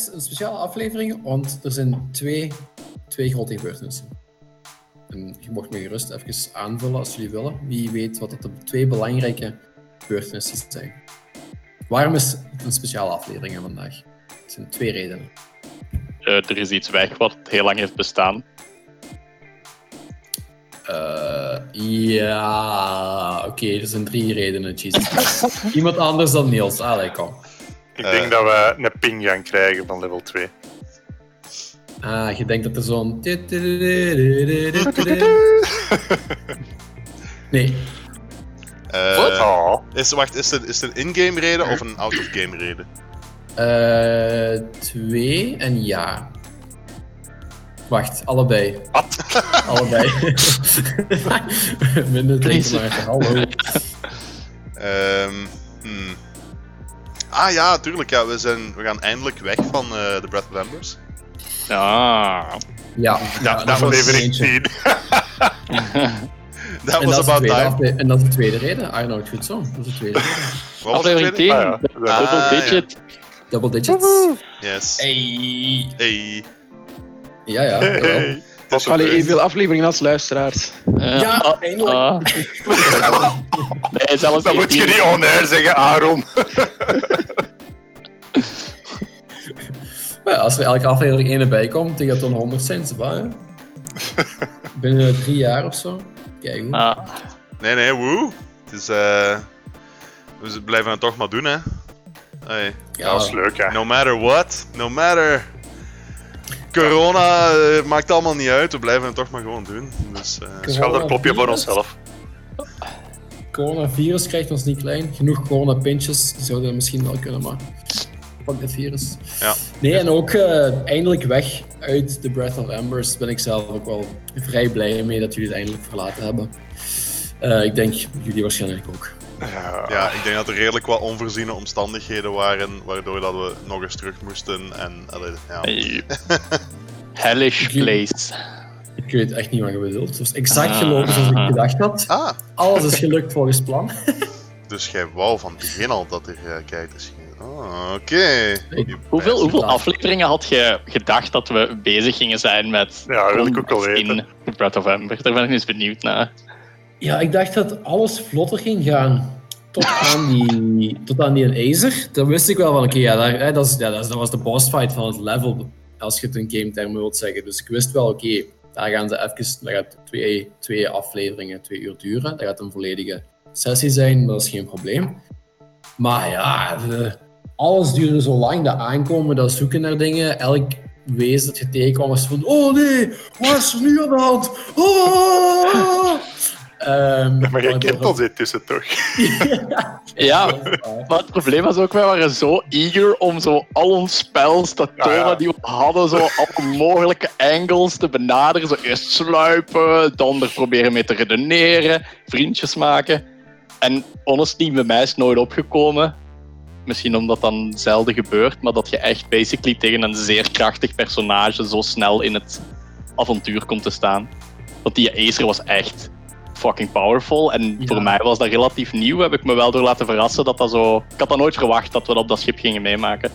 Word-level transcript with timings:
Is 0.00 0.12
een 0.12 0.20
speciale 0.20 0.56
aflevering, 0.56 1.22
want 1.22 1.60
er 1.62 1.72
zijn 1.72 2.08
twee, 2.12 2.52
twee 3.08 3.30
grote 3.30 3.56
gebeurtenissen. 3.56 4.08
En 5.08 5.36
je 5.40 5.50
mocht 5.50 5.70
me 5.70 5.80
gerust 5.80 6.10
even 6.10 6.54
aanvullen 6.54 6.98
als 6.98 7.14
jullie 7.14 7.30
willen. 7.30 7.60
Wie 7.66 7.90
weet 7.90 8.18
wat 8.18 8.30
dat 8.30 8.42
de 8.42 8.50
twee 8.64 8.86
belangrijke 8.86 9.58
gebeurtenissen 9.98 10.56
zijn. 10.68 10.92
Waarom 11.88 12.14
is 12.14 12.30
het 12.30 12.64
een 12.64 12.72
speciale 12.72 13.10
aflevering 13.10 13.54
vandaag? 13.54 13.96
Er 14.28 14.36
zijn 14.46 14.70
twee 14.70 14.90
redenen. 14.90 15.30
Uh, 16.20 16.34
er 16.34 16.58
is 16.58 16.70
iets 16.70 16.90
weg 16.90 17.18
wat 17.18 17.36
heel 17.48 17.64
lang 17.64 17.78
heeft 17.78 17.94
bestaan. 17.94 18.44
Uh, 20.90 21.56
ja, 21.72 23.46
oké, 23.46 23.66
er 23.66 23.86
zijn 23.86 24.04
drie 24.04 24.32
redenen. 24.32 24.74
Jesus. 24.74 25.42
Iemand 25.74 25.96
anders 25.96 26.30
dan 26.30 26.48
Niels. 26.48 26.80
Allee, 26.80 27.10
kom. 27.10 27.34
Ik 27.94 28.04
denk 28.04 28.24
uh, 28.24 28.30
dat 28.30 28.42
we 28.42 28.74
een 28.76 28.90
ping 29.00 29.24
gaan 29.24 29.42
krijgen 29.42 29.86
van 29.86 29.98
level 29.98 30.22
2. 30.22 30.48
Ah, 32.00 32.36
je 32.36 32.44
denkt 32.44 32.64
dat 32.64 32.76
er 32.76 32.82
zo'n. 32.82 33.20
Nee. 37.50 37.74
Uh, 38.94 39.16
Wat? 39.16 39.40
Oh. 39.40 39.82
Is, 39.92 40.12
wacht, 40.12 40.34
is 40.34 40.50
het, 40.50 40.64
is 40.64 40.80
het 40.80 40.98
een 40.98 41.14
in-game 41.14 41.40
reden 41.40 41.68
of 41.68 41.80
een 41.80 41.96
out-of-game 41.96 42.56
reden? 42.56 42.86
Uh, 43.58 44.68
twee 44.78 45.56
en 45.56 45.84
ja. 45.84 46.30
Wacht, 47.88 48.22
allebei. 48.24 48.78
Wat? 48.92 49.16
Allebei. 49.68 50.10
Minder 52.12 52.40
drinken 52.40 52.74
maar. 52.74 53.04
Hallo. 53.04 53.44
Um, 54.82 55.48
hmm. 55.82 56.14
Ah 57.30 57.52
ja, 57.52 57.78
tuurlijk. 57.78 58.10
Ja. 58.10 58.26
We, 58.26 58.38
zijn, 58.38 58.74
we 58.76 58.82
gaan 58.84 59.00
eindelijk 59.00 59.38
weg 59.38 59.56
van 59.72 59.84
uh, 59.86 60.16
The 60.16 60.26
Breath 60.30 60.46
of 60.52 60.56
Embers. 60.56 60.96
Ah. 61.68 62.54
Ja, 62.96 63.18
Ja, 63.42 63.54
dat 63.64 63.66
aflevering 63.66 64.34
10. 64.36 64.62
Dat 66.84 67.00
En 67.00 67.06
was 67.06 67.16
dat, 67.16 67.18
is 67.18 67.24
de 67.24 67.32
about 67.32 67.42
tweede 67.76 67.76
time. 67.76 67.98
en 68.00 68.08
dat 68.08 68.16
is 68.18 68.22
de 68.24 68.28
tweede 68.30 68.56
reden. 68.58 68.84
I 68.94 69.04
know 69.04 69.18
it 69.20 69.28
goed 69.28 69.44
zo. 69.44 69.62
Dat 69.76 69.86
is 69.86 69.92
de 69.92 69.98
tweede 69.98 70.18
reden. 70.18 70.32
Wat 70.82 70.92
was 70.92 71.02
de 71.02 71.08
Aflevering 71.08 71.34
tweede? 71.34 71.54
10, 71.54 71.56
Ah, 71.56 71.62
ja. 71.62 71.78
double 71.92 72.10
Ah, 72.12 72.50
ja. 72.52 72.60
digit. 72.60 72.96
Double 73.48 73.70
digits. 73.70 74.04
Yes. 74.60 74.96
Hey. 74.96 75.86
Hey. 75.96 76.44
Ja, 77.44 77.62
ja. 77.62 77.82
jawel. 77.84 78.36
Tot 78.70 78.88
Allee, 78.88 79.06
de 79.06 79.12
evenveel 79.12 79.40
afleveringen 79.40 79.86
als 79.86 80.00
luisteraars. 80.00 80.70
Ja, 80.96 81.36
ah, 81.36 81.62
eindelijk. 81.62 81.94
ah. 81.96 82.20
nee, 83.90 84.18
zelfs 84.18 84.44
Dan 84.44 84.54
moet 84.54 84.72
je 84.72 84.80
14. 84.80 84.86
niet 84.86 85.14
on-air 85.14 85.46
zeggen, 85.46 85.76
Aaron. 85.76 86.24
Maar 90.24 90.36
als 90.36 90.58
er 90.58 90.64
elke 90.64 90.86
aflevering 90.86 91.28
één 91.28 91.40
erbij 91.40 91.68
komt, 91.68 91.98
die 91.98 92.10
gaat 92.10 92.20
dan 92.20 92.32
100 92.32 92.62
cent. 92.62 92.94
Waar? 92.96 93.22
Binnen 94.74 95.20
drie 95.22 95.36
jaar 95.36 95.64
of 95.64 95.74
zo. 95.74 96.00
Kijk 96.42 96.62
hoe. 96.62 96.76
Ah, 96.76 96.98
Nee, 97.60 97.74
nee, 97.74 97.92
woe. 97.92 98.30
Het 98.64 98.80
is, 98.80 98.88
eh 98.88 99.38
we 100.40 100.62
blijven 100.62 100.90
het 100.90 101.00
toch 101.00 101.16
maar 101.16 101.28
doen, 101.28 101.44
hè. 101.44 101.56
Hey. 102.46 102.74
Ja, 102.92 103.12
dat 103.12 103.22
is 103.22 103.30
leuk, 103.30 103.56
hè. 103.58 103.72
No 103.72 103.84
matter 103.84 104.20
what, 104.20 104.66
no 104.76 104.88
matter. 104.90 105.44
Corona 106.72 107.50
eh, 107.50 107.84
maakt 107.84 108.10
allemaal 108.10 108.34
niet 108.34 108.48
uit, 108.48 108.72
we 108.72 108.78
blijven 108.78 109.06
het 109.06 109.14
toch 109.14 109.30
maar 109.30 109.40
gewoon 109.40 109.64
doen. 109.64 109.88
Dus, 110.12 110.38
eh, 110.42 110.72
Schouderklopje 110.72 111.34
voor 111.34 111.48
onszelf. 111.48 111.96
Coronavirus 113.52 114.26
krijgt 114.26 114.50
ons 114.50 114.64
niet 114.64 114.78
klein. 114.78 115.10
Genoeg 115.14 115.48
coronapintjes 115.48 116.34
zouden 116.38 116.68
we 116.68 116.74
misschien 116.74 117.04
wel 117.04 117.18
kunnen, 117.20 117.40
maar... 117.40 117.56
Fuck 118.46 118.60
dit 118.60 118.72
virus. 118.72 119.16
Ja. 119.40 119.54
Nee, 119.78 119.98
en 119.98 120.08
ook 120.08 120.30
eh, 120.30 120.84
eindelijk 120.84 121.22
weg 121.22 121.62
uit 121.80 122.22
The 122.22 122.30
Breath 122.30 122.58
of 122.58 122.68
Embers 122.68 123.16
ben 123.16 123.28
ik 123.28 123.38
zelf 123.38 123.68
ook 123.68 123.84
wel 123.84 124.06
vrij 124.34 124.68
blij 124.68 125.02
mee 125.02 125.20
dat 125.20 125.34
jullie 125.34 125.48
het 125.48 125.58
eindelijk 125.58 125.84
verlaten 125.88 126.24
hebben. 126.24 126.50
Ik 127.64 127.74
denk 127.74 127.94
jullie 128.22 128.42
waarschijnlijk 128.42 128.84
ook. 128.88 129.12
Ja. 129.40 129.84
ja, 129.88 130.10
ik 130.10 130.22
denk 130.24 130.36
dat 130.36 130.48
er 130.48 130.54
redelijk 130.54 130.86
wat 130.86 131.00
onvoorziene 131.00 131.52
omstandigheden 131.52 132.32
waren, 132.32 132.70
waardoor 132.84 133.20
dat 133.20 133.32
we 133.34 133.52
nog 133.66 133.82
eens 133.82 133.96
terug 133.96 134.14
moesten. 134.22 134.60
En, 134.78 135.04
allee, 135.10 135.32
ja. 135.48 135.60
Hellish 137.12 137.66
place. 137.66 138.34
Ik 139.06 139.12
weet 139.12 139.32
echt 139.32 139.50
niet 139.50 139.60
wat 139.60 139.70
je 139.70 139.78
bedoelt. 139.78 140.08
Het 140.08 140.18
was 140.18 140.32
exact 140.32 140.70
Ah. 140.70 140.78
gelopen 140.78 141.12
zoals 141.12 141.30
ik 141.30 141.36
gedacht 141.36 141.78
had. 141.78 142.04
Ah, 142.08 142.30
Alles 142.54 142.84
is 142.84 142.98
gelukt 142.98 143.32
volgens 143.32 143.60
plan. 143.62 143.90
dus 144.68 144.90
jij 144.90 145.06
wou 145.14 145.38
van 145.38 145.50
het 145.50 145.60
begin 145.60 145.90
al 145.90 146.06
dat 146.08 146.26
er 146.26 146.36
uh, 146.46 146.52
kijkers 146.66 147.12
gingen. 147.16 147.50
Oh, 147.50 147.92
oké. 147.94 148.52
Ik- 148.70 148.96
Hoeveel, 149.08 149.40
hoeveel 149.40 149.64
afleveringen 149.64 150.26
had 150.26 150.48
je 150.48 150.80
gedacht 150.84 151.32
dat 151.32 151.48
we 151.48 151.78
bezig 151.82 152.16
gingen 152.16 152.38
zijn 152.38 152.70
met 152.70 153.04
Ja, 153.08 153.26
dat 153.26 153.34
wil 153.34 153.46
ik 153.46 153.72
ook 153.72 153.86
in 153.86 153.92
weten. 153.92 154.26
The 154.44 154.50
Breath 154.50 154.76
of 154.76 154.86
Ember? 154.86 155.22
Daar 155.22 155.32
ben 155.32 155.44
ik 155.44 155.50
eens 155.50 155.64
benieuwd 155.64 156.02
naar. 156.02 156.32
Ja, 157.00 157.20
ik 157.20 157.32
dacht 157.32 157.54
dat 157.54 157.84
alles 157.84 158.20
vlotter 158.20 158.58
ging 158.58 158.84
gaan. 158.84 159.38
Tot 159.70 159.84
aan 159.84 160.28
die, 160.30 160.98
tot 161.04 161.20
aan 161.20 161.34
die. 161.34 161.76
Dan 162.12 162.26
wist 162.26 162.48
ik 162.48 162.56
wel 162.56 162.72
van, 162.72 162.84
oké, 162.84 162.98
ja, 162.98 163.50
dat, 163.52 163.76
dat, 163.78 164.08
was 164.08 164.30
de 164.30 164.36
boss 164.36 164.68
fight 164.68 164.92
van 164.92 165.06
het 165.06 165.20
level. 165.20 165.70
Als 165.98 166.20
je 166.20 166.26
het 166.26 166.36
in 166.36 166.50
game 166.50 166.70
termen 166.70 166.96
wilt 166.96 167.16
zeggen. 167.16 167.44
Dus 167.44 167.60
ik 167.60 167.68
wist 167.68 167.92
wel, 167.92 168.08
oké, 168.08 168.44
daar 168.72 168.90
gaan 168.90 169.08
ze 169.08 169.16
even... 169.16 169.58
Dat 169.64 169.72
gaat 169.72 169.96
twee, 170.04 170.50
twee 170.58 170.88
afleveringen, 170.88 171.60
twee 171.60 171.80
uur 171.80 171.94
duren. 171.98 172.36
Dat 172.36 172.42
gaat 172.42 172.60
een 172.60 172.72
volledige 172.72 173.22
sessie 173.52 173.90
zijn, 173.90 174.26
dat 174.26 174.42
is 174.42 174.48
geen 174.48 174.64
probleem. 174.64 175.16
Maar 175.96 176.30
ja, 176.30 176.78
alles 177.56 177.92
duurde 177.92 178.22
zo 178.22 178.34
lang. 178.34 178.64
Dat 178.64 178.76
aankomen, 178.76 179.36
dat 179.36 179.52
zoeken 179.52 179.80
naar 179.80 179.98
dingen. 179.98 180.38
Elk 180.38 180.70
wees 181.04 181.46
dat 181.46 181.58
je 181.58 181.68
tegenkwam 181.68 182.08
was 182.08 182.26
van... 182.26 182.44
Oh 182.44 182.74
nee, 182.74 183.08
wat 183.38 183.56
is 183.56 183.74
er 183.74 183.80
nu 183.80 184.02
aan 184.02 184.08
de 184.08 184.20
hand? 184.20 184.50
Oh! 184.74 186.20
Ehm, 186.80 187.38
Maar 187.50 187.62
jij 187.62 187.78
kent 187.78 188.04
ons 188.04 188.18
intussen 188.18 188.64
toch? 188.64 188.84
Ja, 190.14 190.46
maar 191.08 191.18
het 191.18 191.30
probleem 191.30 191.62
was 191.62 191.76
ook, 191.76 191.92
wij 191.92 192.04
waren 192.04 192.30
zo 192.30 192.62
eager 192.68 193.16
om 193.16 193.40
zo 193.40 193.66
al 193.72 193.90
ons 193.90 194.30
Ja, 194.32 194.86
tonen 194.96 195.18
ja. 195.18 195.34
die 195.34 195.48
we 195.48 195.54
hadden, 195.60 196.08
zo 196.08 196.16
alle 196.16 196.76
mogelijke 196.76 197.28
angles 197.36 197.96
te 197.96 198.08
benaderen. 198.08 198.68
Zo 198.68 198.76
eerst 198.82 199.10
sluipen, 199.10 200.16
dan 200.16 200.42
er 200.42 200.48
proberen 200.48 200.92
mee 200.92 201.04
te 201.04 201.14
redeneren, 201.14 202.06
vriendjes 202.26 202.74
maken. 202.74 203.24
En 203.78 204.04
honestly, 204.24 204.72
bij 204.72 204.84
mij 204.84 205.02
is 205.02 205.08
het 205.08 205.18
nooit 205.18 205.38
opgekomen. 205.38 206.14
Misschien 206.84 207.16
omdat 207.16 207.40
dat 207.40 207.50
dan 207.50 207.72
zelden 207.76 208.14
gebeurt, 208.14 208.62
maar 208.62 208.72
dat 208.72 208.90
je 208.90 208.98
echt 208.98 209.28
basically 209.28 209.74
tegen 209.74 210.02
een 210.02 210.14
zeer 210.14 210.50
krachtig 210.50 210.94
personage 210.94 211.68
zo 211.68 211.80
snel 211.80 212.20
in 212.20 212.34
het 212.34 212.60
avontuur 213.16 213.64
komt 213.64 213.82
te 213.82 213.90
staan. 213.90 214.28
Want 214.82 214.94
die 214.94 215.28
Acer 215.28 215.46
was 215.46 215.62
echt 215.62 216.10
fucking 216.60 216.92
powerful. 216.92 217.52
En 217.52 217.62
Ja. 217.78 217.86
voor 217.86 218.02
mij 218.02 218.18
was 218.22 218.38
dat 218.38 218.48
relatief 218.48 218.92
nieuw. 218.92 219.18
Heb 219.18 219.32
ik 219.32 219.44
me 219.44 219.54
wel 219.54 219.70
door 219.70 219.82
laten 219.82 220.06
verrassen 220.06 220.44
dat 220.44 220.58
dat 220.58 220.70
zo. 220.70 220.96
Ik 220.96 221.18
had 221.18 221.28
dat 221.28 221.38
nooit 221.38 221.54
verwacht 221.54 221.92
dat 221.92 222.06
we 222.06 222.14
dat 222.14 222.22
op 222.22 222.28
dat 222.28 222.40
schip 222.40 222.58
gingen 222.58 222.82
meemaken. 222.82 223.30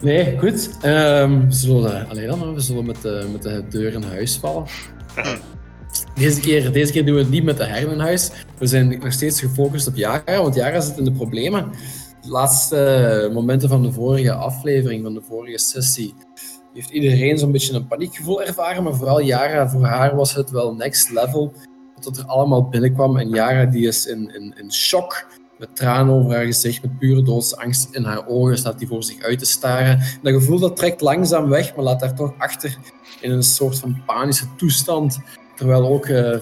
Nee, 0.00 0.38
goed. 0.38 0.78
Ehm, 0.82 1.46
we 1.46 1.52
zullen, 1.54 2.08
allee 2.08 2.26
dan, 2.26 2.54
we 2.54 2.60
zullen 2.60 2.86
met 2.86 3.02
de, 3.02 3.28
met 3.32 3.42
de 3.42 3.64
deur 3.68 3.92
in 3.92 4.02
huis 4.02 4.36
vallen. 4.36 4.64
Deze 6.14 6.40
keer, 6.40 6.72
deze 6.72 6.92
keer 6.92 7.06
doen 7.06 7.14
we 7.14 7.20
het 7.20 7.30
niet 7.30 7.44
met 7.44 7.56
de 7.56 7.64
heren 7.64 7.92
in 7.92 7.98
huis. 8.00 8.30
We 8.58 8.66
zijn 8.66 8.98
nog 9.02 9.12
steeds 9.12 9.40
gefocust 9.40 9.86
op 9.88 9.96
Yara, 9.96 10.42
want 10.42 10.54
Yara 10.54 10.80
zit 10.80 10.98
in 10.98 11.04
de 11.04 11.12
problemen. 11.12 11.70
De 12.22 12.28
laatste 12.28 13.30
momenten 13.32 13.68
van 13.68 13.82
de 13.82 13.92
vorige 13.92 14.32
aflevering, 14.32 15.02
van 15.02 15.14
de 15.14 15.22
vorige 15.28 15.58
sessie, 15.58 16.14
heeft 16.74 16.90
iedereen 16.90 17.38
zo'n 17.38 17.52
beetje 17.52 17.74
een 17.74 17.86
paniekgevoel 17.86 18.42
ervaren, 18.42 18.82
maar 18.82 18.94
vooral 18.94 19.20
Yara, 19.20 19.68
voor 19.68 19.84
haar 19.84 20.16
was 20.16 20.34
het 20.34 20.50
wel 20.50 20.74
next 20.74 21.10
level. 21.10 21.52
Wat 22.04 22.16
er 22.16 22.24
allemaal 22.24 22.68
binnenkwam 22.68 23.16
en 23.16 23.28
Yara 23.28 23.64
die 23.64 23.86
is 23.86 24.06
in, 24.06 24.54
in, 24.56 24.72
shock, 24.72 25.26
met 25.58 25.76
tranen 25.76 26.14
over 26.14 26.34
haar 26.34 26.44
gezicht, 26.44 26.82
met 26.82 26.98
pure 26.98 27.22
doodsangst 27.22 27.94
in 27.94 28.04
haar 28.04 28.26
ogen, 28.26 28.58
staat 28.58 28.78
die 28.78 28.88
voor 28.88 29.02
zich 29.02 29.22
uit 29.22 29.38
te 29.38 29.46
staren. 29.46 29.98
En 29.98 30.18
dat 30.22 30.32
gevoel 30.32 30.58
dat 30.58 30.76
trekt 30.76 31.00
langzaam 31.00 31.48
weg, 31.48 31.74
maar 31.74 31.84
laat 31.84 32.00
haar 32.00 32.14
toch 32.14 32.34
achter 32.38 32.76
in 33.20 33.30
een 33.30 33.42
soort 33.42 33.78
van 33.78 34.02
panische 34.06 34.46
toestand. 34.56 35.18
Terwijl 35.56 35.86
ook 35.88 36.06
eh, 36.06 36.36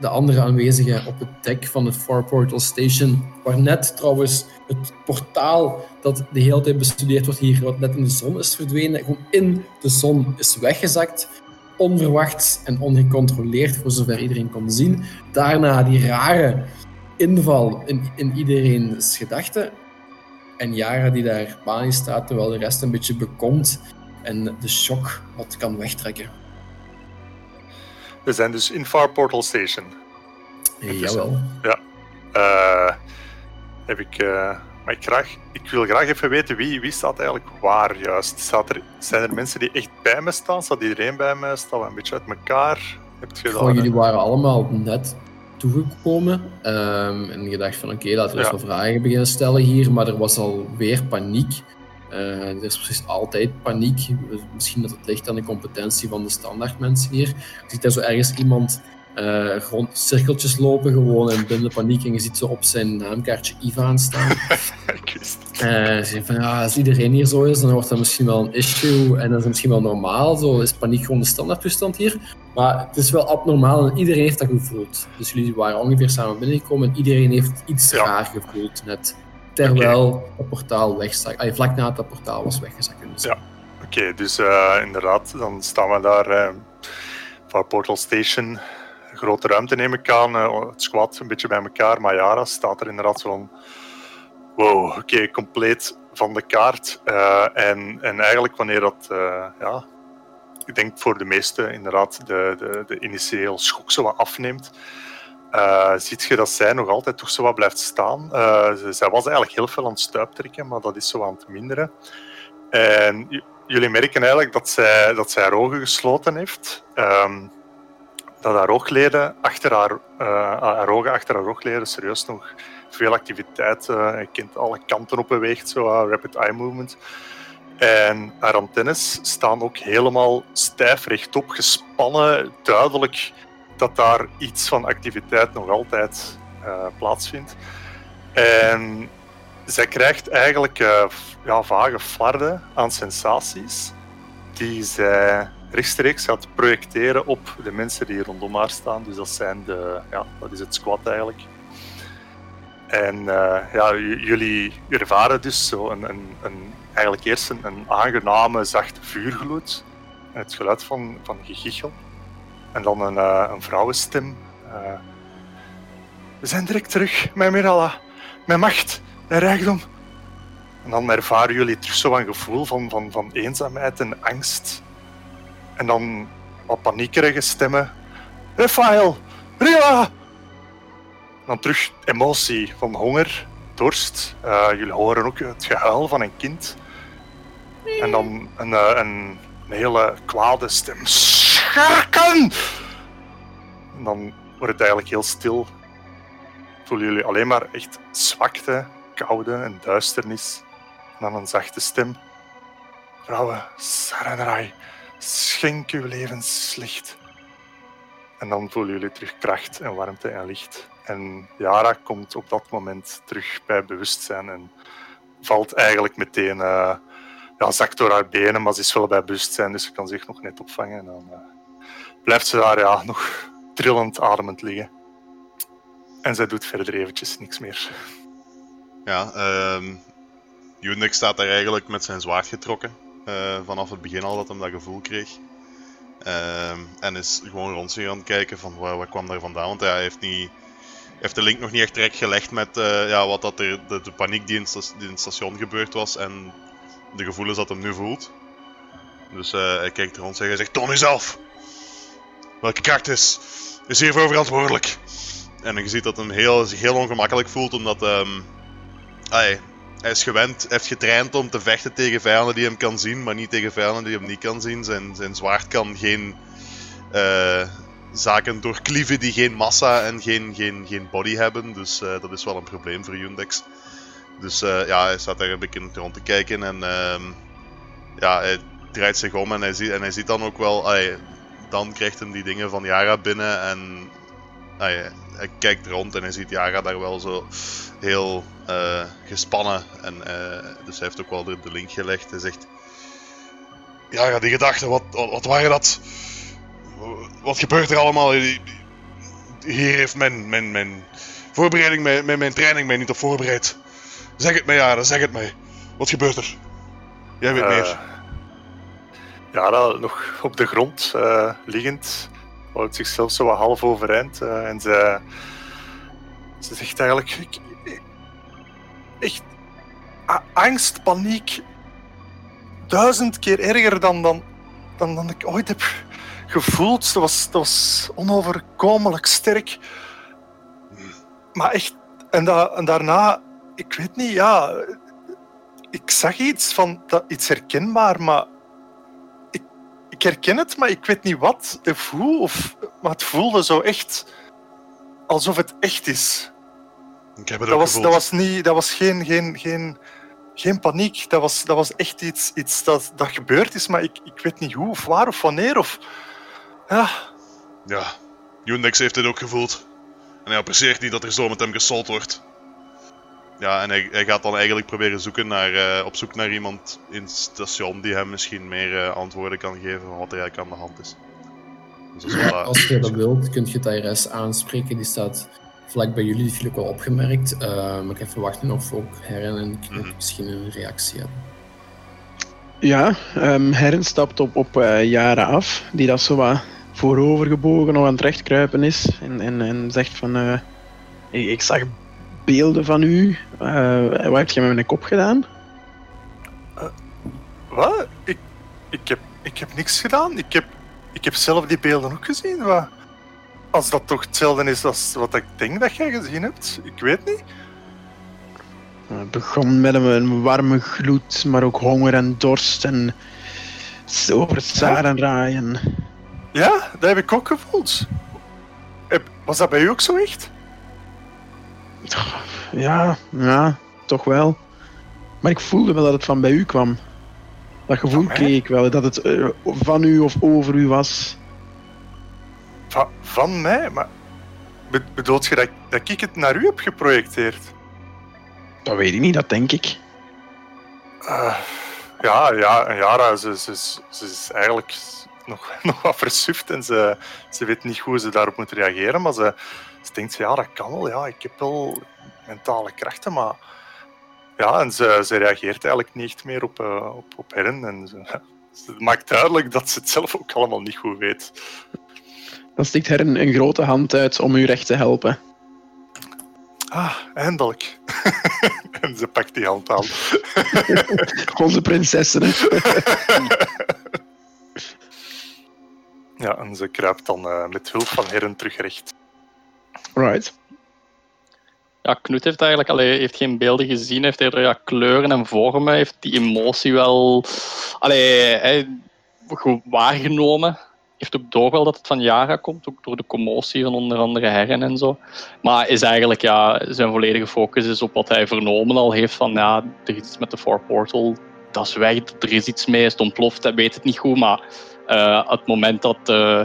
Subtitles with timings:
[0.00, 4.92] de andere aanwezigen op het dek van het Far Portal Station, waar net trouwens het
[5.04, 9.00] portaal dat de hele tijd bestudeerd wordt hier, wat net in de zon is verdwenen,
[9.00, 11.28] gewoon in de zon is weggezakt.
[11.82, 15.04] Onverwachts en ongecontroleerd, voor zover iedereen kon zien.
[15.32, 16.64] Daarna die rare
[17.16, 19.70] inval in, in iedereen's gedachten.
[20.56, 23.80] En Yara die daar panisch staat, terwijl de rest een beetje bekomt
[24.22, 26.30] en de shock wat kan wegtrekken.
[28.24, 29.84] We zijn dus in Far Portal Station.
[30.80, 31.40] Jawel.
[32.32, 32.90] Eh,
[33.86, 37.48] heb ik eh, Maar ik, graag, ik wil graag even weten wie, wie staat eigenlijk
[37.60, 38.38] waar juist.
[38.38, 40.62] Staat er, zijn er mensen die echt bij me staan?
[40.62, 41.56] Staat iedereen bij mij?
[41.56, 42.98] Staan we een beetje uit elkaar?
[43.20, 45.16] Heb je dat, Goh, jullie waren allemaal net
[45.56, 46.42] toegekomen.
[46.62, 48.52] ehm, en je dacht van oké, laten we eens Ja.
[48.56, 49.92] wat vragen beginnen stellen hier.
[49.92, 51.52] Maar er was alweer paniek.
[52.10, 54.08] Eh, er is precies altijd paniek.
[54.54, 57.26] Misschien dat het ligt aan de competentie van de standaard mensen hier.
[57.28, 57.34] Je
[57.66, 58.80] ziet daar zo ergens iemand
[59.14, 62.04] eh, rond cirkeltjes lopen, gewoon in blinde paniek.
[62.04, 64.28] En je ziet zo op zijn naamkaartje Ivan staan.
[65.52, 68.54] Eh, ze van ja, als iedereen hier zo is, dan wordt dat misschien wel een
[68.54, 70.36] issue en dat is misschien wel normaal.
[70.36, 72.16] Zo is paniek gewoon de standaardtoestand hier.
[72.54, 75.06] Maar het is wel abnormaal en iedereen heeft dat gevoeld.
[75.18, 78.04] Dus jullie waren ongeveer samen binnengekomen en iedereen heeft iets Ja.
[78.04, 78.82] raar gevoeld.
[78.84, 79.16] Net
[79.54, 81.40] terwijl het portaal wegzak.
[81.40, 82.98] Ah, vlak na het portaal was weggezakt.
[83.14, 83.38] Dus Ja.
[83.84, 86.54] Oké, dus eh, inderdaad, dan staan we daar eh
[87.46, 88.58] voor Portal Station.
[89.22, 90.36] Grote ruimte neem ik aan.
[90.36, 92.00] eh, het squad een beetje bij elkaar.
[92.00, 93.50] Maar Yara staat er inderdaad van...
[94.56, 97.00] Wow, oké, compleet van de kaart.
[97.04, 99.08] Eh, en, en eigenlijk wanneer dat...
[99.10, 99.84] eh, ja,
[100.64, 104.70] ik denk voor de meesten inderdaad de, de, de initieel schok zo wat afneemt.
[105.50, 108.28] eh ziet je dat zij nog altijd toch zo wat blijft staan.
[108.76, 111.48] Ze- zij was eigenlijk heel veel aan het stuiptrekken, maar dat is zo aan het
[111.48, 111.90] minderen.
[112.70, 116.84] En jullie merken eigenlijk dat zij, dat zij haar ogen gesloten heeft.
[116.94, 117.46] Ehm,
[118.42, 119.98] dat haar oogleden achter haar,
[120.60, 122.54] haar ogen achter haar oogleden serieus nog
[122.90, 123.88] veel activiteit.
[123.88, 126.96] eh je kent alle kanten op beweegt, zo rapid eye movement.
[127.76, 132.52] En haar antennes staan ook helemaal stijf rechtop, gespannen.
[132.62, 133.32] Duidelijk
[133.76, 137.56] dat daar iets van activiteit nog altijd eh, plaatsvindt.
[138.32, 139.08] En
[139.64, 140.78] zij krijgt eigenlijk
[141.44, 143.92] ja, vage flarden aan sensaties
[144.52, 149.02] die zij rechtstreeks gaat projecteren op de mensen die rondom haar staan.
[149.02, 151.40] Dus dat zijn de, ja, dat is het squad eigenlijk.
[152.86, 159.00] En eh, ja, jullie ervaren dus zo een, een, een, eigenlijk eerst een, aangename, zachte
[159.02, 159.84] vuurgloed.
[160.32, 161.92] Het geluid van, van gegichel.
[162.72, 164.36] En dan een, eh, een vrouwenstem.
[164.68, 164.92] eh,
[166.40, 167.94] we zijn direct terug, mijn Miralla.
[168.46, 169.80] Mijn macht en rijkdom.
[170.84, 174.82] En dan ervaren jullie terug zo een gevoel van, van, van eenzaamheid en angst.
[175.82, 176.28] En dan
[176.66, 177.92] wat paniekerige stemmen.
[178.56, 179.16] Rafael!
[179.58, 180.02] Rila!
[180.02, 184.34] En dan terug emotie van honger, dorst.
[184.40, 186.76] Eh, jullie horen ook het gehuil van een kind.
[188.00, 189.38] En dan een, eh, een,
[189.68, 191.06] een hele kwade stem.
[191.06, 192.52] Scherken!
[193.96, 195.66] En dan wordt het eigenlijk heel stil.
[196.84, 198.84] Voelen jullie alleen maar echt zwakte,
[199.14, 200.62] koude en duisternis.
[201.18, 202.16] En dan een zachte stem.
[203.24, 204.72] Vrouwen, Saranrai,
[205.24, 207.16] schenk uw levenslicht.
[208.38, 210.88] En dan voelen jullie terug kracht en warmte en licht.
[211.04, 214.70] En Yara komt op dat moment terug bij bewustzijn en
[215.40, 216.96] valt eigenlijk meteen, eh,
[217.58, 220.26] ja, zakt door haar benen, maar ze is wel bij bewustzijn, dus ze kan zich
[220.26, 220.98] nog net opvangen.
[220.98, 221.38] En dan eh,
[222.24, 224.90] blijft ze daar ja, nog trillend ademend liggen.
[226.22, 227.90] En zij doet verder eventjes niks meer.
[229.04, 229.32] Ja,
[230.80, 233.01] Unix staat daar eigenlijk met zijn zwaard getrokken.
[233.24, 235.28] Eh, vanaf het begin al dat hij dat gevoel kreeg.
[236.22, 239.68] Ehm, en is gewoon rond zich aan het kijken van waar, waar kwam daar vandaan.
[239.68, 240.50] Want hij heeft, niet,
[241.20, 244.00] heeft de link nog niet echt direct gelegd met eh, ja, wat dat er, de,
[244.00, 244.66] de paniek die in,
[245.08, 246.16] het station gebeurd was.
[246.16, 246.52] En
[247.16, 248.30] de gevoelens dat hij nu voelt.
[249.32, 251.38] Dus eh, hij kijkt rond zich en zegt: Toon uzelf!
[252.60, 253.38] Welke kracht is,
[253.86, 254.98] is hiervoor verantwoordelijk?
[255.62, 258.02] En je ziet dat hij heel, zich heel ongemakkelijk voelt omdat
[259.30, 259.60] ai,
[260.02, 263.34] hij is gewend, heeft getraind om te vechten tegen vijanden die hem kan zien, maar
[263.34, 264.84] niet tegen vijanden die hem niet kan zien.
[264.84, 266.36] Zijn, zijn zwaard kan geen
[267.10, 267.68] eh,
[268.12, 271.72] zaken doorklieven die geen massa en geen, geen, geen body hebben.
[271.72, 273.62] Dus eh, dat is wel een probleem voor Yundex.
[274.40, 277.22] Dus eh, ja, hij staat daar een beetje rond te kijken en ehm,
[278.16, 278.60] ja, hij
[278.92, 281.16] draait zich om en hij ziet, en hij ziet dan ook wel, ai,
[281.68, 284.10] dan krijgt hij die dingen van Yara binnen en
[284.78, 287.46] ai, hij kijkt rond en hij ziet Yara daar wel zo
[288.00, 289.82] heel eh, gespannen.
[290.02, 292.30] En, eh, dus hij heeft ook wel de, de link gelegd.
[292.30, 292.66] Hij zegt:
[294.10, 296.00] Ja, ja die gedachten, wat, wat, wat waren dat?
[297.42, 298.32] Wat gebeurt er allemaal?
[298.32, 301.04] Hier heeft mijn, mijn, mijn
[301.52, 303.76] voorbereiding, mijn, mijn, mijn training mij niet op voorbereid.
[304.36, 305.54] Zeg het mij, Yara, zeg het mij.
[305.96, 306.56] Wat gebeurt er?
[307.40, 307.98] Jij weet Eh, meer.
[309.52, 311.14] Ja, dat nog op de grond
[311.66, 312.30] liggend,
[312.72, 314.40] houdt zichzelf zo wat half overeind.
[314.40, 315.20] eh, en ze,
[316.58, 317.58] ze zegt eigenlijk: ik,
[319.18, 319.42] echt
[320.52, 321.60] angst, paniek,
[322.86, 324.42] duizend keer erger dan, dan,
[324.96, 325.82] dan, dan ik ooit heb
[326.46, 327.12] gevoeld.
[327.12, 329.78] Dat was, dat was onoverkomelijk sterk.
[331.52, 331.96] Maar echt,
[332.30, 333.40] en, da, en daarna
[333.74, 334.84] ik weet niet, ja.
[335.90, 338.46] Ik zag iets van dat, iets herkenbaar, maar
[340.22, 342.40] ik herken het, maar ik weet niet wat of hoe.
[342.40, 344.24] Of, maar het voelde zo echt
[345.26, 346.50] alsof het echt is.
[347.36, 349.98] Ik heb het Dat ook was, dat was, niet, dat was geen, geen, geen,
[350.54, 351.30] geen paniek.
[351.30, 354.58] Dat was, dat was echt iets, iets dat, dat gebeurd is, maar ik, ik weet
[354.58, 355.78] niet hoe of waar of wanneer.
[355.78, 355.98] Of...
[356.88, 357.10] Ja,
[357.86, 358.12] Ja,
[358.64, 359.86] Unix heeft dit ook gevoeld.
[360.44, 362.42] En hij apprecieert niet dat er zo met hem gesold wordt.
[363.62, 366.98] Ja, en hij, hij gaat dan eigenlijk proberen zoeken naar, eh, op zoek naar iemand
[367.10, 370.58] in het station die hem misschien meer eh, antwoorden kan geven van wat er eigenlijk
[370.58, 371.16] aan de hand is.
[372.22, 374.96] Dus wel, eh, Als je dat wilt, kun je het IRS aanspreken.
[374.96, 375.48] Die staat
[375.86, 377.56] vlak bij jullie, ook wel opgemerkt.
[377.58, 377.68] Eh,
[378.00, 380.14] maar ik even wachten of ook Herren en Knut Mhm.
[380.14, 381.36] misschien een reactie hebben.
[382.78, 386.60] Ja, ehm Herren stapt op, op eh, jaren af, die dat zo wat
[386.92, 389.08] voorovergebogen nog aan het rechtkruipen is.
[389.20, 390.58] En, en, en zegt van, eh,
[391.30, 391.82] ik, ik zag
[392.44, 393.36] beelden van u.
[393.58, 395.44] Eh, wat heb je met mijn kop gedaan?
[397.68, 398.06] wat?
[398.24, 398.38] Ik,
[398.90, 400.38] ik, heb, ik heb niks gedaan.
[400.38, 400.64] Ik heb,
[401.12, 402.62] ik heb zelf die beelden ook gezien.
[402.62, 402.88] Wat?
[403.70, 406.80] Als dat toch hetzelfde is als wat ik denk dat jij gezien hebt.
[406.82, 407.42] Ik weet niet.
[409.06, 413.14] Het begon met een, een warme gloed, maar ook honger en dorst en
[414.32, 415.80] over het zarenraaien.
[416.52, 418.06] Ja, dat heb ik ook gevoeld.
[419.44, 420.50] Was dat bij u ook zo echt?
[422.72, 424.56] Ja, ja, toch wel.
[425.40, 426.98] Maar ik voelde wel dat het van bij u kwam.
[427.86, 431.36] Dat gevoel kreeg ik wel, dat het eh, van u of over u was.
[432.88, 433.90] Va- van mij?
[433.90, 434.08] Maar
[434.90, 437.58] be- bedoelt je dat, dat ik het naar u heb geprojecteerd?
[438.82, 439.96] Dat weet ik niet, dat denk ik.
[441.26, 441.56] Eh,
[442.20, 443.74] ja, ja, ze, ze,
[444.08, 444.94] ze is eigenlijk
[445.46, 447.16] nog, nog wat versuft en ze,
[447.50, 449.22] ze weet niet hoe ze daarop moet reageren.
[449.22, 449.54] Maar ze,
[450.02, 451.08] ze denkt, ja, dat kan wel.
[451.08, 452.02] Ja, ik heb wel
[452.46, 453.54] mentale krachten, maar...
[454.56, 457.84] Ja, en ze, ze reageert eigenlijk niet echt meer op, eh, op, op Herren.
[457.84, 458.40] En ze,
[458.84, 461.52] ze maakt duidelijk dat ze het zelf ook allemaal niet goed weet.
[462.74, 465.38] Dan stikt Herren een grote hand uit om u recht te helpen.
[466.88, 467.98] Ah, eindelijk.
[469.00, 470.04] en ze pakt die hand aan.
[471.64, 472.52] Onze prinsessen.
[476.36, 479.14] Ja, en ze kruipt dan eh, met hulp van Herren terug recht.
[480.14, 480.52] Right.
[482.02, 485.94] Ja, Knut heeft eigenlijk allee, heeft geen beelden gezien, heeft eerder ja, kleuren en vormen,
[485.94, 487.44] heeft die emotie wel
[487.98, 488.86] allee,
[489.48, 490.78] goed waargenomen.
[491.18, 494.18] Heeft ook door wel dat het van Yara komt, ook door de commotie van onder
[494.18, 495.18] andere Herren en zo.
[495.60, 499.52] Maar is eigenlijk, ja, zijn volledige focus is op wat hij vernomen al heeft van,
[499.52, 501.36] ja, er is iets met de Four Portal,
[501.70, 504.38] dat is weg, er is iets mee, is het ontploft, hij weet het niet goed,
[504.38, 504.60] maar
[505.06, 506.64] eh, het moment dat eh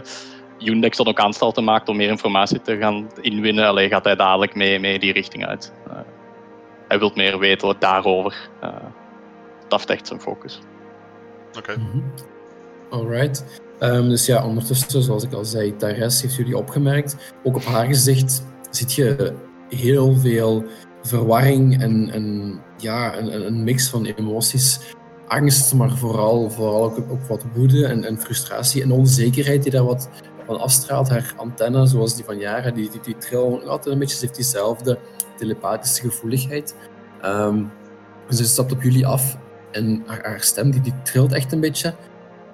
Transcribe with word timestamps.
Undex 0.63 0.97
dan 0.97 1.07
ook 1.07 1.19
aanstalten 1.19 1.63
maakt 1.63 1.89
om 1.89 1.97
meer 1.97 2.09
informatie 2.09 2.61
te 2.61 2.77
gaan 2.77 3.07
inwinnen, 3.21 3.65
allee, 3.67 3.87
gaat 3.89 4.03
hij 4.03 4.15
dadelijk 4.15 4.55
mee, 4.55 4.79
mee 4.79 4.99
die 4.99 5.13
richting 5.13 5.45
uit. 5.45 5.73
Eh, 5.87 5.95
hij 6.87 6.99
wil 6.99 7.11
meer 7.15 7.39
weten 7.39 7.67
wat 7.67 7.81
daarover. 7.81 8.49
eh 8.61 8.69
dat 9.67 9.79
heeft 9.79 9.89
echt 9.99 10.07
zijn 10.07 10.21
focus. 10.21 10.59
Oké. 11.57 11.75
Mhm. 11.77 11.99
Alright. 12.89 13.59
Ehm, 13.79 14.09
dus 14.09 14.25
ja, 14.25 14.45
ondertussen, 14.45 15.01
zoals 15.01 15.23
ik 15.23 15.33
al 15.33 15.45
zei, 15.45 15.75
Therese 15.75 16.21
heeft 16.21 16.35
jullie 16.35 16.57
opgemerkt. 16.57 17.33
Ook 17.43 17.55
op 17.55 17.63
haar 17.65 17.85
gezicht 17.85 18.43
ziet 18.69 18.93
je 18.93 19.33
heel 19.69 20.15
veel 20.15 20.63
verwarring 21.01 21.81
en, 21.81 22.09
en 22.11 22.59
ja, 22.77 23.17
een, 23.17 23.33
een- 23.35 23.45
een 23.47 23.63
mix 23.63 23.89
van 23.89 24.05
emoties. 24.05 24.79
Angst, 25.27 25.73
maar 25.73 25.89
vooral, 25.97 26.49
vooral 26.49 26.83
ook, 26.83 26.97
ook 27.09 27.23
wat 27.27 27.45
woede 27.55 27.85
en, 27.85 28.03
en 28.03 28.19
frustratie 28.19 28.81
en 28.83 28.91
onzekerheid 28.91 29.63
die 29.63 29.71
daar 29.71 29.83
wat 29.85 30.09
van 30.47 30.59
afstraalt. 30.59 31.09
Haar 31.09 31.33
antenne, 31.35 31.87
zoals 31.87 32.15
die 32.15 32.25
van 32.25 32.37
Jara, 32.37 32.71
die, 32.71 32.89
die, 32.89 33.15
die 33.19 33.37
altijd 33.37 33.85
een 33.85 33.99
beetje. 33.99 34.15
Ze 34.15 34.25
heeft 34.25 34.35
diezelfde 34.35 34.99
telepathische 35.37 36.01
gevoeligheid. 36.01 36.75
Ehm, 37.21 37.63
ze 38.29 38.45
stapt 38.45 38.71
op 38.71 38.81
jullie 38.81 39.05
af 39.05 39.37
en 39.71 40.03
haar, 40.05 40.41
stem 40.41 40.71
die, 40.71 40.81
die 40.81 40.93
trilt 41.03 41.33
echt 41.33 41.51
een 41.51 41.59
beetje. 41.59 41.95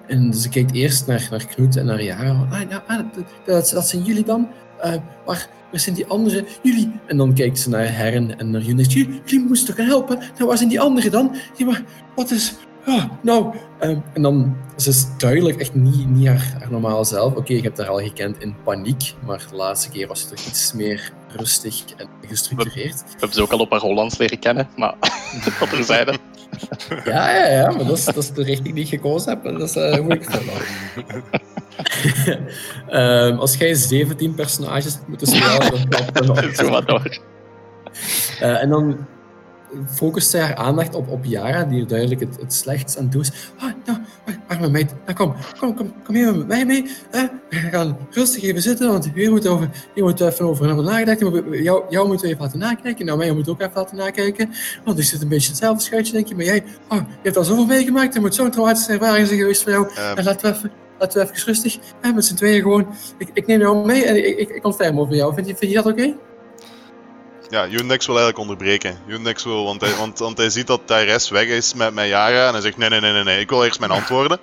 En 0.07 0.33
ze 0.33 0.49
kijkt 0.49 0.73
eerst 0.73 1.07
naar, 1.07 1.27
naar 1.31 1.45
Knut 1.45 1.75
en 1.75 1.85
naar 1.85 2.03
Jara. 2.03 2.47
Ah, 2.51 2.61
ah, 2.87 3.05
dat, 3.45 3.69
dat, 3.69 3.87
zijn 3.87 4.03
jullie 4.03 4.23
dan? 4.23 4.49
Eh, 4.79 4.91
waar, 5.25 5.49
waar 5.71 5.79
zijn 5.79 5.95
die 5.95 6.05
anderen? 6.05 6.45
Jullie? 6.61 6.99
En 7.05 7.17
dan 7.17 7.33
kijkt 7.33 7.59
ze 7.59 7.69
naar 7.69 7.95
Herren 7.95 8.39
en 8.39 8.49
naar 8.51 8.61
Younes. 8.61 8.93
Jullie, 8.93 9.21
jullie 9.25 9.47
moesten 9.47 9.67
toch 9.67 9.75
gaan 9.75 9.85
helpen? 9.85 10.17
Nou, 10.17 10.45
waar 10.47 10.57
zijn 10.57 10.69
die 10.69 10.79
anderen 10.79 11.11
dan? 11.11 11.35
Ja, 11.57 11.65
maar 11.65 11.83
wat 12.15 12.31
is... 12.31 12.53
Ah, 12.85 13.03
nou... 13.21 13.55
ehm, 13.79 13.97
en 14.13 14.21
dan... 14.21 14.57
Ze 14.77 14.89
is 14.89 15.05
duidelijk 15.17 15.59
echt 15.59 15.73
niet, 15.73 16.07
niet 16.07 16.27
haar, 16.27 16.55
haar 16.59 16.71
normale 16.71 17.03
zelf. 17.05 17.35
Oké, 17.35 17.53
ik 17.53 17.63
heb 17.63 17.77
haar 17.77 17.89
al 17.89 17.97
gekend 17.97 18.41
in 18.41 18.55
paniek. 18.63 19.13
Maar 19.25 19.45
de 19.49 19.55
laatste 19.55 19.89
keer 19.89 20.07
was 20.07 20.19
ze 20.19 20.27
toch 20.27 20.45
iets 20.45 20.73
meer 20.73 21.11
rustig 21.35 21.83
en 21.97 22.07
gestructureerd. 22.27 23.03
We 23.03 23.09
hebben 23.09 23.33
ze 23.33 23.41
ook 23.41 23.51
al 23.51 23.59
op 23.59 23.71
haar 23.71 23.79
Hollands 23.79 24.17
leren 24.17 24.39
kennen, 24.39 24.67
maar 24.77 24.95
dat 25.59 25.71
er 25.71 25.83
zeiden. 25.83 26.17
Ja, 27.05 27.29
ja, 27.29 27.49
ja, 27.49 27.71
maar 27.71 27.85
dat 27.85 27.97
is, 27.97 28.05
dat 28.05 28.17
is 28.17 28.31
de 28.31 28.43
richting 28.43 28.75
die 28.75 28.83
ik 28.83 28.89
gekozen 28.89 29.29
heb. 29.29 29.45
En 29.45 29.57
dat 29.57 29.69
is 29.69 29.75
uh, 29.75 29.95
hoe 29.95 30.13
ik 30.13 30.27
het 30.27 30.41
um, 32.91 33.39
Als 33.39 33.55
jij 33.55 33.73
17 33.73 34.35
personages 34.35 34.93
hebt 34.93 35.07
moeten 35.07 35.27
spelen, 35.27 35.89
dan 36.13 36.37
Zo 36.55 36.69
maar 36.69 36.85
door. 36.85 37.19
Uh, 38.41 38.61
en 38.61 38.69
dan 38.69 38.97
focust 39.93 40.29
zij 40.29 40.41
haar 40.41 40.55
aandacht 40.55 40.95
op, 40.95 41.09
op 41.09 41.25
Yara, 41.25 41.63
die 41.63 41.81
er 41.81 41.87
duidelijk 41.87 42.19
het, 42.19 42.37
het 42.39 42.53
slechtst 42.53 42.97
aan 42.97 43.09
toe 43.09 43.21
is. 43.21 43.31
Ah, 43.57 43.71
nou, 43.85 43.97
arme 44.47 44.69
meid, 44.69 44.93
nou, 45.05 45.17
kom, 45.17 45.33
kom, 45.59 45.75
kom, 45.75 45.93
kom 46.03 46.15
hier 46.15 46.35
met 46.35 46.47
mij 46.47 46.65
mee. 46.65 46.85
Eh, 47.11 47.23
we 47.49 47.55
gaan 47.55 47.97
rustig 48.09 48.43
even 48.43 48.61
zitten, 48.61 48.87
want 48.87 49.09
hier 49.13 49.31
moet, 49.31 49.47
over, 49.47 49.69
hier 49.95 50.03
moet 50.03 50.21
even 50.21 50.45
over 50.45 50.65
hebben 50.65 50.85
nagedacht. 50.85 51.19
Jou, 51.51 51.83
jou 51.89 52.07
moeten 52.07 52.25
we 52.25 52.33
even 52.33 52.45
laten 52.45 52.59
nakijken, 52.59 53.05
nou, 53.05 53.17
mij 53.17 53.31
moet 53.31 53.49
ook 53.49 53.61
even 53.61 53.71
laten 53.75 53.97
nakijken. 53.97 54.49
Want 54.85 54.99
ik 54.99 55.05
zit 55.05 55.21
een 55.21 55.27
beetje 55.27 55.49
hetzelfde 55.49 55.83
schuitje, 55.83 56.13
denk 56.13 56.27
je. 56.27 56.35
Maar 56.35 56.45
jij, 56.45 56.63
oh, 56.89 56.97
je 56.97 57.03
hebt 57.21 57.37
al 57.37 57.43
zoveel 57.43 57.65
meegemaakt, 57.65 58.15
er 58.15 58.21
moet 58.21 58.35
zo'n 58.35 58.51
traumatische 58.51 58.91
ervaring 58.91 59.27
zijn 59.27 59.39
geweest 59.39 59.63
voor 59.63 59.71
jou. 59.71 59.85
Um, 59.85 60.17
en 60.17 60.23
laten 60.23 60.51
we 60.51 60.55
even... 60.57 60.71
Laten 60.99 61.21
we 61.21 61.31
even 61.31 61.45
rustig, 61.45 61.77
eh, 62.01 62.13
met 62.13 62.25
z'n 62.25 62.35
tweeën 62.35 62.61
gewoon. 62.61 62.87
Ik, 63.17 63.29
ik 63.33 63.47
neem 63.47 63.59
jou 63.59 63.85
mee 63.85 64.05
en 64.05 64.15
ik, 64.15 64.37
ik, 64.37 64.49
ik 64.49 64.65
ontferm 64.65 64.99
over 64.99 65.15
jou. 65.15 65.33
Vind 65.33 65.47
je, 65.47 65.55
vind 65.55 65.71
je 65.71 65.77
dat 65.77 65.85
oké? 65.85 66.01
Okay? 66.01 66.15
Ja, 67.53 67.65
Undex 67.65 68.05
wil 68.05 68.15
eigenlijk 68.17 68.37
onderbreken. 68.37 68.97
Undex 69.07 69.43
wil, 69.43 69.63
want 69.63 69.81
hij, 69.81 69.95
want, 69.95 70.19
want 70.19 70.37
hij 70.37 70.49
ziet 70.49 70.67
dat 70.67 70.81
Tyrese 70.85 71.33
weg 71.33 71.45
is 71.45 71.73
met, 71.73 71.93
met 71.93 72.07
Yara 72.07 72.47
en 72.47 72.53
hij 72.53 72.61
zegt 72.61 72.77
nee, 72.77 72.89
nee, 72.89 72.99
nee, 72.99 73.11
nee, 73.11 73.23
nee, 73.23 73.39
ik 73.39 73.49
wil 73.49 73.63
eerst 73.63 73.79
mijn 73.79 73.91
antwoorden. 73.91 74.39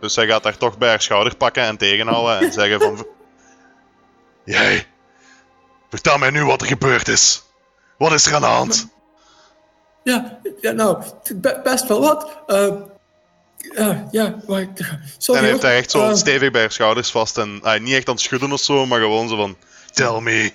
Dus 0.00 0.16
hij 0.16 0.26
gaat 0.26 0.44
haar 0.44 0.56
toch 0.56 0.78
bij 0.78 0.88
haar 0.88 1.02
schouder 1.02 1.36
pakken 1.36 1.62
en 1.62 1.76
tegenhouden 1.76 2.38
en 2.40 2.52
zeggen 2.52 2.80
van... 2.80 3.06
Jij, 4.44 4.86
vertel 5.90 6.18
mij 6.18 6.30
nu 6.30 6.44
wat 6.44 6.60
er 6.60 6.66
gebeurd 6.66 7.08
is. 7.08 7.42
Wat 7.98 8.12
is 8.12 8.26
er 8.26 8.34
aan 8.34 8.40
de 8.40 8.46
hand? 8.46 8.88
ja, 10.02 10.38
ja 10.60 10.70
nou, 10.70 11.02
be- 11.34 11.60
best 11.64 11.88
wel 11.88 12.00
wat. 12.00 12.38
Eh, 12.46 12.72
ja, 13.74 14.08
ja, 14.10 14.36
maar, 14.46 14.66
sorry 15.18 15.38
en 15.38 15.44
hij 15.44 15.48
heeft 15.50 15.60
daar 15.62 15.74
echt 15.74 15.90
zo 15.90 16.08
Eh, 16.08 16.14
stevig 16.14 16.50
bij 16.50 16.60
haar 16.60 16.72
schouders 16.72 17.10
vast. 17.10 17.38
En 17.38 17.58
ah, 17.62 17.80
niet 17.80 17.94
echt 17.94 18.08
aan 18.08 18.14
het 18.14 18.22
schudden 18.22 18.52
of 18.52 18.60
zo, 18.60 18.86
maar 18.86 19.00
gewoon 19.00 19.28
zo 19.28 19.36
van... 19.36 19.56
Tell 19.92 20.20
me. 20.20 20.52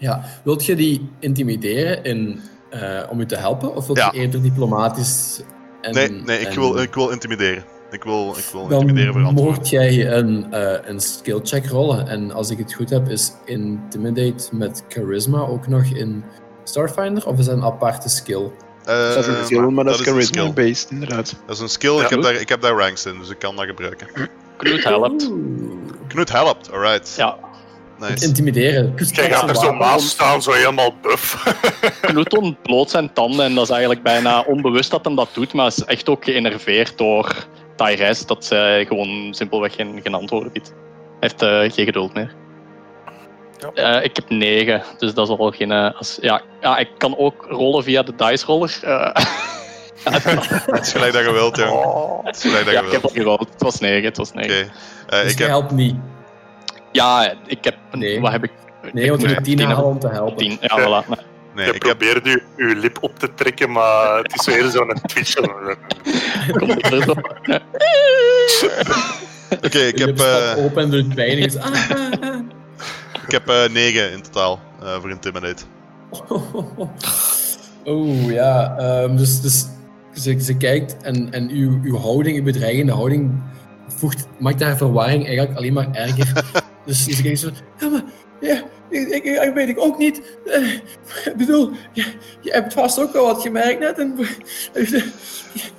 Ja, 0.00 0.24
wilt 0.44 0.64
je 0.66 0.76
die 0.76 1.08
intimideren 1.18 2.04
in, 2.04 2.40
eh, 2.70 3.00
om 3.10 3.20
u 3.20 3.26
te 3.26 3.36
helpen? 3.36 3.74
Of 3.76 3.86
wilt 3.86 3.98
Ja. 3.98 4.10
je 4.12 4.18
eerder 4.18 4.42
diplomatisch... 4.42 5.40
En, 5.80 5.94
Nee, 5.94 6.10
nee 6.10 6.40
ik, 6.40 6.46
en- 6.46 6.54
wil, 6.54 6.78
ik 6.78 6.94
wil 6.94 7.08
intimideren. 7.10 7.64
Ik 7.90 8.04
wil, 8.04 8.34
ik 8.38 8.44
wil 8.52 8.68
Dan 8.68 8.80
intimideren 8.80 9.12
verantwoorden. 9.12 9.54
mocht 9.54 9.68
jij 9.68 10.12
een, 10.12 10.52
eh 10.52 10.88
een 10.88 11.00
skill 11.00 11.40
check 11.42 11.66
rollen. 11.66 12.08
En 12.08 12.30
als 12.32 12.50
ik 12.50 12.58
het 12.58 12.72
goed 12.74 12.90
heb, 12.90 13.08
is 13.08 13.32
Intimidate 13.44 14.48
met 14.56 14.84
Charisma 14.88 15.38
ook 15.40 15.68
nog 15.68 15.84
in 15.84 16.24
Starfinder? 16.64 17.26
Of 17.26 17.38
is 17.38 17.44
dat 17.44 17.56
een 17.56 17.62
aparte 17.64 18.08
skill? 18.08 18.50
Eh, 18.84 19.14
dat 19.14 19.16
is 19.16 19.26
een 19.26 19.44
skill, 19.44 19.60
maar 19.60 19.84
dat 19.84 19.94
is 20.00 20.06
charisma-based, 20.06 20.90
inderdaad. 20.90 21.36
Dat 21.46 21.56
is 21.56 21.62
een 21.62 21.68
skill, 21.68 22.00
ik, 22.00 22.08
heb 22.08 22.22
daar, 22.22 22.34
ik 22.34 22.48
heb 22.48 22.60
daar 22.60 22.72
ranks 22.78 23.06
in, 23.06 23.18
dus 23.18 23.30
ik 23.30 23.38
kan 23.38 23.56
dat 23.56 23.64
gebruiken. 23.66 24.06
Knut 24.56 24.84
helpt. 24.84 25.30
Knut 26.06 26.32
helpt, 26.32 26.72
alright. 26.72 27.14
Ja, 27.16 27.36
Nice. 28.00 28.26
Intimideren. 28.26 28.94
Jij 29.12 29.30
gaat 29.32 29.48
er 29.48 29.56
zo 29.56 29.74
naast 29.74 30.08
staan, 30.08 30.42
zo 30.42 30.52
helemaal 30.52 30.94
buff. 31.02 31.42
Knut 32.00 32.36
ontbloot 32.36 32.90
zijn 32.90 33.12
tanden 33.12 33.44
en 33.44 33.54
dat 33.54 33.64
is 33.64 33.70
eigenlijk 33.70 34.02
bijna 34.02 34.40
onbewust 34.40 34.90
dat 34.90 35.04
hem 35.04 35.14
dat 35.14 35.28
doet, 35.32 35.52
maar 35.52 35.66
is 35.66 35.84
echt 35.84 36.08
ook 36.08 36.24
geënerveerd 36.24 36.98
door 36.98 37.34
Tyrese 37.76 38.26
dat 38.26 38.44
zij 38.44 38.86
gewoon 38.86 39.34
simpelweg 39.34 39.74
geen, 39.74 40.00
geen 40.02 40.14
antwoorden 40.14 40.52
biedt. 40.52 40.68
Hij 41.20 41.28
heeft 41.30 41.42
eh, 41.42 41.74
geen 41.74 41.84
geduld 41.84 42.14
meer. 42.14 42.34
Ja. 43.74 43.96
Eh, 43.98 44.04
ik 44.04 44.16
heb 44.16 44.28
9, 44.30 44.82
dus 44.98 45.14
dat 45.14 45.28
is 45.30 45.36
al 45.38 45.50
geen. 45.50 45.72
eh, 45.72 45.98
als, 45.98 46.18
ja, 46.20 46.42
ja, 46.60 46.78
ik 46.78 46.88
kan 46.98 47.18
ook 47.18 47.46
rollen 47.48 47.84
via 47.84 48.02
de 48.02 48.14
dice 48.16 48.46
roller. 48.46 48.78
eh. 48.82 49.14
Het 50.04 50.86
is 50.86 50.92
gelijk 50.92 51.12
dat 51.12 51.24
je 51.24 51.32
wilt, 51.32 51.56
jong. 51.56 51.70
Oh. 51.70 52.24
Het 52.24 52.36
is 52.36 52.42
gelijk 52.42 52.64
dat 52.64 52.74
ja, 52.74 52.80
ik 52.80 52.92
heb 52.92 53.02
al 53.04 53.10
gerold. 53.10 53.40
Het 53.52 53.62
was 53.62 53.78
9, 53.78 54.04
het 54.04 54.16
was 54.16 54.32
9. 54.32 54.50
Oké. 54.56 54.70
Eh, 55.16 55.22
Dus 55.22 55.32
ik 55.32 55.38
heb... 55.38 55.48
helpt 55.48 55.70
niet. 55.70 55.96
Ja, 56.92 57.34
ik 57.46 57.64
heb. 57.64 57.76
Nee. 57.92 58.20
Wat 58.20 58.32
heb 58.32 58.44
ik? 58.44 58.52
Nee, 58.92 59.04
ik 59.04 59.10
want 59.10 59.22
je 59.22 59.26
moet 59.26 59.36
moet 59.36 59.44
10 59.44 59.58
hebben. 59.58 59.76
halen 59.76 59.90
om 59.90 59.98
te 59.98 60.08
helpen. 60.08 60.36
10, 60.36 60.58
ja, 60.60 60.78
voilà. 60.78 61.08
Nee. 61.08 61.16
Nee, 61.54 61.66
je 61.66 61.86
heb... 61.88 62.02
je 62.56 62.76
lip 62.76 62.98
op 63.00 63.18
te 63.18 63.34
trekken, 63.34 63.72
maar 63.72 64.18
het 64.18 64.34
is 64.34 64.46
weer 64.46 64.70
zo'n 64.70 65.00
twitch. 65.06 65.34
Oké, 69.64 69.78
ik 69.78 69.98
heb, 69.98 70.08
eh, 70.08 70.24
staat 70.24 70.58
open 70.58 70.82
en 70.82 70.90
doet 70.90 71.14
pijn. 71.14 71.50
zegt, 71.50 71.58
ah, 71.58 71.90
ah, 71.90 72.10
ah. 72.20 72.40
ik 73.26 73.30
heb 73.30 73.48
eh, 73.48 73.68
9 73.68 74.12
in 74.12 74.22
totaal 74.22 74.60
eh, 74.82 75.00
voor 75.00 75.10
Intimidate. 75.10 75.62
Oeh, 77.86 78.32
ja. 78.32 78.76
ehm, 78.78 79.16
dus 79.16 79.40
dus 79.40 79.66
ze, 80.14 80.40
ze 80.40 80.56
kijkt 80.56 80.96
en, 81.02 81.32
en 81.32 81.50
uw, 81.50 81.80
uw 81.82 81.96
houding, 81.96 82.36
uw 82.36 82.42
bedreigende 82.42 82.92
houding, 82.92 83.42
voegt, 83.88 84.26
maakt 84.38 84.62
haar 84.62 84.76
verwarring 84.76 85.26
eigenlijk 85.26 85.56
alleen 85.56 85.72
maar 85.72 85.88
erger. 85.92 86.44
Dus 86.90 87.04
ze 87.16 87.22
kijkt 87.22 87.38
zo, 87.38 87.50
ja, 87.78 87.88
maar, 87.88 88.02
ja, 88.40 88.62
ik, 88.90 89.08
ik, 89.08 89.24
ik 89.24 89.54
weet 89.54 89.68
ik 89.68 89.78
ook 89.80 89.98
niet. 89.98 90.20
Eh, 90.46 90.72
ik 91.24 91.34
bedoel, 91.36 91.70
je, 91.92 92.04
je 92.40 92.50
hebt 92.52 92.72
vast 92.72 93.00
ook 93.00 93.12
wel 93.12 93.24
wat 93.24 93.42
gemerkt 93.42 93.80
net. 93.80 93.98
En, 93.98 94.18
ik 94.72 95.12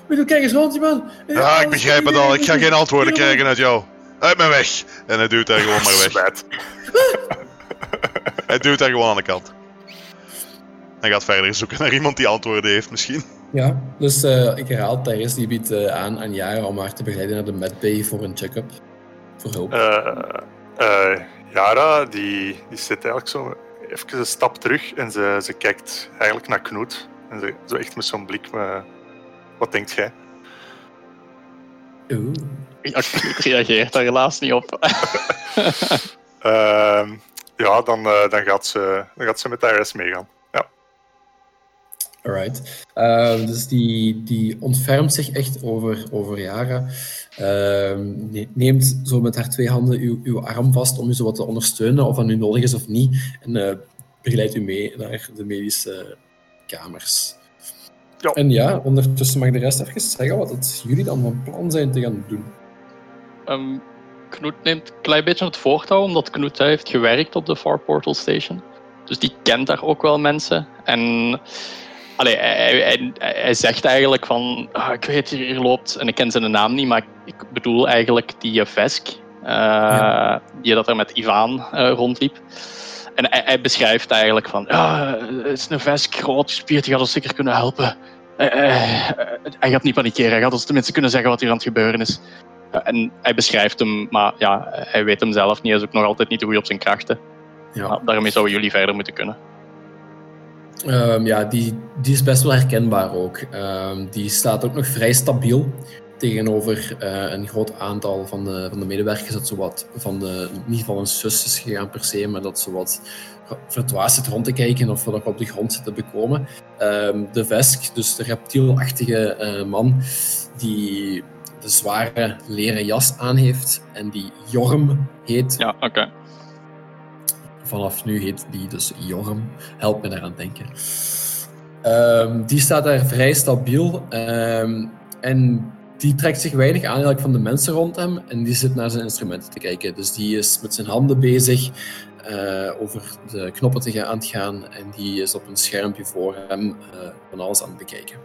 bedoel, 0.07 0.25
kijk 0.25 0.43
eens 0.43 0.53
rond, 0.53 0.73
je 0.73 0.79
man. 0.79 1.03
Eh, 1.27 1.35
Ja, 1.35 1.61
ik 1.61 1.69
begrijp 1.69 1.97
het 1.97 2.07
iedereen 2.07 2.27
al. 2.29 2.33
Ik 2.35 2.43
ga 2.45 2.57
geen 2.57 2.73
antwoorden 2.73 3.13
iedereen- 3.13 3.29
krijgen 3.35 3.47
uit 3.49 3.57
jou. 3.57 3.83
Uit 4.19 4.37
mijn 4.37 4.49
weg. 4.49 4.83
En 5.07 5.17
hij 5.17 5.27
duwt 5.27 5.47
haar 5.47 5.59
gewoon 5.59 5.81
maar 5.83 6.09
weg. 6.13 6.43
Hij 8.47 8.57
duwt 8.57 8.79
haar 8.79 8.89
gewoon 8.89 9.09
aan 9.09 9.15
de 9.15 9.21
kant. 9.21 9.53
Hij 10.99 11.09
gaat 11.09 11.23
verder 11.23 11.55
zoeken 11.55 11.77
naar 11.79 11.93
iemand 11.93 12.17
die 12.17 12.27
antwoorden 12.27 12.71
heeft, 12.71 12.91
misschien. 12.91 13.23
Ja, 13.53 13.81
dus 13.99 14.23
eh, 14.23 14.51
ik 14.57 14.67
herhaal, 14.67 15.01
Thijs 15.01 15.33
die 15.33 15.47
biedt 15.47 15.71
eh, 15.71 15.85
aan 15.85 16.19
aan 16.19 16.33
Jara 16.33 16.63
om 16.65 16.79
haar 16.79 16.93
te 16.93 17.03
begeleiden 17.03 17.35
naar 17.35 17.45
de 17.45 17.51
medbay 17.53 18.03
voor 18.03 18.23
een 18.23 18.37
check-up. 18.37 18.71
Voor 19.37 19.51
hulp. 19.51 19.73
Eh, 20.77 21.11
eh, 21.11 21.21
Yara, 21.53 22.05
die, 22.05 22.63
die 22.69 22.77
zit 22.77 23.03
eigenlijk 23.03 23.27
zo 23.27 23.57
even 23.89 24.19
een 24.19 24.25
stap 24.25 24.57
terug 24.57 24.93
en 24.93 25.11
ze, 25.11 25.39
ze 25.43 25.53
kijkt 25.53 26.09
eigenlijk 26.17 26.47
naar 26.47 26.61
Knoet. 26.61 27.09
En 27.29 27.39
ze, 27.39 27.53
zo 27.65 27.75
echt 27.75 27.95
met 27.95 28.05
zo'n 28.05 28.25
blik, 28.25 28.51
maar, 28.51 28.83
wat 29.57 29.71
denkt 29.71 29.91
jij? 29.91 30.13
Oeh. 32.09 32.33
Ja, 32.81 33.01
Knut 33.01 33.37
reageert 33.37 33.93
daar 33.93 34.03
helaas 34.03 34.39
niet 34.39 34.53
op. 34.53 34.77
Ehm, 36.41 37.13
ja, 37.55 37.81
dan, 37.81 38.05
eh, 38.05 38.29
dan, 38.29 38.43
gaat 38.43 38.65
ze, 38.65 39.05
dan 39.15 39.25
gaat 39.25 39.39
ze 39.39 39.49
met 39.49 39.63
Iris 39.63 39.93
meegaan. 39.93 40.27
Alright. 42.23 42.85
Ehm, 42.93 43.45
dus 43.45 43.67
die, 43.67 44.23
die 44.23 44.57
ontfermt 44.59 45.13
zich 45.13 45.29
echt 45.29 45.63
over, 45.63 46.03
over 46.11 46.39
Yara. 46.39 46.85
Ehm, 47.37 48.31
ne- 48.31 48.47
neemt 48.53 48.99
zo 49.03 49.21
met 49.21 49.35
haar 49.35 49.49
twee 49.49 49.69
handen 49.69 49.99
uw, 49.99 50.19
uw 50.23 50.41
arm 50.41 50.73
vast 50.73 50.97
om 50.99 51.09
u 51.09 51.13
zo 51.13 51.23
wat 51.23 51.35
te 51.35 51.45
ondersteunen, 51.45 52.05
of 52.05 52.15
dat 52.15 52.25
nu 52.25 52.35
nodig 52.35 52.63
is 52.63 52.73
of 52.73 52.87
niet. 52.87 53.37
En 53.41 53.55
eh, 53.55 53.75
begeleidt 54.21 54.55
u 54.55 54.61
mee 54.61 54.93
naar 54.97 55.29
de 55.35 55.45
medische 55.45 56.17
kamers. 56.67 57.35
Ja. 58.17 58.31
En 58.31 58.49
ja, 58.49 58.81
ondertussen 58.83 59.39
mag 59.39 59.51
de 59.51 59.59
rest 59.59 59.79
even 59.79 60.01
zeggen 60.01 60.37
wat 60.37 60.49
het 60.49 60.83
jullie 60.87 61.03
dan 61.03 61.21
van 61.21 61.41
plan 61.43 61.71
zijn 61.71 61.91
te 61.91 62.01
gaan 62.01 62.25
doen. 62.27 62.43
Ehm 63.45 63.77
Knut 64.31 64.63
neemt 64.63 64.89
een 64.89 65.01
klein 65.01 65.23
beetje 65.23 65.45
het 65.45 65.57
voortouw, 65.57 66.01
omdat 66.01 66.29
Knut 66.29 66.57
hij 66.57 66.67
heeft 66.67 66.89
gewerkt 66.89 67.35
op 67.35 67.45
de 67.45 67.55
Far 67.55 67.79
Portal 67.79 68.13
Station. 68.13 68.61
Dus 69.05 69.19
die 69.19 69.33
kent 69.43 69.67
daar 69.67 69.83
ook 69.83 70.01
wel 70.01 70.19
mensen. 70.19 70.67
En 70.83 71.39
allee, 72.21 72.37
hij, 72.37 72.81
hij, 72.81 73.11
hij 73.19 73.53
zegt 73.53 73.85
eigenlijk 73.85 74.25
van, 74.25 74.69
ah, 74.71 74.93
ik 74.93 75.05
weet 75.05 75.29
hier, 75.29 75.45
hier 75.45 75.59
loopt, 75.59 75.95
en 75.95 76.07
ik 76.07 76.15
ken 76.15 76.31
zijn 76.31 76.51
naam 76.51 76.73
niet, 76.73 76.87
maar 76.87 77.03
ik 77.25 77.35
bedoel 77.53 77.87
eigenlijk 77.87 78.31
die 78.39 78.59
eh, 78.59 78.65
Vesk, 78.65 79.07
eh, 79.43 79.51
Ja. 79.51 80.41
die 80.61 80.73
dat 80.73 80.87
er 80.87 80.95
met 80.95 81.11
Ivan 81.11 81.65
eh, 81.71 81.91
rondliep. 81.91 82.37
En 83.15 83.27
hij, 83.29 83.41
hij 83.45 83.61
beschrijft 83.61 84.11
eigenlijk 84.11 84.49
van, 84.49 84.65
ja, 84.69 85.17
het 85.43 85.45
is 85.57 85.69
een 85.69 85.79
Vesk, 85.79 86.15
groot 86.15 86.49
gespierd, 86.51 86.83
die 86.83 86.91
gaat 86.91 87.01
ons 87.01 87.11
zeker 87.11 87.33
kunnen 87.33 87.53
helpen. 87.53 87.95
Eh, 88.37 88.47
eh, 88.47 89.09
hij 89.59 89.69
gaat 89.71 89.83
niet 89.83 89.93
panikeren, 89.93 90.31
hij 90.31 90.41
gaat 90.41 90.53
ons 90.53 90.65
tenminste 90.65 90.91
kunnen 90.91 91.11
zeggen 91.11 91.29
wat 91.29 91.39
hier 91.39 91.49
aan 91.49 91.55
het 91.55 91.63
gebeuren 91.65 92.01
is. 92.01 92.21
En 92.83 93.11
hij 93.21 93.33
beschrijft 93.33 93.79
hem, 93.79 94.07
maar 94.09 94.33
ja, 94.37 94.67
hij 94.71 95.03
weet 95.05 95.19
hem 95.19 95.31
zelf 95.31 95.61
niet. 95.61 95.71
Hij 95.71 95.81
is 95.81 95.87
ook 95.87 95.93
nog 95.93 96.03
altijd 96.03 96.29
niet 96.29 96.43
goed 96.43 96.57
op 96.57 96.65
zijn 96.65 96.79
krachten. 96.79 97.19
Ja. 97.73 97.87
Maar 97.87 97.99
daarmee 98.05 98.31
zouden 98.31 98.53
jullie 98.53 98.71
verder 98.71 98.95
moeten 98.95 99.13
kunnen. 99.13 99.37
Ehm, 100.85 101.25
ja, 101.25 101.43
die, 101.43 101.73
die 102.01 102.13
is 102.13 102.23
best 102.23 102.43
wel 102.43 102.53
herkenbaar 102.53 103.13
ook. 103.13 103.37
Ehm, 103.37 104.05
die 104.09 104.29
staat 104.29 104.65
ook 104.65 104.73
nog 104.73 104.87
vrij 104.87 105.13
stabiel 105.13 105.73
tegenover 106.17 106.95
eh, 106.99 107.31
een 107.31 107.47
groot 107.47 107.79
aantal 107.79 108.27
van 108.27 108.45
de, 108.45 108.67
van 108.69 108.79
de 108.79 108.85
medewerkers 108.85 109.33
dat 109.33 109.47
zowat 109.47 109.87
van 109.95 110.19
de, 110.19 110.49
niet 110.65 110.83
van 110.83 110.97
een 110.97 111.03
is 111.23 111.61
gegaan 111.63 111.89
per 111.89 112.03
se, 112.03 112.27
maar 112.27 112.41
dat 112.41 112.59
ze 112.59 112.71
wat 112.71 113.01
verdwaasd 113.67 114.15
zit 114.15 114.27
rond 114.27 114.45
te 114.45 114.51
kijken 114.51 114.89
of 114.89 115.05
wat 115.05 115.23
op 115.23 115.37
de 115.37 115.45
grond 115.45 115.73
zit 115.73 115.83
te 115.83 115.91
bekomen. 115.91 116.47
Ehm, 116.77 117.23
de 117.31 117.45
Vesk, 117.45 117.95
dus 117.95 118.15
de 118.15 118.23
reptielachtige 118.23 119.35
eh, 119.35 119.65
man, 119.65 120.01
die 120.57 121.23
de 121.61 121.69
zware 121.69 122.35
leren 122.47 122.85
jas 122.85 123.17
aan 123.17 123.35
heeft 123.35 123.81
en 123.93 124.09
die 124.09 124.31
Jorm 124.49 125.07
heet. 125.25 125.55
Ja, 125.57 125.75
oké. 125.79 126.11
Vanaf 127.71 128.05
nu 128.05 128.21
heet 128.21 128.45
die 128.51 128.67
dus 128.67 128.91
Jorm. 128.97 129.49
Help 129.77 130.01
me 130.01 130.09
daaraan 130.09 130.33
denken. 130.37 130.65
Ehm, 131.81 132.45
die 132.45 132.59
staat 132.59 132.83
daar 132.83 133.05
vrij 133.05 133.33
stabiel. 133.33 134.05
ehm, 134.09 134.85
en 135.21 135.71
die 135.97 136.15
trekt 136.15 136.41
zich 136.41 136.51
weinig 136.53 136.83
aan 136.83 136.89
eigenlijk 136.91 137.19
van 137.19 137.31
de 137.31 137.39
mensen 137.39 137.73
rond 137.73 137.95
hem. 137.95 138.17
En 138.27 138.43
die 138.43 138.53
zit 138.53 138.75
naar 138.75 138.89
zijn 138.89 139.03
instrumenten 139.03 139.49
te 139.49 139.59
kijken. 139.59 139.95
Dus 139.95 140.13
die 140.13 140.37
is 140.37 140.59
met 140.61 140.73
zijn 140.73 140.87
handen 140.87 141.19
bezig 141.19 141.69
eh, 142.23 142.71
over 142.81 143.01
de 143.31 143.51
knoppen 143.51 143.81
te 143.81 143.91
gaan, 143.91 144.05
aan 144.05 144.17
het 144.17 144.25
gaan. 144.25 144.67
En 144.71 144.91
die 144.95 145.21
is 145.21 145.35
op 145.35 145.47
een 145.47 145.57
schermpje 145.57 146.05
voor 146.05 146.35
hem 146.47 146.75
eh, 146.91 147.09
van 147.29 147.39
alles 147.39 147.63
aan 147.63 147.69
het 147.69 147.77
bekijken. 147.77 148.17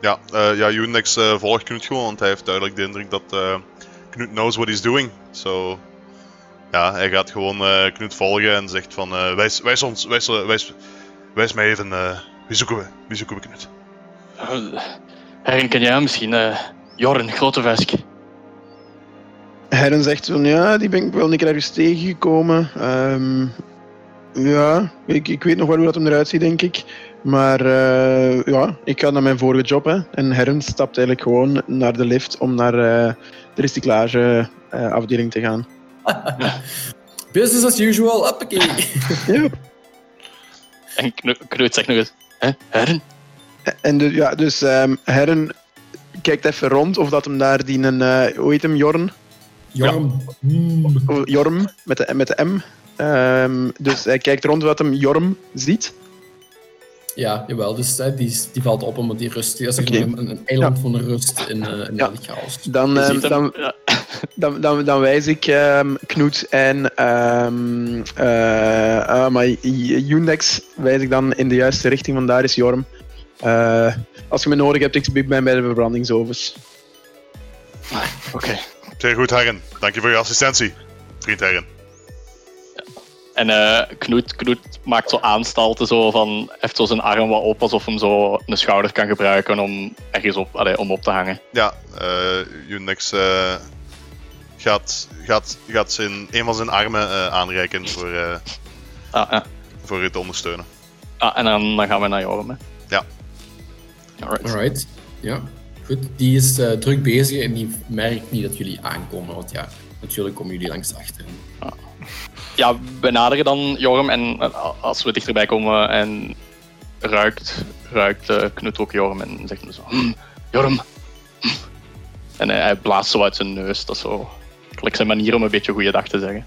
Ja, 0.00 0.18
eh 0.32 0.58
ja 0.58 0.70
Unix 0.70 1.18
volgt 1.38 1.62
Knut 1.62 1.84
gewoon, 1.84 2.04
want 2.04 2.18
hij 2.18 2.28
heeft 2.28 2.44
duidelijk 2.44 2.76
de 2.76 2.82
indruk 2.82 3.10
dat 3.10 3.36
Knut 4.10 4.30
knows 4.30 4.56
what 4.56 4.68
he's 4.68 4.82
doing. 4.82 5.10
So, 5.30 5.78
ja, 6.70 6.92
hij 6.92 7.10
gaat 7.10 7.30
gewoon 7.30 7.60
eh 7.60 7.92
Knut 7.92 8.14
volgen 8.14 8.54
en 8.54 8.68
zegt 8.68 8.94
van, 8.94 9.12
eh, 9.12 9.34
wijs, 9.34 9.60
wijs 9.60 9.82
ons, 9.82 10.04
wijs, 10.04 10.28
eh, 10.28 10.46
wijs, 10.46 10.72
wijs 11.34 11.52
mij 11.52 11.70
even, 11.70 11.92
eh, 11.92 12.18
wie 12.48 12.56
zoeken 12.56 12.76
we? 12.76 12.84
Wie 13.08 13.16
zoeken 13.16 13.36
we 13.36 13.42
Knut? 13.42 13.68
Uh, 14.36 14.80
herinner 15.42 15.80
jij 15.80 15.92
hem 15.92 16.02
misschien? 16.02 16.34
eh 16.34 16.58
Jorn, 16.96 17.30
grote 17.30 17.62
Vesk. 17.62 17.90
Herren 19.68 20.02
zegt 20.02 20.26
van 20.26 20.44
ja, 20.44 20.78
die 20.78 20.88
ben 20.88 21.06
ik 21.06 21.12
wel 21.12 21.32
een 21.32 21.38
keer 21.38 21.46
ergens 21.46 21.70
tegengekomen. 21.70 22.70
Ehm, 22.76 23.46
ja, 24.32 24.92
ik, 25.06 25.28
ik 25.28 25.42
weet 25.42 25.56
nog 25.56 25.68
wel 25.68 25.76
hoe 25.76 25.84
dat 25.84 25.94
hem 25.94 26.06
eruit 26.06 26.28
ziet, 26.28 26.40
denk 26.40 26.62
ik. 26.62 26.84
Maar 27.22 27.60
eh, 27.60 28.42
ja, 28.42 28.76
ik 28.84 29.00
ga 29.00 29.10
naar 29.10 29.22
mijn 29.22 29.38
vorige 29.38 29.64
job. 29.64 29.84
Hè. 29.84 29.98
En 30.14 30.32
Herren 30.32 30.62
stapt 30.62 30.98
eigenlijk 30.98 31.28
gewoon 31.28 31.62
naar 31.66 31.92
de 31.92 32.04
lift 32.04 32.38
om 32.38 32.54
naar 32.54 32.74
eh, 32.74 33.14
de 33.54 33.60
recyclageafdeling 33.60 35.30
te 35.30 35.40
gaan. 35.40 35.66
Business 37.32 37.64
as 37.64 37.78
usual, 37.80 38.28
uppakee. 38.28 38.60
Ja, 39.26 39.48
En 40.96 41.14
Knut 41.48 41.74
zegt 41.74 41.88
nog 41.88 41.96
eens: 41.96 42.12
Hè, 42.38 42.50
Herren? 42.68 43.02
En 43.80 43.98
de, 43.98 44.12
ja, 44.12 44.34
dus 44.34 44.62
ehm 44.62 44.94
Herren 45.04 45.50
kijkt 46.22 46.44
even 46.44 46.68
rond 46.68 46.98
of 46.98 47.08
dat 47.08 47.24
hem 47.24 47.38
daar 47.38 47.64
die 47.64 47.82
een, 47.82 48.02
eh 48.02 48.36
hoe 48.36 48.52
heet 48.52 48.62
hem, 48.62 48.76
Jorn? 48.76 49.10
Jorm. 49.72 50.22
Mm. 50.40 51.00
Jorm, 51.24 51.68
met 51.84 51.96
de, 51.96 52.14
met 52.14 52.26
de 52.26 52.44
M. 52.44 52.60
Ehm, 52.96 53.70
dus 53.78 54.04
hij 54.04 54.18
kijkt 54.18 54.44
rond 54.44 54.62
wat 54.62 54.78
hem 54.78 54.92
Jorm 54.92 55.36
ziet. 55.54 55.92
Ja, 57.16 57.44
jawel. 57.46 57.74
Dus 57.74 57.96
hè, 57.98 58.14
die, 58.14 58.38
die 58.52 58.62
valt 58.62 58.82
op 58.82 58.98
omdat 58.98 59.18
die 59.18 59.28
rust. 59.30 59.58
Dat 59.58 59.78
is 59.78 59.78
Oké. 59.78 59.96
een, 59.96 60.30
een 60.30 60.40
eiland 60.44 60.78
van 60.78 60.96
rust 60.96 61.44
in, 61.48 61.64
eh 61.64 61.88
in 61.88 61.96
Ja. 61.96 62.08
de 62.08 62.16
chaos. 62.22 62.58
Dan, 62.62 62.98
ehm, 62.98 63.20
dan, 63.20 63.52
ja. 63.56 63.74
dan, 64.34 64.60
dan, 64.60 64.84
dan 64.84 65.00
wijs 65.00 65.26
ik 65.26 65.46
ehm, 65.46 65.94
Knoet 66.06 66.46
en 66.48 66.94
ehm 66.94 68.02
eh, 68.14 69.06
ah, 69.06 69.28
maar 69.30 69.46
Undex 70.08 70.60
wijs 70.76 71.02
ik 71.02 71.10
dan 71.10 71.32
in 71.34 71.48
de 71.48 71.54
juiste 71.54 71.88
richting, 71.88 72.16
want 72.16 72.28
daar 72.28 72.44
is 72.44 72.54
Jorm. 72.54 72.84
Eh, 73.40 73.94
als 74.28 74.42
je 74.42 74.48
me 74.48 74.54
nodig 74.54 74.82
hebt, 74.82 74.94
ik 74.94 75.28
ben 75.28 75.44
bij 75.44 75.54
de 75.54 75.62
verbrandingsovens. 75.62 76.56
Oké. 78.32 78.58
Zeer 78.98 79.14
goed, 79.14 79.30
Herren. 79.30 79.60
Dank 79.80 79.94
je 79.94 80.00
voor 80.00 80.10
je 80.10 80.16
assistentie, 80.16 80.72
vriend 81.18 81.40
Herren. 81.40 81.75
En 83.36 83.50
eh 83.50 83.96
Knoet, 83.98 84.36
Knoet 84.36 84.78
maakt 84.84 85.10
zo 85.10 85.18
aanstalten 85.20 85.86
zo 85.86 86.10
van, 86.10 86.50
heeft 86.58 86.76
zo 86.76 86.84
zijn 86.84 87.00
arm 87.00 87.28
wat 87.28 87.42
op, 87.42 87.62
alsof 87.62 87.84
hem 87.86 87.98
zo 87.98 88.38
een 88.46 88.56
schouder 88.56 88.92
kan 88.92 89.06
gebruiken 89.06 89.58
om 89.58 89.94
ergens 90.10 90.36
op, 90.36 90.56
allee, 90.56 90.78
om 90.78 90.90
op 90.90 91.02
te 91.02 91.10
hangen. 91.10 91.40
Ja, 91.52 91.74
eh 91.98 92.68
Unix 92.68 93.12
eh, 93.12 93.54
gaat, 94.56 95.08
gaat, 95.24 95.58
gaat 95.68 95.92
zijn, 95.92 96.26
een 96.30 96.44
van 96.44 96.54
zijn 96.54 96.68
armen 96.68 97.00
eh, 97.10 97.26
aanreiken 97.26 97.88
voor, 97.88 98.12
eh, 98.12 98.36
Ah, 99.10 99.30
ja. 99.30 99.44
voor 99.84 100.02
u 100.02 100.10
te 100.10 100.18
ondersteunen. 100.18 100.64
ah 101.18 101.38
en 101.38 101.44
dan, 101.44 101.76
dan 101.76 101.86
gaan 101.86 102.00
we 102.00 102.08
naar 102.08 102.20
Joram. 102.20 102.50
hè. 102.50 102.56
Ja. 102.88 103.04
Alright. 104.20 104.50
Alright. 104.54 104.86
Ja, 105.20 105.40
goed. 105.86 105.98
Die 106.16 106.36
is 106.36 106.58
eh, 106.58 106.70
druk 106.70 107.02
bezig 107.02 107.42
en 107.44 107.52
die 107.54 107.70
merkt 107.86 108.30
niet 108.30 108.42
dat 108.42 108.56
jullie 108.56 108.78
aankomen. 108.82 109.34
Want 109.34 109.50
ja, 109.50 109.68
natuurlijk 110.00 110.36
komen 110.36 110.52
jullie 110.52 110.68
langs 110.68 110.94
achter. 110.94 111.24
Ja, 112.56 112.76
we 113.00 113.10
naderen 113.10 113.44
dan 113.44 113.76
Jorm 113.78 114.10
en 114.10 114.36
eh, 114.38 114.70
als 114.80 115.02
we 115.02 115.12
dichterbij 115.12 115.46
komen 115.46 115.88
en 115.88 116.34
ruikt, 117.00 117.64
ruikt 117.92 118.28
eh, 118.28 118.44
Knut 118.54 118.78
ook 118.78 118.92
Jorm 118.92 119.20
en 119.20 119.40
zegt 119.44 119.60
hem 119.60 119.72
zo, 119.72 119.82
"Hm, 119.88 120.12
Jorm. 120.50 120.80
hm." 121.40 121.48
En 122.36 122.48
hij, 122.48 122.76
blaast 122.76 123.10
zo 123.10 123.22
uit 123.22 123.36
zijn 123.36 123.52
neus, 123.52 123.84
dat 123.84 123.96
is 123.96 124.02
zo 124.02 124.28
zijn 124.92 125.08
manier 125.08 125.34
om 125.34 125.42
een 125.42 125.50
beetje 125.50 125.72
goeiedag 125.72 126.08
te 126.08 126.18
zeggen. 126.18 126.46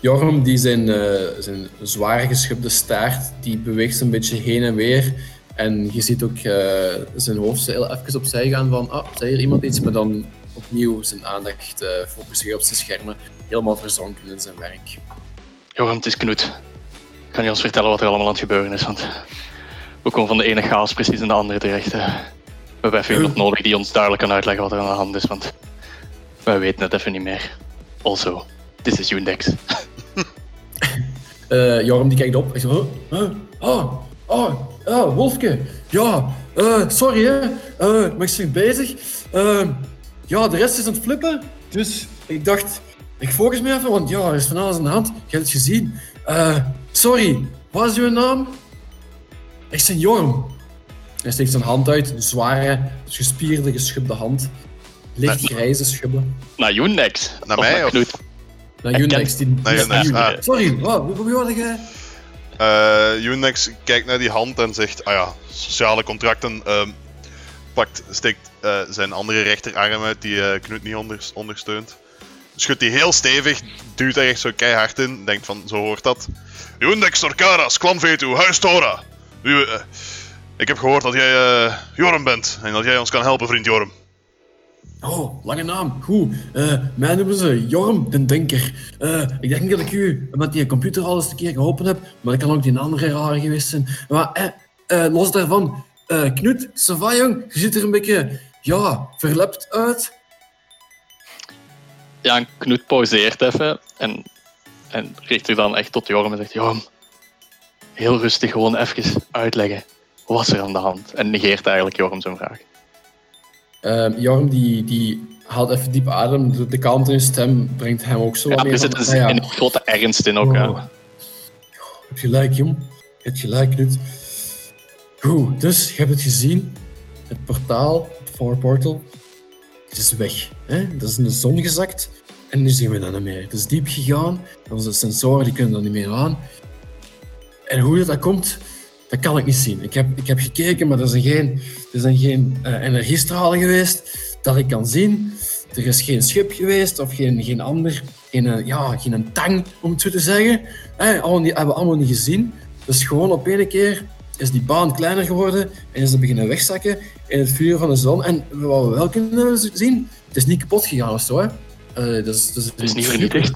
Jorm, 0.00 0.42
die 0.42 0.56
zijn, 0.56 0.88
eh, 0.88 1.26
zijn 1.38 1.68
zwaar 1.82 2.20
geschubde 2.20 2.68
staart, 2.68 3.32
die 3.40 3.58
beweegt 3.58 4.00
een 4.00 4.10
beetje 4.10 4.36
heen 4.36 4.62
en 4.62 4.74
weer. 4.74 5.14
En 5.54 5.88
je 5.92 6.00
ziet 6.00 6.22
ook 6.22 6.38
zijn 7.16 7.36
hoofd 7.36 7.68
even 7.68 8.14
opzij 8.14 8.48
gaan 8.48 8.70
van, 8.70 8.90
ah, 8.90 9.06
zei 9.14 9.30
hier 9.30 9.40
iemand 9.40 9.62
iets? 9.62 9.80
Maar 9.80 9.92
dan 9.92 10.24
opnieuw 10.52 11.02
zijn 11.02 11.26
aandacht 11.26 11.84
focussen 12.08 12.54
op 12.54 12.62
zijn 12.62 12.76
schermen. 12.76 13.16
Helemaal 13.48 13.76
verzonken 13.76 14.28
in 14.30 14.40
zijn 14.40 14.54
werk. 14.58 14.98
Jorm, 15.72 15.96
het 15.96 16.06
is 16.06 16.16
Knut. 16.16 16.52
Kan 17.30 17.44
je 17.44 17.50
ons 17.50 17.60
vertellen 17.60 17.90
wat 17.90 18.00
er 18.00 18.06
allemaal 18.06 18.26
aan 18.26 18.32
het 18.32 18.40
gebeuren 18.40 18.72
is? 18.72 18.82
Want 18.82 19.08
we 20.02 20.10
komen 20.10 20.28
van 20.28 20.36
de 20.36 20.44
ene 20.44 20.62
chaos 20.62 20.92
precies 20.92 21.20
in 21.20 21.28
de 21.28 21.34
andere 21.34 21.58
terecht. 21.58 21.92
eh. 21.92 22.14
We 22.66 22.82
hebben 22.92 23.00
even 23.00 23.14
iemand 23.14 23.34
nodig 23.36 23.62
die 23.62 23.76
ons 23.76 23.92
duidelijk 23.92 24.22
kan 24.22 24.32
uitleggen 24.32 24.62
wat 24.62 24.72
er 24.72 24.78
aan 24.78 24.86
de 24.86 24.92
hand 24.92 25.14
is, 25.14 25.24
want 25.24 25.52
wij 26.42 26.58
weten 26.58 26.82
het 26.82 26.92
even 26.92 27.12
niet 27.12 27.22
meer. 27.22 27.56
Also, 28.02 28.44
this 28.82 28.98
is 28.98 29.10
Undex. 29.10 29.48
Eh, 31.48 31.82
Jorm 31.84 32.08
die 32.08 32.18
kijkt 32.18 32.34
op 32.34 32.54
en 32.54 32.60
zo, 32.60 32.90
huh? 33.10 33.20
Huh? 33.20 33.30
Oh, 33.58 33.92
oh, 34.26 34.54
oh, 34.84 35.14
Wolfke. 35.14 35.58
Ja, 35.88 36.28
eh, 36.54 36.88
sorry 36.88 37.24
hè, 37.24 37.40
Eh, 37.78 38.16
maar 38.18 38.26
ik 38.26 38.36
ben 38.36 38.52
bezig. 38.52 38.94
Ja, 40.26 40.48
de 40.48 40.56
rest 40.56 40.78
is 40.78 40.86
aan 40.86 40.92
het 40.92 41.02
flippen. 41.02 41.42
Dus 41.68 42.06
ik 42.26 42.44
dacht, 42.44 42.80
ik 43.18 43.28
focus 43.28 43.60
me 43.60 43.74
even, 43.74 43.90
want 43.90 44.08
ja, 44.08 44.20
er 44.20 44.34
is 44.34 44.46
van 44.46 44.56
alles 44.56 44.76
aan 44.76 44.82
de 44.84 44.88
hand. 44.88 45.06
Je 45.06 45.12
hebt 45.36 45.42
het 45.42 45.48
gezien. 45.50 45.94
Eh, 46.24 46.56
sorry, 46.92 47.44
wat 47.70 47.90
is 47.90 47.96
uw 47.96 48.10
naam? 48.10 48.48
Ik 49.68 49.84
ben 49.86 49.98
Jorm. 49.98 50.46
Hij 51.22 51.30
steekt 51.30 51.50
zijn 51.50 51.62
hand 51.62 51.88
uit, 51.88 52.10
een 52.10 52.22
zware, 52.22 52.80
gespierde, 53.08 53.72
geschubde 53.72 54.12
hand. 54.14 54.50
Licht 55.14 55.40
grijze 55.44 55.84
schubben. 55.84 56.36
Naar 56.56 56.72
Undex. 56.74 57.30
Naar 57.46 57.58
mij, 57.58 57.84
of-. 57.84 57.92
Naar. 58.82 60.02
Die, 60.02 60.12
Naar 60.12 60.36
ah. 60.36 60.42
Sorry, 60.42 60.78
wat, 60.78 61.04
wie 61.24 61.34
hoorde 61.34 61.54
jij? 61.54 61.78
Eh 62.56 63.24
Unix 63.24 63.70
kijkt 63.84 64.06
naar 64.06 64.18
die 64.18 64.30
hand 64.30 64.58
en 64.58 64.74
zegt, 64.74 65.04
ah 65.04 65.14
ja, 65.14 65.32
sociale 65.52 66.02
contracten. 66.04 66.60
ehm, 66.64 66.88
pakt, 67.72 68.02
steekt 68.10 68.50
eh, 68.60 68.80
zijn 68.90 69.12
andere 69.12 69.42
rechterarm 69.42 70.02
uit 70.02 70.22
die 70.22 70.42
eh 70.42 70.60
Knut 70.60 70.82
niet 70.82 70.94
onder- 70.94 71.30
ondersteunt. 71.34 71.96
Schudt 72.56 72.80
die 72.80 72.90
heel 72.90 73.12
stevig, 73.12 73.60
duwt 73.94 74.16
er 74.16 74.28
echt 74.28 74.40
zo 74.40 74.50
keihard 74.56 74.98
in. 74.98 75.24
Denkt 75.24 75.46
van, 75.46 75.62
zo 75.66 75.76
hoort 75.76 76.02
dat. 76.02 76.28
Unix 76.78 77.20
Torcaras, 77.20 77.78
Vetu, 77.80 78.34
Huis 78.34 78.58
Tora. 78.58 79.02
U, 79.42 79.62
eh, 79.62 79.80
ik 80.56 80.68
heb 80.68 80.78
gehoord 80.78 81.02
dat 81.02 81.14
jij 81.14 81.34
eh 81.34 81.74
Jorm 81.96 82.24
bent 82.24 82.58
en 82.62 82.72
dat 82.72 82.84
jij 82.84 82.98
ons 82.98 83.10
kan 83.10 83.22
helpen, 83.22 83.46
vriend 83.46 83.64
Jorm. 83.64 83.92
Oh, 85.00 85.44
lange 85.44 85.62
naam. 85.62 86.02
Goed. 86.02 86.34
Eh 86.52 86.72
mij 86.94 87.14
noemen 87.14 87.36
ze 87.36 87.66
Jorm 87.66 88.10
den 88.10 88.26
Denker. 88.26 88.72
Ik 89.40 89.48
denk 89.48 89.70
dat 89.70 89.80
ik 89.80 89.92
u 89.92 90.28
met 90.32 90.52
die 90.52 90.66
computer 90.66 91.02
al 91.02 91.16
eens 91.16 91.30
een 91.30 91.36
keer 91.36 91.52
geholpen 91.52 91.86
heb, 91.86 92.00
maar 92.20 92.36
dat 92.36 92.42
kan 92.42 92.56
ook 92.56 92.62
die 92.62 92.78
andere 92.78 93.08
rare 93.12 93.40
geweest 93.40 93.68
zijn. 93.68 93.88
Maar 94.08 94.54
los 95.10 95.30
daarvan, 95.30 95.84
Knut, 96.34 96.68
Sava 96.74 97.14
jong, 97.14 97.44
je 97.48 97.58
ziet 97.58 97.76
er 97.76 97.82
een 97.82 97.90
beetje, 97.90 98.40
ja, 98.62 99.08
verlept 99.16 99.66
uit. 99.70 100.12
Ja, 102.26 102.36
en 102.36 102.46
Knut 102.58 102.86
pauzeert 102.86 103.42
even 103.42 103.78
en, 103.96 104.22
en 104.88 105.16
richt 105.22 105.46
zich 105.46 105.56
dan 105.56 105.76
echt 105.76 105.92
tot 105.92 106.06
Jorm 106.06 106.32
en 106.32 106.38
zegt: 106.38 106.52
Jorm, 106.52 106.82
heel 107.92 108.18
rustig 108.18 108.50
gewoon 108.50 108.76
even 108.76 109.22
uitleggen. 109.30 109.84
Wat 110.26 110.36
was 110.36 110.48
er 110.48 110.60
aan 110.60 110.72
de 110.72 110.78
hand? 110.78 111.14
En 111.14 111.30
negeert 111.30 111.66
eigenlijk 111.66 111.96
Jorm 111.96 112.20
zijn 112.20 112.36
vraag. 112.36 112.58
Eh, 113.80 114.18
Jorm 114.18 114.48
die, 114.48 114.84
die 114.84 115.36
haalt 115.46 115.70
even 115.70 115.92
diep 115.92 116.08
adem. 116.08 116.52
De, 116.52 116.66
de 116.66 116.78
kalmte 116.78 117.12
in 117.12 117.20
zijn 117.20 117.32
stem 117.32 117.76
brengt 117.76 118.04
hem 118.04 118.20
ook 118.20 118.36
zo 118.36 118.48
Ja, 118.48 118.64
er 118.64 118.78
zit 118.78 119.08
een, 119.08 119.16
ja, 119.16 119.42
grote 119.42 119.82
ernst 119.84 120.26
in 120.26 120.38
ook. 120.38 120.54
ja. 120.54 120.68
Oh. 120.68 120.82
Je 121.70 122.06
hebt 122.08 122.20
gelijk, 122.20 122.52
jong. 122.52 122.76
Je 122.98 123.28
hebt 123.28 123.38
gelijk, 123.38 123.70
Knut. 123.70 123.98
Goed, 125.20 125.60
dus 125.60 125.90
je 125.90 125.96
hebt 125.96 126.10
het 126.10 126.22
gezien. 126.22 126.76
Het 127.28 127.44
portaal, 127.44 128.08
het 128.24 128.36
Far 128.36 128.56
Portal, 128.56 129.02
het 129.88 129.98
is 129.98 130.12
weg. 130.12 130.48
Hè? 130.66 130.96
Dat 130.96 131.08
is 131.08 131.18
in 131.18 131.24
de 131.24 131.30
zon 131.30 131.62
gezakt. 131.62 132.10
En 132.48 132.62
nu 132.62 132.68
zien 132.68 132.90
we 132.90 132.98
dat 132.98 133.12
niet 133.12 133.22
meer. 133.22 133.42
Het 133.42 133.52
is 133.52 133.66
diep 133.66 133.86
gegaan. 133.88 134.40
Onze 134.70 134.92
sensoren 134.92 135.44
die 135.44 135.52
kunnen 135.52 135.72
dat 135.72 135.82
niet 135.82 135.92
meer 135.92 136.12
aan. 136.12 136.38
En 137.66 137.80
hoe 137.80 138.04
dat, 138.04 138.18
komt, 138.18 138.58
dat 139.08 139.20
kan 139.20 139.38
ik 139.38 139.44
niet 139.44 139.54
zien. 139.54 139.82
Ik 139.82 139.94
heb, 139.94 140.06
ik 140.18 140.26
heb 140.26 140.38
gekeken, 140.38 140.88
maar 140.88 141.00
er 141.00 141.08
zijn 141.08 141.22
geen, 141.22 141.60
er 141.92 142.00
zijn 142.00 142.16
geen 142.16 142.56
eh, 142.62 142.82
energiestralen 142.82 143.58
geweest 143.58 144.18
dat 144.42 144.56
ik 144.56 144.68
kan 144.68 144.86
zien. 144.86 145.32
Er 145.74 145.86
is 145.86 146.02
geen 146.02 146.22
schip 146.22 146.52
geweest 146.52 146.98
of 146.98 147.14
geen, 147.14 147.42
geen 147.42 147.60
ander, 147.60 148.02
geen, 148.30 148.46
eh, 148.46 148.66
ja, 148.66 148.96
geen 148.96 149.32
tang, 149.32 149.64
om 149.80 149.90
het 149.90 150.00
zo 150.00 150.10
te 150.10 150.20
zeggen. 150.20 150.60
Allemaal 150.96 151.40
niet, 151.40 151.56
hebben 151.56 151.74
we 151.74 151.80
allemaal 151.80 151.96
niet 151.96 152.08
gezien. 152.08 152.52
Dus 152.84 153.04
gewoon 153.04 153.32
op 153.32 153.46
één 153.46 153.68
keer 153.68 154.04
is 154.36 154.50
die 154.50 154.62
baan 154.62 154.94
kleiner 154.94 155.24
geworden 155.24 155.70
en 155.92 156.02
is 156.02 156.10
het 156.10 156.20
beginnen 156.20 156.48
wegzakken 156.48 156.98
in 157.26 157.38
het 157.38 157.48
vuur 157.48 157.78
van 157.78 157.88
de 157.88 157.96
zon. 157.96 158.24
En 158.24 158.44
wat 158.50 158.88
we 158.88 158.94
wel 158.94 159.08
kunnen 159.08 159.58
zien, 159.72 160.08
het 160.28 160.36
is 160.36 160.46
niet 160.46 160.60
kapot 160.60 160.86
gegaan 160.86 161.12
of 161.12 161.20
zo. 161.20 161.38
Hè. 161.38 161.46
Eh, 161.46 162.24
dat 162.24 162.34
is, 162.34 162.52
dat 162.52 162.64
is, 162.64 162.70
Het 162.70 162.82
is 162.82 162.94
niet 162.94 163.06
vernietigd. 163.06 163.52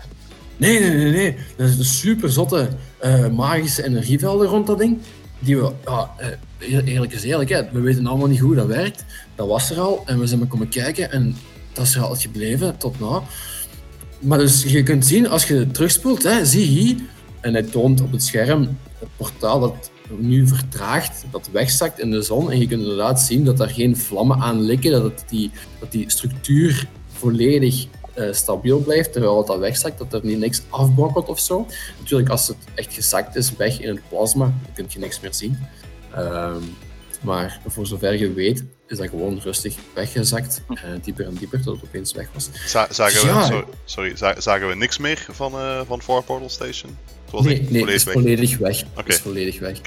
Nee, 0.57 0.81
nee, 0.81 0.91
nee, 0.91 1.13
nee. 1.13 1.37
Dat 1.57 1.69
is 1.69 1.79
een 1.79 1.85
super 1.85 2.33
zotte 2.33 2.69
eh, 2.99 3.29
magische 3.29 3.85
energievelden 3.85 4.47
rond 4.49 4.67
dat 4.67 4.79
ding. 4.79 4.99
Die 5.39 5.57
we, 5.57 5.73
ja, 5.85 6.11
eh, 6.19 6.29
eer- 6.59 6.85
eerlijk 6.85 7.13
is 7.13 7.23
eerlijk, 7.23 7.51
hè, 7.51 7.63
we 7.73 7.81
weten 7.81 8.07
allemaal 8.07 8.27
niet 8.29 8.39
hoe 8.41 8.55
dat 8.55 8.67
werkt. 8.67 9.05
Dat 9.35 9.47
was 9.49 9.71
er 9.71 9.81
al 9.81 10.03
en 10.07 10.19
we 10.19 10.27
zijn 10.27 10.39
maar 10.39 10.49
komen 10.49 10.69
kijken 10.69 11.13
en 11.13 11.37
dat 11.73 11.87
is 11.87 11.95
er 11.95 12.03
altijd 12.03 12.21
gebleven 12.23 12.77
tot 12.77 13.01
na. 13.01 13.23
Maar 14.21 14.39
dus 14.39 14.63
je 14.63 14.83
kunt 14.83 15.07
zien, 15.07 15.29
als 15.29 15.45
je 15.47 15.71
terugspoelt, 15.71 16.23
hè, 16.23 16.45
zie 16.45 16.65
hier, 16.67 16.97
en 17.41 17.53
hij 17.53 17.63
toont 17.63 18.01
op 18.01 18.13
het 18.13 18.23
scherm 18.25 18.79
het 18.99 19.09
portaal 19.17 19.61
dat 19.61 19.91
nu 20.19 20.47
vertraagt, 20.47 21.25
dat 21.31 21.49
wegzakt 21.53 21.99
in 21.99 22.11
de 22.11 22.23
zon. 22.23 22.51
En 22.51 22.59
je 22.59 22.67
kunt 22.67 22.81
inderdaad 22.83 23.21
zien 23.21 23.45
dat 23.45 23.57
daar 23.57 23.69
geen 23.71 23.97
vlammen 23.97 24.39
aan 24.41 24.61
likken, 24.61 24.91
dat, 24.91 25.03
het 25.03 25.25
die, 25.29 25.51
dat 25.81 25.93
die 25.93 26.11
structuur 26.11 26.87
volledig 27.13 27.87
eh, 28.15 28.33
stabiel 28.33 28.79
blijft 28.79 29.13
terwijl 29.13 29.39
het 29.39 29.47
dat 29.47 29.59
wegzakt, 29.59 29.99
dat 29.99 30.13
er 30.13 30.21
niet 30.23 30.39
niks 30.39 30.63
afbrokkelt 30.69 31.29
of 31.29 31.41
zo. 31.41 31.67
Natuurlijk, 31.99 32.29
als 32.31 32.49
het 32.49 32.57
echt 32.75 32.95
gezakt 32.95 33.37
is, 33.37 33.57
weg 33.57 33.81
in 33.81 33.89
het 33.89 34.09
plasma, 34.09 34.45
dan 34.45 34.75
kun 34.75 34.87
je 34.89 34.99
niks 34.99 35.21
meer 35.21 35.35
zien. 35.35 35.59
Ehm, 36.15 36.63
maar 37.21 37.61
voor 37.67 37.87
zover 37.87 38.19
je 38.19 38.33
weet, 38.33 38.65
is 38.87 38.99
dat 38.99 39.09
gewoon 39.09 39.39
rustig 39.43 39.77
weggezakt, 39.95 40.63
eh, 40.69 40.83
dieper 41.03 41.27
en 41.27 41.35
dieper, 41.35 41.63
tot 41.63 41.75
het 41.81 41.85
opeens 41.85 42.13
weg 42.13 42.29
was. 42.35 42.49
Za- 42.67 42.87
zagen, 42.91 43.21
we, 43.21 43.27
Ja. 43.27 43.45
sorry, 43.45 43.65
sorry, 43.85 44.17
za- 44.17 44.41
zagen 44.41 44.69
we 44.69 44.75
niks 44.75 44.99
meer 44.99 45.27
van, 45.31 45.53
eh 45.53 45.81
van 45.87 46.03
Four 46.03 46.23
Portal 46.23 46.49
Station? 46.49 46.97
Was 47.31 47.45
nee, 47.45 47.61
echt 47.61 47.71
nee, 47.71 47.85
het 47.85 47.91
is 47.91 48.03
volledig 48.03 48.59
weg. 48.59 48.85
volledig 48.95 49.07
is 49.07 49.19
volledig 49.19 49.59
weg. 49.59 49.81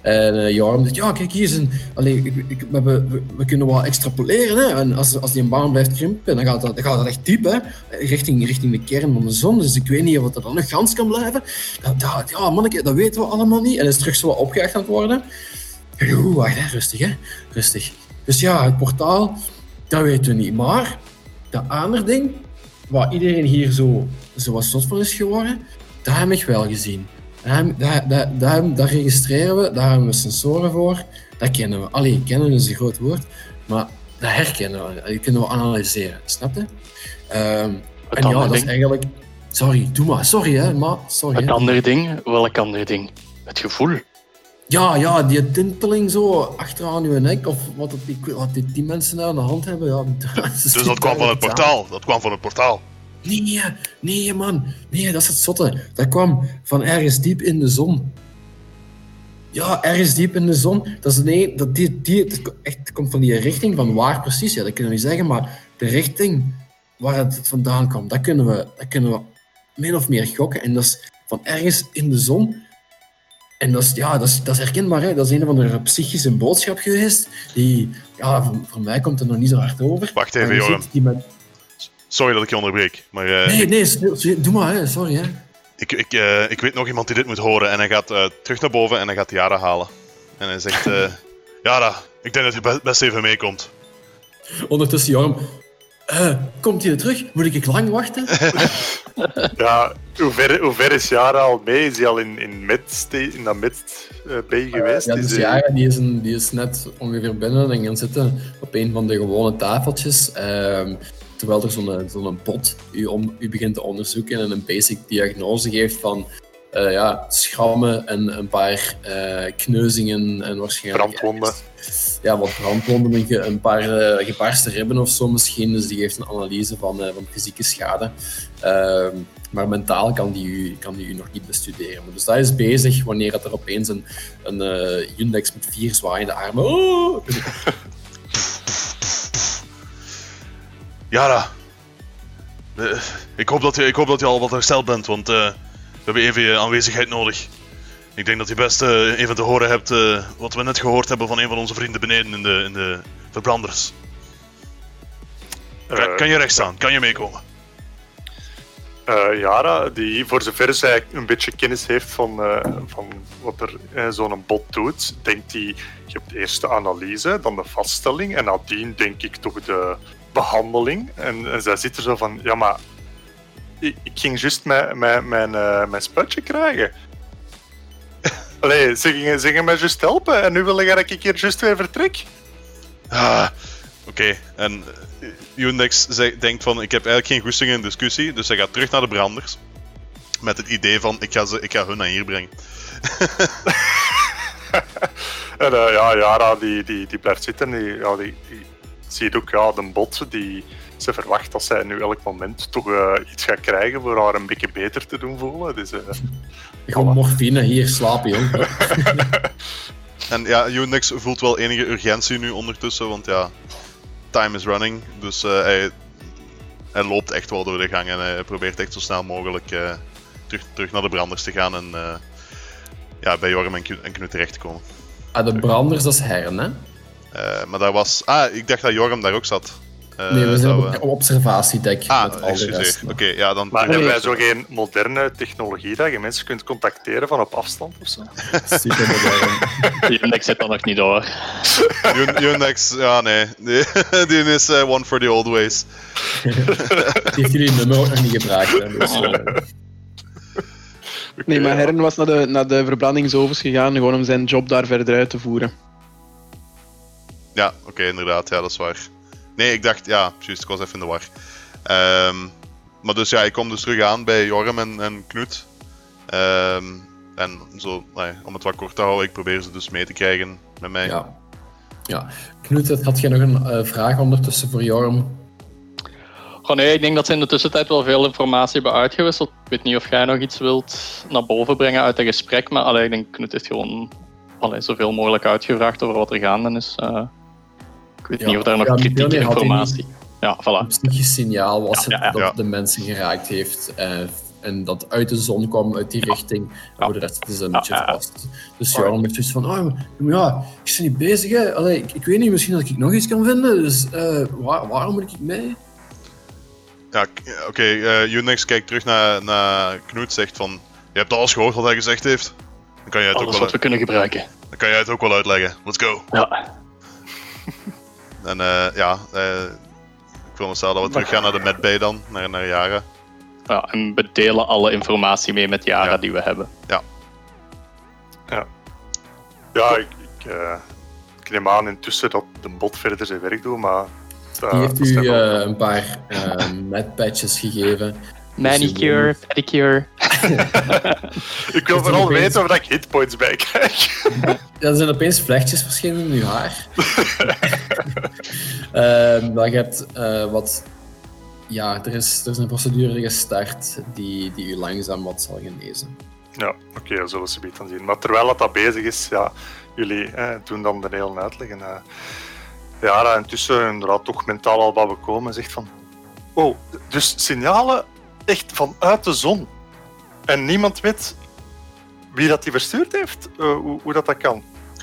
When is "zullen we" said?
357.30-357.50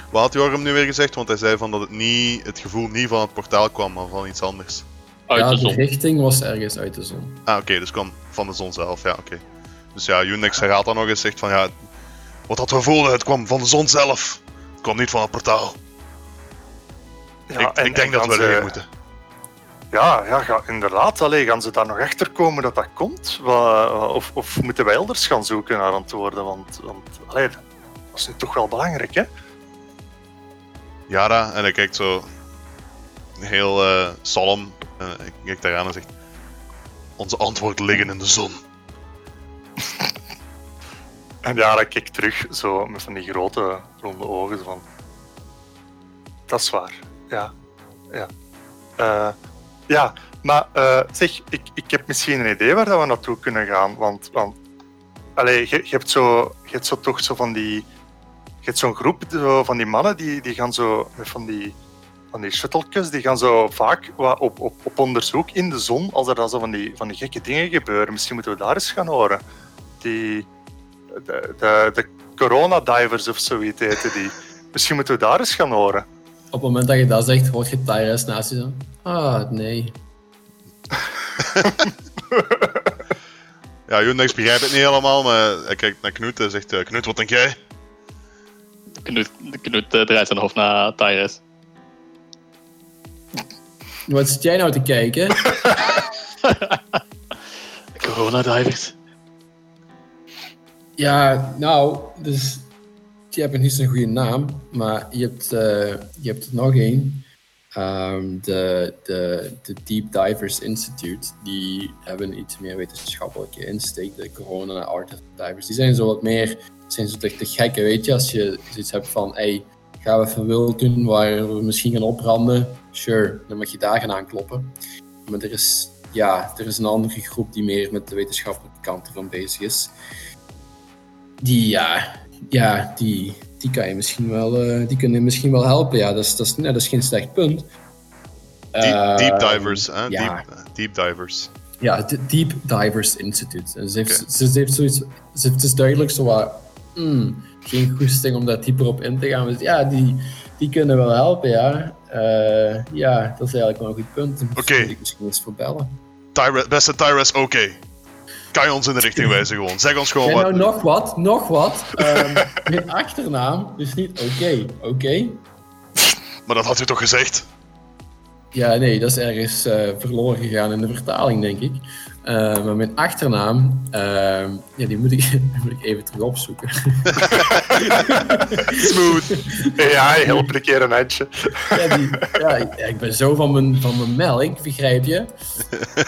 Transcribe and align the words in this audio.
Wat 0.09 0.21
had 0.21 0.33
Jorm 0.33 0.61
nu 0.63 0.73
weer 0.73 0.85
gezegd? 0.85 1.15
Want 1.15 1.27
hij 1.27 1.37
zei 1.37 1.57
van 1.57 1.71
dat 1.71 1.79
het, 1.81 1.89
niet, 1.89 2.45
het 2.45 2.59
gevoel 2.59 2.87
niet 2.87 3.07
van 3.07 3.21
het 3.21 3.33
portaal 3.33 3.69
kwam, 3.69 3.93
maar 3.93 4.07
van 4.07 4.27
iets 4.27 4.41
anders. 4.41 4.83
Uit 5.27 5.39
ja, 5.39 5.49
de 5.49 5.55
de 5.55 5.61
zon. 5.61 5.73
richting 5.73 6.21
was 6.21 6.41
ergens 6.41 6.77
uit 6.77 6.93
de 6.93 7.03
zon. 7.03 7.33
Ah, 7.43 7.57
oké, 7.57 7.79
dus 7.79 7.91
kwam 7.91 8.11
van 8.29 8.47
de 8.47 8.53
zon 8.53 8.73
zelf, 8.73 9.03
ja, 9.03 9.15
oké. 9.19 9.39
Dus 9.93 10.05
ja, 10.05 10.23
Unix 10.23 10.59
herhaalt 10.59 10.85
dan 10.85 10.95
nog 10.95 11.07
eens, 11.07 11.21
zegt 11.21 11.39
van 11.39 11.49
ja... 11.49 11.67
Wat 12.47 12.57
dat 12.57 12.71
we 12.71 12.81
voelden, 12.81 13.11
het 13.11 13.23
kwam 13.23 13.47
van 13.47 13.59
de 13.59 13.65
zon 13.65 13.87
zelf. 13.87 14.41
Het 14.73 14.81
kwam 14.81 14.97
niet 14.97 15.09
van 15.09 15.21
het 15.21 15.31
portaal. 15.31 15.73
Ja, 17.47 17.59
ik, 17.59 17.77
en- 17.77 17.85
ik 17.85 17.95
denk 17.95 18.13
en 18.13 18.19
dat 18.19 18.37
we 18.37 18.43
erin 18.43 18.61
moeten. 18.61 18.85
Ja, 19.91 20.25
ja, 20.25 20.61
inderdaad. 20.67 21.21
Allee, 21.21 21.45
gaan 21.45 21.61
ze 21.61 21.71
daar 21.71 21.85
nog 21.85 21.99
achter 21.99 22.29
komen 22.29 22.63
dat 22.63 22.75
dat 22.75 22.87
komt? 22.93 23.39
Of, 24.13 24.31
of 24.33 24.61
moeten 24.61 24.85
wij 24.85 24.93
elders 24.93 25.27
gaan 25.27 25.45
zoeken 25.45 25.77
naar 25.77 25.91
antwoorden? 25.91 26.43
Want, 26.43 26.79
want 26.83 27.09
allee, 27.27 27.47
dat 27.49 27.59
is 28.15 28.27
nu 28.27 28.33
toch 28.35 28.53
wel 28.53 28.67
belangrijk, 28.67 29.13
hè? 29.15 29.23
Yara, 31.07 31.51
en 31.51 31.61
hij 31.61 31.71
kijkt 31.71 31.95
zo 31.95 32.23
heel 33.39 33.83
eh 33.85 34.09
solemn. 34.21 34.73
eh, 34.97 35.07
ik 35.25 35.33
kijk 35.45 35.61
daar 35.61 35.77
aan 35.77 35.85
en 35.87 35.93
zegt: 35.93 36.09
Onze 37.15 37.37
antwoorden 37.37 37.85
liggen 37.85 38.09
in 38.09 38.17
de 38.19 38.25
zon. 38.25 38.51
En 41.41 41.55
ja, 41.55 41.75
dan 41.75 41.87
kijk 41.87 41.95
ik 41.95 42.07
terug, 42.07 42.45
zo 42.51 42.85
met 42.85 43.03
van 43.03 43.13
die 43.13 43.29
grote 43.29 43.79
ronde 44.01 44.27
ogen. 44.27 44.63
Van... 44.63 44.81
Dat 46.45 46.59
is 46.59 46.69
waar, 46.69 46.93
ja. 47.29 47.53
Ja, 48.11 48.27
Eh, 48.95 49.27
ja 49.87 50.13
maar 50.47 50.67
eh, 50.73 50.99
zeg, 51.11 51.41
ik, 51.49 51.61
ik 51.73 51.91
heb 51.91 52.07
misschien 52.07 52.39
een 52.39 52.51
idee 52.51 52.73
waar 52.73 52.85
dat 52.85 52.99
we 52.99 53.05
naartoe 53.05 53.39
kunnen 53.39 53.67
gaan. 53.67 53.95
Want, 53.95 54.29
want 54.33 54.55
allee, 55.33 55.67
je, 55.69 55.77
je, 55.83 55.89
hebt 55.89 56.09
zo, 56.09 56.55
je 56.63 56.71
hebt 56.71 56.85
zo 56.85 56.99
toch 56.99 57.23
zo 57.23 57.35
van 57.35 57.53
die. 57.53 57.85
Je 58.59 58.73
hebt 58.73 58.77
zo'n 58.77 58.95
groep 58.95 59.23
zo 59.31 59.63
van 59.63 59.77
die 59.77 59.85
mannen 59.85 60.17
die, 60.17 60.41
die 60.41 60.53
gaan 60.53 60.73
zo 60.73 61.09
van 61.15 61.45
die, 61.45 61.73
van 62.31 62.41
die 62.41 63.09
die 63.11 63.21
gaan 63.21 63.37
zo 63.37 63.67
vaak 63.67 64.11
op, 64.17 64.59
op, 64.59 64.73
op 64.83 64.99
onderzoek 64.99 65.51
in 65.51 65.69
de 65.69 65.79
zon 65.79 66.09
als 66.13 66.27
er 66.27 66.35
dan 66.35 66.49
zo 66.49 66.59
van 66.59 66.71
die, 66.71 66.93
van 66.95 67.07
die 67.07 67.17
gekke 67.17 67.41
dingen 67.41 67.69
gebeuren. 67.69 68.13
Misschien 68.13 68.35
moeten 68.35 68.53
we 68.53 68.57
daar 68.57 68.73
eens 68.73 68.91
gaan 68.91 69.07
horen. 69.07 69.39
Die, 69.99 70.47
de, 71.25 71.53
de, 71.57 71.91
de 71.93 72.09
Corona 72.35 72.79
Divers 72.79 73.27
of 73.27 73.37
zoiets 73.37 73.79
heten 73.79 74.13
die. 74.13 74.29
Misschien 74.71 74.95
moeten 74.95 75.13
we 75.13 75.19
daar 75.19 75.39
eens 75.39 75.55
gaan 75.55 75.71
horen. 75.71 76.05
Op 76.47 76.51
het 76.51 76.61
moment 76.61 76.87
dat 76.87 76.97
je 76.97 77.05
dat 77.07 77.25
zegt, 77.25 77.47
hoort 77.47 77.69
je 77.69 77.83
Tyrus 77.83 78.25
naast 78.25 78.49
je 78.49 78.55
zo. 78.55 78.71
Ah, 79.01 79.49
nee. 79.49 79.91
Ja, 83.87 84.01
Unix 84.01 84.33
begrijpt 84.33 84.61
het 84.61 84.71
niet 84.71 84.81
helemaal, 84.81 85.23
maar 85.23 85.57
hij 85.65 85.75
kijkt 85.75 86.01
naar 86.01 86.11
Knut 86.11 86.39
en 86.39 86.51
zegt: 86.51 86.73
eh, 86.73 86.83
Knut, 86.83 87.05
wat 87.05 87.15
denk 87.15 87.29
jij? 87.29 87.55
Knut, 89.03 89.31
Knut 89.61 89.93
eh, 89.93 90.01
draait 90.01 90.27
zijn 90.27 90.39
hoofd 90.39 90.55
naar 90.55 90.95
Tyrus. 90.95 91.39
Wat 94.07 94.29
zit 94.29 94.43
jij 94.43 94.57
nou 94.57 94.71
te 94.71 94.81
kijken? 94.81 95.27
Corona 98.03 98.41
divers. 98.41 98.95
Ja, 100.95 101.53
nou, 101.57 101.99
dus 102.17 102.59
je 103.37 103.43
hebt 103.43 103.57
niet 103.57 103.71
zo'n 103.71 103.87
goede 103.87 104.05
naam, 104.05 104.45
maar 104.71 105.07
je 105.11 105.21
hebt, 105.21 105.53
eh, 105.53 105.95
je 106.21 106.31
hebt 106.31 106.45
er 106.45 106.55
nog 106.55 106.75
één. 106.75 107.23
Ehm, 107.69 108.39
de, 108.41 108.93
de, 109.03 109.51
de 109.61 109.75
Deep 109.83 110.11
Divers 110.11 110.59
Institute, 110.59 111.27
die 111.43 111.91
hebben 111.99 112.39
iets 112.39 112.59
meer 112.59 112.77
wetenschappelijke 112.77 113.65
insteek. 113.65 114.15
De 114.15 114.31
Corona 114.31 114.83
Art 114.83 115.21
Divers, 115.35 115.65
die 115.65 115.75
zijn 115.75 115.95
zo 115.95 116.05
wat 116.05 116.21
meer, 116.21 116.57
zijn 116.87 117.07
zo 117.07 117.17
de 117.17 117.45
gekke, 117.45 117.81
weet 117.81 118.05
je, 118.05 118.13
als 118.13 118.31
je 118.31 118.59
zoiets 118.71 118.91
hebt 118.91 119.07
van, 119.07 119.35
hey, 119.35 119.63
gaan 119.99 120.19
we 120.19 120.27
even 120.27 120.47
wild 120.47 120.79
doen 120.79 121.05
waar 121.05 121.55
we 121.55 121.61
misschien 121.61 121.91
gaan 121.91 122.01
opbranden? 122.01 122.67
Sure, 122.91 123.39
dan 123.47 123.57
mag 123.57 123.71
je 123.71 123.77
daar 123.77 123.99
gaan 123.99 124.11
aankloppen. 124.11 124.71
Maar 125.29 125.39
er 125.39 125.51
is, 125.51 125.89
ja, 126.11 126.53
er 126.57 126.65
is 126.65 126.77
een 126.77 126.85
andere 126.85 127.21
groep 127.21 127.53
die 127.53 127.63
meer 127.63 127.91
met 127.91 128.07
de 128.07 128.15
wetenschappelijke 128.15 128.81
kant 128.81 129.07
ervan 129.07 129.29
bezig 129.29 129.61
is. 129.61 129.89
Die, 131.41 131.67
ja, 131.67 132.15
ja 132.49 132.93
die, 132.97 133.33
die 133.57 133.69
kan 133.69 133.87
je 133.87 133.95
misschien 133.95 134.29
wel, 134.29 134.61
eh, 134.63 134.87
die 134.87 134.97
kunnen 134.97 135.17
je 135.17 135.23
misschien 135.23 135.51
wel 135.51 135.65
helpen. 135.65 135.97
Ja, 135.97 136.13
dat 136.13 136.23
is, 136.23 136.35
dat 136.35 136.45
is, 136.45 136.55
nee, 136.55 136.71
dat 136.71 136.81
is 136.81 136.87
geen 136.87 137.03
slecht 137.03 137.33
punt. 137.33 137.65
Deep, 138.71 139.17
deep 139.17 139.33
Ehm, 139.33 139.53
divers, 139.53 139.87
hè? 139.87 140.05
ja. 140.05 140.35
Deep, 140.35 140.49
eh, 140.49 140.63
deep 140.73 140.95
divers. 140.95 141.49
Ja, 141.79 141.95
het 141.95 142.17
Deep 142.29 142.53
Divers 142.61 143.15
Institute. 143.15 143.79
En 143.79 143.89
ze, 143.89 143.97
heeft, 143.97 144.31
ze, 144.31 144.47
ze 144.47 144.59
heeft 144.59 144.73
zoiets, 144.73 145.01
ze, 145.35 145.49
het 145.49 145.63
is 145.63 145.73
duidelijk 145.73 146.11
zo 146.11 146.23
wat, 146.23 146.51
hmm, 146.93 147.43
geen 147.59 147.95
goesting 147.99 148.35
om 148.35 148.45
daar 148.45 148.61
dieper 148.61 148.85
op 148.85 149.01
in 149.01 149.19
te 149.19 149.27
gaan. 149.27 149.47
Dus 149.47 149.59
ja, 149.59 149.83
die, 149.83 150.15
die 150.57 150.69
kunnen 150.69 150.97
wel 150.97 151.09
helpen, 151.09 151.49
ja. 151.49 151.95
Eh, 152.07 152.83
ja, 152.93 153.35
dat 153.37 153.47
is 153.47 153.53
eigenlijk 153.53 153.77
wel 153.77 153.87
een 153.87 153.93
goed 153.93 154.13
punt. 154.13 154.41
Oké. 154.55 154.73
ik 154.73 154.99
misschien 154.99 155.25
eens 155.25 155.41
voor 155.41 155.53
bellen. 155.53 155.89
Tyrus, 156.31 156.67
beste 156.67 156.95
Tyrus, 156.95 157.31
oké. 157.31 157.69
Kan 158.57 158.65
je 158.65 158.73
ons 158.73 158.87
in 158.87 158.93
de 158.93 158.99
richting 158.99 159.27
wijzen 159.27 159.55
gewoon? 159.55 159.79
Zeg 159.79 159.97
ons 159.97 160.11
gewoon 160.11 160.29
En 160.29 160.35
wat. 160.35 160.43
nou 160.43 160.57
nog 160.57 160.81
wat, 160.81 161.17
nog 161.17 161.47
wat. 161.47 161.83
Ehm 161.93 162.33
mijn 162.71 162.91
achternaam 162.91 163.73
is 163.77 163.93
niet 163.93 164.21
oké, 164.21 164.65
oké? 164.81 165.25
Maar 166.45 166.55
dat 166.55 166.65
had 166.65 166.79
u 166.79 166.85
toch 166.85 166.97
gezegd? 166.97 167.45
Ja, 168.49 168.75
nee, 168.75 168.99
dat 168.99 169.09
is 169.09 169.17
ergens 169.17 169.65
eh, 169.65 169.89
verloren 169.97 170.37
gegaan 170.37 170.71
in 170.71 170.81
de 170.81 170.87
vertaling, 170.87 171.41
denk 171.41 171.59
ik. 171.59 171.71
Eh, 172.27 172.63
maar 172.63 172.75
mijn 172.75 172.91
achternaam, 172.95 173.81
ehm, 173.91 174.51
ja, 174.75 174.87
die 174.87 174.97
moet, 174.97 175.11
ik, 175.11 175.21
die 175.31 175.51
moet 175.63 175.71
ik 175.71 175.83
even 175.83 176.03
terug 176.03 176.21
opzoeken. 176.21 176.69
Smooth. 178.89 179.33
Ja, 179.75 180.13
help 180.13 180.55
een 180.55 180.61
keer 180.61 180.81
een 180.81 180.91
handje. 180.91 181.27
ja, 181.69 181.97
die, 181.97 182.09
ja, 182.39 182.55
ik- 182.87 182.97
ben 182.97 183.13
zo 183.13 183.35
van 183.35 183.51
mijn, 183.51 183.81
van 183.81 183.97
mijn 183.97 184.15
melk, 184.15 184.61
begrijp 184.63 185.05
je? 185.05 185.25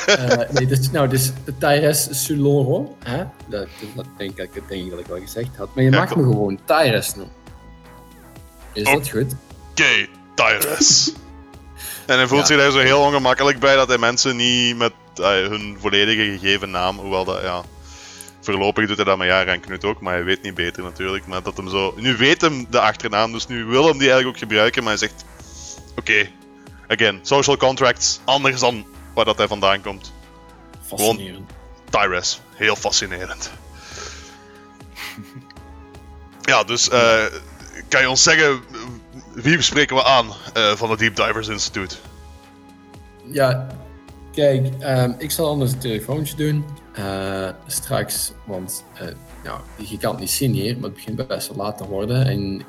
Eh, 0.05 0.49
nee, 0.51 0.65
dus, 0.67 0.91
nou, 0.91 1.07
dus 1.07 1.31
Tyrus 1.59 2.07
Suloro, 2.25 2.95
hè? 3.03 3.23
Dat, 3.47 3.67
dat 3.95 4.05
denk 4.17 4.29
ik, 4.39 4.53
dat 4.53 4.63
denk 4.69 4.83
ik 4.83 4.89
dat 4.89 4.99
ik 4.99 5.05
wel 5.05 5.19
gezegd 5.19 5.49
had. 5.57 5.75
Maar 5.75 5.83
je 5.83 5.89
mag 5.89 6.15
me 6.15 6.23
gewoon 6.23 6.59
Tyrus 6.65 7.15
noemen. 7.15 7.33
Is 8.73 8.83
Oh. 8.87 8.93
dat 8.93 9.09
goed? 9.09 9.33
Oké, 9.71 10.07
Tyrus. 10.35 11.13
En 12.09 12.17
hij 12.17 12.27
voelt 12.27 12.41
Ja. 12.41 12.45
zich 12.47 12.57
daar 12.57 12.71
zo 12.71 12.77
heel 12.77 12.99
ongemakkelijk 13.01 13.59
bij 13.59 13.75
dat 13.75 13.87
hij 13.87 13.97
mensen 13.97 14.35
niet 14.35 14.77
met 14.77 14.93
eh, 15.15 15.25
hun 15.25 15.77
volledige 15.79 16.37
gegeven 16.37 16.69
naam, 16.71 16.97
hoewel 16.97 17.25
dat, 17.25 17.41
ja... 17.41 17.61
Voorlopig 18.41 18.87
doet 18.87 18.95
hij 18.95 19.05
dat 19.05 19.17
met 19.17 19.27
Jaren 19.27 19.53
en 19.53 19.59
Knut 19.59 19.83
ook, 19.85 20.01
maar 20.01 20.13
hij 20.13 20.23
weet 20.23 20.41
niet 20.41 20.53
beter 20.53 20.83
natuurlijk. 20.83 21.25
Maar 21.25 21.43
dat 21.43 21.57
hem 21.57 21.69
zo... 21.69 21.93
Nu 21.97 22.17
weet 22.17 22.41
hem 22.41 22.65
de 22.69 22.79
achternaam, 22.79 23.31
dus 23.31 23.47
nu 23.47 23.65
wil 23.65 23.83
hem 23.87 23.97
die 23.97 24.11
eigenlijk 24.11 24.27
ook 24.27 24.37
gebruiken, 24.37 24.83
maar 24.83 24.97
hij 24.97 25.07
zegt... 25.07 25.25
Oké, 25.95 26.29
again, 26.87 27.19
social 27.21 27.57
contracts, 27.57 28.19
anders 28.25 28.59
dan 28.59 28.85
waar 29.13 29.25
dat 29.25 29.37
hij 29.37 29.47
vandaan 29.47 29.81
komt. 29.81 30.13
Fascinerend. 30.87 31.51
Tyrus. 31.89 32.41
Heel 32.55 32.75
fascinerend. 32.75 33.51
Ja, 36.41 36.63
dus 36.63 36.89
eh, 36.89 37.23
kan 37.87 38.01
je 38.01 38.09
ons 38.09 38.23
zeggen, 38.23 38.63
wie 39.41 39.61
spreken 39.61 39.95
we 39.95 40.03
aan 40.03 40.27
eh, 40.53 40.71
van 40.71 40.89
het 40.89 40.99
Deep 40.99 41.15
Divers 41.15 41.47
Institute? 41.47 41.95
Ja, 43.31 43.67
kijk, 44.31 44.67
ehm, 44.79 45.11
ik 45.17 45.31
zal 45.31 45.47
anders 45.47 45.71
een 45.71 45.79
telefoontje 45.79 46.35
doen. 46.35 46.65
eh, 46.93 47.49
straks, 47.67 48.31
want 48.45 48.83
eh, 48.93 49.07
je 49.89 49.97
kan 49.97 50.11
het 50.11 50.19
niet 50.19 50.31
zien 50.31 50.53
hier, 50.53 50.73
maar 50.73 50.83
het 50.83 50.93
begint 50.93 51.27
best 51.27 51.47
wel 51.47 51.57
laat 51.57 51.77
te 51.77 51.87
worden. 51.87 52.25
En 52.27 52.61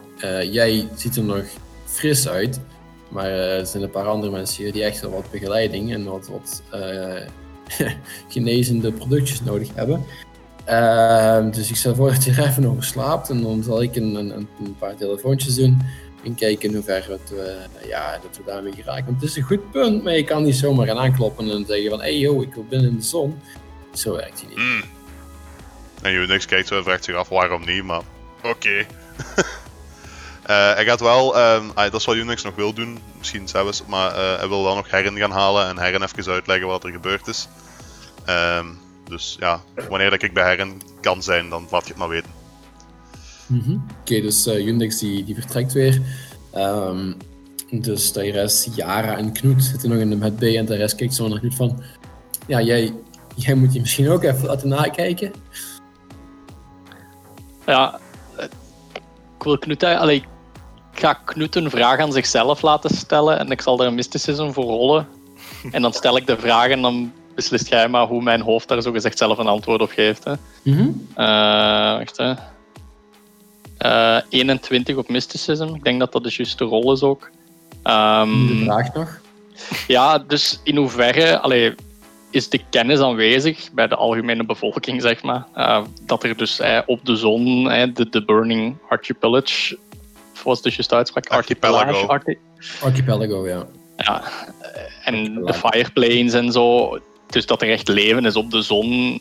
jij 0.53 0.89
ziet 0.95 1.17
er 1.17 1.23
nog 1.23 1.45
fris 1.85 2.29
uit, 2.29 2.61
maar 3.09 3.25
er 3.31 3.67
zijn 3.67 3.83
een 3.83 3.91
paar 3.91 4.07
andere 4.07 4.33
mensen 4.33 4.63
hier 4.63 4.73
die 4.73 4.85
echt 4.85 5.01
wel 5.01 5.11
wat 5.11 5.31
begeleiding 5.31 5.93
en 5.93 6.05
wat, 6.05 6.63
genezende 8.29 8.93
productjes 8.93 9.41
nodig 9.43 9.69
hebben. 9.75 10.05
Ehm, 10.65 11.51
dus 11.51 11.71
ik 11.71 11.77
stel 11.77 11.95
voor 11.95 12.11
dat 12.11 12.25
je 12.25 12.31
er 12.31 12.47
even 12.47 12.67
over 12.67 12.85
slaapt 12.85 13.31
en 13.31 13.43
dan 13.43 13.63
zal 13.63 13.83
ik 13.83 13.97
een, 13.97 14.15
een, 14.15 14.31
een 14.31 14.77
paar 14.79 14.97
telefoontjes 14.97 15.55
doen 15.55 15.83
en 16.25 16.35
kijken 16.35 16.69
in 16.69 16.75
hoeverre 16.75 17.19
ja, 17.87 18.19
dat 18.23 18.37
we 18.37 18.43
daarmee 18.47 18.73
geraken. 18.73 19.05
Want 19.05 19.21
het 19.21 19.31
is 19.31 19.37
een 19.37 19.43
goed 19.43 19.71
punt, 19.71 20.05
maar 20.05 20.17
je 20.17 20.25
kan 20.25 20.43
niet 20.43 20.57
zomaar 20.57 20.87
gaan 20.87 20.99
aankloppen 20.99 21.51
en 21.51 21.65
zeggen 21.67 21.91
van 21.91 21.99
hé 22.01 22.05
hey, 22.05 22.19
yo, 22.19 22.43
ik 22.43 22.55
wil 22.55 22.67
binnen 22.69 22.91
in 22.91 22.97
de 22.97 23.03
zon. 23.03 23.41
Zo 23.95 24.17
werkt 24.17 24.41
hij 24.41 24.49
niet. 24.49 24.59
Hmm. 24.59 24.83
En 26.03 26.13
Unix 26.13 26.47
kijkt 26.47 26.69
zo 26.69 26.77
en 26.77 26.85
vraagt 26.85 27.05
zich 27.05 27.15
af 27.15 27.29
waarom 27.29 27.65
niet, 27.65 27.85
maar 27.85 28.03
oké. 28.43 28.87
Eh, 30.41 30.75
hij 30.75 30.85
gaat 30.85 31.01
wel, 31.01 31.37
ehm, 31.37 31.69
ah, 31.75 31.91
dat 31.91 32.01
is 32.01 32.05
wat 32.05 32.17
Unix 32.17 32.43
nog 32.43 32.55
wil 32.55 32.73
doen, 32.73 32.99
misschien 33.19 33.49
zelfs, 33.49 33.85
maar 33.87 34.15
eh, 34.15 34.39
hij 34.39 34.49
wil 34.49 34.63
wel 34.63 34.75
nog 34.75 34.91
Herren 34.91 35.17
gaan 35.17 35.31
halen 35.31 35.67
en 35.67 35.79
Herren 35.79 36.03
even 36.03 36.33
uitleggen 36.33 36.67
wat 36.67 36.85
er 36.85 36.91
gebeurd 36.91 37.27
is. 37.27 37.49
Ehm, 38.25 38.67
dus 39.09 39.37
ja, 39.41 39.61
wanneer 39.89 40.11
dat 40.11 40.23
ik 40.23 40.33
bij 40.33 40.45
Herren 40.45 40.81
kan 41.01 41.23
zijn, 41.23 41.49
dan 41.49 41.69
laat 41.71 41.83
je 41.83 41.89
het 41.89 41.99
maar 41.99 42.09
weten. 42.09 42.40
Mhm. 43.51 43.77
Oké, 44.01 44.21
dus 44.21 44.47
Unix 44.47 44.99
die, 44.99 45.25
die 45.25 45.35
vertrekt 45.35 45.73
weer. 45.73 46.01
Ehm, 46.51 47.13
dus 47.71 48.13
de 48.13 48.31
rest, 48.31 48.77
Yara 48.77 49.17
en 49.17 49.33
Knoet 49.33 49.65
zitten 49.65 49.89
nog 49.89 49.99
in 49.99 50.11
de 50.11 50.17
met 50.17 50.37
B 50.37 50.43
en 50.43 50.67
de 50.67 50.77
rest 50.77 50.95
kijkt 50.95 51.15
zo 51.15 51.29
naar 51.29 51.39
Knoet 51.39 51.55
van... 51.55 51.83
Ja, 52.47 52.61
jij, 52.61 52.95
jij 53.37 53.55
moet 53.55 53.73
je 53.73 53.81
misschien 53.81 54.09
ook 54.09 54.23
even 54.23 54.47
laten 54.47 54.69
nakijken. 54.69 55.33
Ja, 57.67 57.99
eh, 58.37 58.45
ik 59.37 59.43
wil 59.43 59.59
Knut, 59.59 59.83
allee, 59.83 60.17
ik 60.17 60.27
ga 60.93 61.13
Knut 61.13 61.55
een 61.55 61.71
vraag 61.71 61.99
aan 61.99 62.13
zichzelf 62.13 62.63
laten 62.63 62.91
stellen 62.91 63.39
en 63.39 63.51
ik 63.51 63.61
zal 63.61 63.77
daar 63.77 63.87
een 63.87 63.95
mysticism 63.95 64.51
voor 64.51 64.65
rollen. 64.65 65.07
En 65.71 65.83
dan 65.83 65.93
stel 65.93 66.17
ik 66.17 66.27
de 66.27 66.37
vraag 66.39 66.69
en 66.69 66.83
dan 66.83 67.13
beslist 67.35 67.69
jij 67.69 67.89
maar 67.89 68.07
hoe 68.07 68.23
mijn 68.23 68.41
hoofd 68.41 68.69
daar 68.69 68.83
zogezegd 68.83 69.19
zelf 69.19 69.39
een 69.39 69.47
antwoord 69.47 69.81
op 69.81 69.91
geeft. 69.91 70.25
Hè. 70.25 70.33
Mhm. 70.63 70.89
Eh, 71.15 71.97
wacht 71.99 72.17
hè. 72.17 72.35
Eh, 73.81 74.19
21 74.29 74.97
op 74.97 75.09
mysticism, 75.09 75.75
ik 75.75 75.85
denk 75.85 75.99
dat 76.01 76.13
dat 76.13 76.23
de 76.25 76.31
juiste 76.37 76.65
rol 76.65 76.93
is 76.93 77.03
ook. 77.03 77.31
Ehm, 77.83 78.47
De 78.47 78.65
vraag 78.65 78.95
nog. 78.95 79.21
ja, 79.87 80.19
dus 80.19 80.61
in 80.65 80.77
hoeverre 80.77 81.39
allee, 81.39 81.75
is 82.31 82.49
de 82.49 82.61
kennis 82.71 83.01
aanwezig 83.01 83.69
bij 83.73 83.87
de 83.89 83.95
algemene 83.97 84.45
bevolking, 84.45 85.03
zeg 85.03 85.23
maar, 85.23 85.45
eh, 85.55 85.85
dat 86.07 86.25
er 86.25 86.37
dus 86.37 86.59
eh, 86.61 86.79
op 86.87 87.05
de 87.05 87.17
zon, 87.17 87.71
eh, 87.71 87.95
de, 87.95 88.09
de 88.09 88.25
Burning 88.25 88.77
Archipelage, 88.89 89.79
of 90.35 90.43
was 90.43 90.63
de 90.63 90.71
juiste 90.71 90.95
uitspraak? 90.95 91.27
Archipelago. 91.29 92.07
Archi- 92.07 92.39
Archipelago, 92.83 93.49
ja. 93.49 93.67
ja, 93.97 94.23
eh, 94.61 94.83
en 95.05 95.35
de 95.45 95.55
fireplanes 95.55 96.33
en 96.33 96.53
zo, 96.53 96.99
dus 97.27 97.47
dat 97.47 97.63
er 97.63 97.71
echt 97.71 97.89
leven 97.89 98.25
is 98.25 98.37
op 98.37 98.51
de 98.51 98.63
zon. 98.63 99.21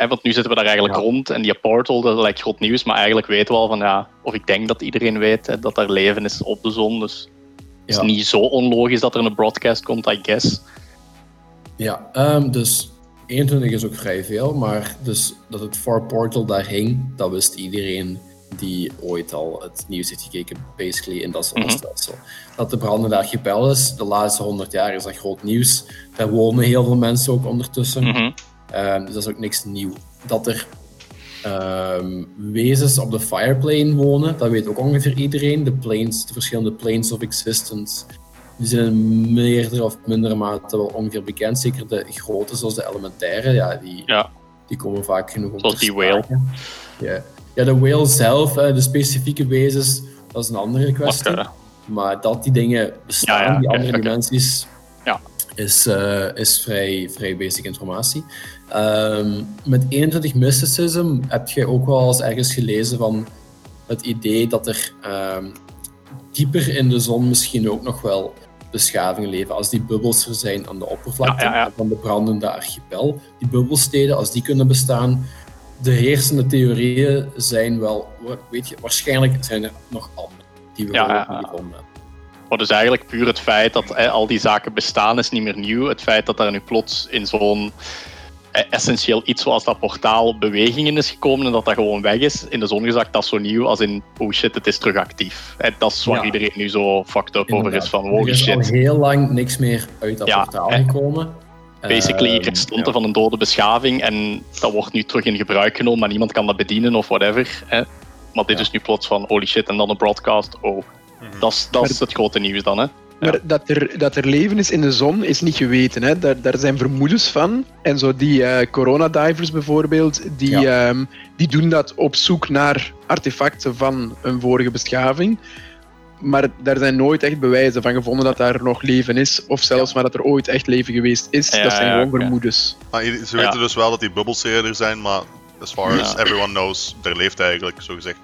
Hè, 0.00 0.08
want 0.08 0.22
nu 0.22 0.32
zitten 0.32 0.50
we 0.50 0.56
daar 0.56 0.66
eigenlijk 0.66 0.96
Ja. 0.96 1.02
rond 1.02 1.30
en 1.30 1.42
die 1.42 1.54
portal, 1.54 2.00
dat 2.00 2.18
lijkt 2.18 2.40
groot 2.40 2.60
nieuws, 2.60 2.84
maar 2.84 2.96
eigenlijk 2.96 3.26
weten 3.26 3.54
we 3.54 3.60
al 3.60 3.68
van 3.68 3.78
ja, 3.78 4.08
of 4.22 4.34
ik 4.34 4.46
denk 4.46 4.68
dat 4.68 4.82
iedereen 4.82 5.18
weet 5.18 5.46
hè, 5.46 5.58
dat 5.58 5.78
er 5.78 5.92
leven 5.92 6.24
is 6.24 6.42
op 6.42 6.62
de 6.62 6.70
zon. 6.70 7.00
Dus 7.00 7.28
het 7.86 7.96
Ja. 7.96 8.02
is 8.02 8.12
niet 8.16 8.26
zo 8.26 8.38
onlogisch 8.38 9.00
dat 9.00 9.14
er 9.14 9.24
een 9.24 9.34
broadcast 9.34 9.84
komt, 9.84 10.06
I 10.06 10.18
guess. 10.22 10.60
Ja, 11.76 12.08
ehm, 12.12 12.50
dus 12.50 12.90
21 13.26 13.70
is 13.70 13.84
ook 13.84 13.94
vrij 13.94 14.24
veel, 14.24 14.54
maar 14.54 14.96
dus 15.02 15.34
dat 15.50 15.60
het 15.60 15.76
Far 15.76 16.02
Portal 16.02 16.44
daar 16.44 16.66
hing, 16.66 17.16
dat 17.16 17.30
wist 17.30 17.54
iedereen 17.54 18.18
die 18.56 18.92
ooit 19.00 19.32
al 19.34 19.60
het 19.62 19.84
nieuws 19.88 20.08
heeft 20.10 20.22
gekeken, 20.22 20.56
basically 20.76 21.20
in 21.20 21.30
dat 21.30 21.46
zonnestelsel. 21.46 22.14
Dat 22.56 22.70
de 22.70 22.76
brandende 22.76 23.16
archipel 23.16 23.70
is, 23.70 23.94
de 23.96 24.04
laatste 24.04 24.42
100 24.42 24.72
jaar 24.72 24.94
is 24.94 25.02
dat 25.02 25.16
groot 25.16 25.42
nieuws. 25.42 25.84
Daar 26.16 26.30
wonen 26.30 26.64
heel 26.64 26.84
veel 26.84 26.96
mensen 26.96 27.32
ook 27.32 27.46
ondertussen. 27.46 28.04
Mhm. 28.04 28.30
Ehm, 28.70 29.04
dus 29.04 29.14
dat 29.14 29.22
is 29.22 29.28
ook 29.28 29.38
niks 29.38 29.64
nieuw. 29.64 29.92
Dat 30.26 30.46
er 30.46 30.66
ehm, 31.42 32.22
wezens 32.36 32.98
op 32.98 33.10
de 33.10 33.20
Fireplane 33.20 33.94
wonen, 33.94 34.38
dat 34.38 34.50
weet 34.50 34.66
ook 34.66 34.78
ongeveer 34.78 35.16
iedereen. 35.16 35.64
De, 35.64 35.72
planes, 35.72 36.26
de 36.26 36.32
verschillende 36.32 36.72
planes 36.72 37.12
of 37.12 37.20
existence, 37.20 38.04
die 38.56 38.66
zijn 38.66 38.86
in 38.86 39.32
meerdere 39.32 39.84
of 39.84 39.96
mindere 40.06 40.34
mate 40.34 40.76
wel 40.76 40.86
ongeveer 40.94 41.24
bekend. 41.24 41.58
Zeker 41.58 41.88
de 41.88 42.04
grote, 42.08 42.56
zoals 42.56 42.74
de 42.74 42.86
elementaire, 42.90 43.52
ja, 43.52 43.74
die, 43.76 44.02
Ja. 44.06 44.30
die 44.66 44.76
komen 44.76 45.04
vaak 45.04 45.30
genoeg 45.30 45.52
op 45.52 45.60
Zoals 45.60 45.78
die 45.78 45.92
whale. 45.92 46.24
Ja. 47.00 47.22
ja, 47.54 47.64
de 47.64 47.78
whale 47.78 48.06
zelf, 48.06 48.52
de 48.52 48.80
specifieke 48.80 49.46
wezens, 49.46 50.02
dat 50.32 50.42
is 50.44 50.48
een 50.50 50.56
andere 50.56 50.92
kwestie. 50.92 51.36
Maar 51.86 52.20
dat 52.20 52.42
die 52.42 52.52
dingen 52.52 52.92
bestaan, 53.06 53.42
Ja, 53.44 53.52
ja, 53.52 53.58
die 53.58 53.68
andere 53.68 54.00
dimensies, 54.00 54.66
Ja. 55.04 55.20
Is, 55.54 55.86
eh, 55.86 56.34
is 56.34 56.60
vrij, 56.60 57.10
vrij 57.12 57.36
basic 57.36 57.64
informatie. 57.64 58.24
Ehm, 58.68 59.42
met 59.64 59.84
21 59.88 60.34
Mysticism 60.34 61.18
heb 61.26 61.48
je 61.48 61.66
ook 61.66 61.86
wel 61.86 62.06
eens 62.06 62.20
ergens 62.20 62.54
gelezen 62.54 62.98
van 62.98 63.26
het 63.86 64.02
idee 64.02 64.46
dat 64.46 64.66
er 64.66 64.92
ehm, 65.02 65.44
dieper 66.32 66.76
in 66.76 66.88
de 66.88 66.98
zon 66.98 67.28
misschien 67.28 67.70
ook 67.70 67.82
nog 67.82 68.00
wel 68.02 68.34
beschavingen 68.70 69.30
leven. 69.30 69.54
Als 69.54 69.70
die 69.70 69.82
bubbels 69.82 70.26
er 70.26 70.34
zijn 70.34 70.68
aan 70.68 70.78
de 70.78 70.86
oppervlakte 70.86 71.44
Ja, 71.44 71.54
ja, 71.54 71.64
ja. 71.64 71.72
van 71.76 71.88
de 71.88 71.94
brandende 71.94 72.50
archipel, 72.50 73.20
die 73.38 73.48
bubbelsteden, 73.48 74.16
als 74.16 74.32
die 74.32 74.42
kunnen 74.42 74.66
bestaan, 74.66 75.26
de 75.82 75.90
heersende 75.90 76.46
theorieën 76.46 77.30
zijn 77.36 77.80
wel, 77.80 78.08
weet 78.50 78.68
je, 78.68 78.76
waarschijnlijk 78.80 79.44
zijn 79.44 79.64
er 79.64 79.72
nog 79.88 80.10
andere 80.14 80.42
die 80.74 80.86
we 80.86 80.92
ja, 80.92 81.26
niet 81.28 81.46
gevonden 81.48 81.72
hebben. 81.72 81.89
Maar 82.50 82.58
dus 82.58 82.70
eigenlijk 82.70 83.06
puur 83.06 83.26
het 83.26 83.40
feit 83.40 83.72
dat 83.72 83.90
eh, 83.90 84.12
al 84.12 84.26
die 84.26 84.38
zaken 84.38 84.72
bestaan 84.74 85.18
is 85.18 85.30
niet 85.30 85.42
meer 85.42 85.58
nieuw. 85.58 85.86
Het 85.86 86.00
feit 86.02 86.26
dat 86.26 86.40
er 86.40 86.50
nu 86.50 86.60
plots 86.60 87.06
in 87.10 87.26
zo'n 87.26 87.72
eh, 88.52 88.62
essentieel 88.70 89.22
iets 89.24 89.42
zoals 89.42 89.64
dat 89.64 89.78
portaal 89.78 90.38
bewegingen 90.38 90.96
is 90.96 91.10
gekomen 91.10 91.46
en 91.46 91.52
dat 91.52 91.64
dat 91.64 91.74
gewoon 91.74 92.02
weg 92.02 92.18
is, 92.18 92.46
in 92.48 92.60
de 92.60 92.66
zon 92.66 92.84
gezakt, 92.84 93.12
dat 93.12 93.22
is 93.22 93.28
zo 93.28 93.38
nieuw 93.38 93.66
als 93.66 93.80
in 93.80 94.02
oh 94.18 94.30
shit, 94.32 94.54
het 94.54 94.66
is 94.66 94.78
terug 94.78 94.96
actief. 94.96 95.54
Eh, 95.58 95.70
dat 95.78 95.90
is 95.92 96.04
waar 96.04 96.18
Ja. 96.18 96.24
iedereen 96.24 96.50
nu 96.54 96.68
zo 96.68 97.04
fucked 97.04 97.36
up 97.36 97.52
over 97.52 97.74
is 97.74 97.88
van 97.88 98.04
er 98.04 98.10
holy 98.10 98.30
is 98.30 98.48
al 98.48 98.62
shit. 98.62 98.70
heel 98.74 98.96
lang 98.96 99.30
niks 99.30 99.58
meer 99.58 99.86
uit 100.00 100.18
dat 100.18 100.28
Ja, 100.28 100.42
portaal 100.44 100.70
eh, 100.70 100.76
gekomen. 100.86 101.34
Basically 101.80 102.34
Ehm, 102.36 102.44
restanten 102.44 102.86
ja. 102.86 102.92
van 102.92 103.04
een 103.04 103.12
dode 103.12 103.36
beschaving 103.36 104.02
en 104.02 104.42
dat 104.60 104.72
wordt 104.72 104.92
nu 104.92 105.02
terug 105.02 105.24
in 105.24 105.36
gebruik 105.36 105.76
genomen, 105.76 105.98
maar 106.00 106.08
niemand 106.08 106.32
kan 106.32 106.46
dat 106.46 106.56
bedienen 106.56 106.94
of 106.94 107.08
whatever. 107.08 107.62
Hè. 107.66 107.82
Maar 108.34 108.44
dit 108.46 108.56
Ja. 108.56 108.62
is 108.62 108.70
nu 108.70 108.78
plots 108.80 109.06
van 109.06 109.24
holy 109.28 109.46
shit 109.46 109.68
en 109.68 109.76
dan 109.76 109.90
een 109.90 109.96
broadcast. 109.96 110.56
Oh, 110.60 110.82
dat 111.38 111.52
is, 111.52 111.68
dat 111.70 111.90
is 111.90 111.98
het 111.98 112.12
grote 112.12 112.38
nieuws 112.38 112.62
dan 112.62 112.78
hè. 112.78 112.86
Maar 113.20 113.38
dat, 113.42 113.68
er, 113.68 113.98
dat 113.98 114.16
er 114.16 114.26
leven 114.26 114.58
is 114.58 114.70
in 114.70 114.80
de 114.80 114.92
zon 114.92 115.24
is 115.24 115.40
niet 115.40 115.56
geweten. 115.56 116.02
Hè? 116.02 116.18
Daar, 116.18 116.40
daar 116.40 116.58
zijn 116.58 116.78
vermoedens 116.78 117.28
van. 117.28 117.64
En 117.82 117.98
zo 117.98 118.14
die 118.14 118.44
eh 118.44 118.70
coronadivers 118.70 119.50
bijvoorbeeld, 119.50 120.22
die, 120.36 120.68
ehm, 120.68 121.04
die 121.36 121.48
doen 121.48 121.68
dat 121.68 121.94
op 121.94 122.16
zoek 122.16 122.48
naar 122.48 122.92
artefacten 123.06 123.76
van 123.76 124.16
een 124.22 124.40
vorige 124.40 124.70
beschaving. 124.70 125.38
Maar 126.20 126.48
daar 126.62 126.78
zijn 126.78 126.96
nooit 126.96 127.22
echt 127.22 127.40
bewijzen 127.40 127.82
van 127.82 127.92
gevonden 127.92 128.24
dat 128.24 128.36
daar 128.36 128.62
nog 128.62 128.82
leven 128.82 129.16
is. 129.16 129.46
Of 129.46 129.62
zelfs 129.62 129.94
maar 129.94 130.02
dat 130.02 130.14
er 130.14 130.22
ooit 130.22 130.48
echt 130.48 130.66
leven 130.66 130.94
geweest 130.94 131.26
is. 131.30 131.48
Ja, 131.48 131.62
dat 131.62 131.72
zijn 131.72 131.86
ja, 131.86 131.92
gewoon 131.92 132.20
vermoedens. 132.20 132.76
Maar 132.90 133.02
ze 133.02 133.36
Ja. 133.36 133.42
weten 133.42 133.60
dus 133.60 133.74
wel 133.74 133.90
dat 133.90 134.00
die 134.00 134.10
bubbelsteden 134.10 134.64
er 134.64 134.74
zijn, 134.74 135.00
maar 135.00 135.20
as 135.60 135.72
far 135.72 136.00
as 136.00 136.16
everyone 136.16 136.52
knows, 136.52 136.96
er 137.02 137.16
leeft 137.16 137.40
eigenlijk, 137.40 137.82
zo 137.82 137.94
gezegd. 137.94 138.18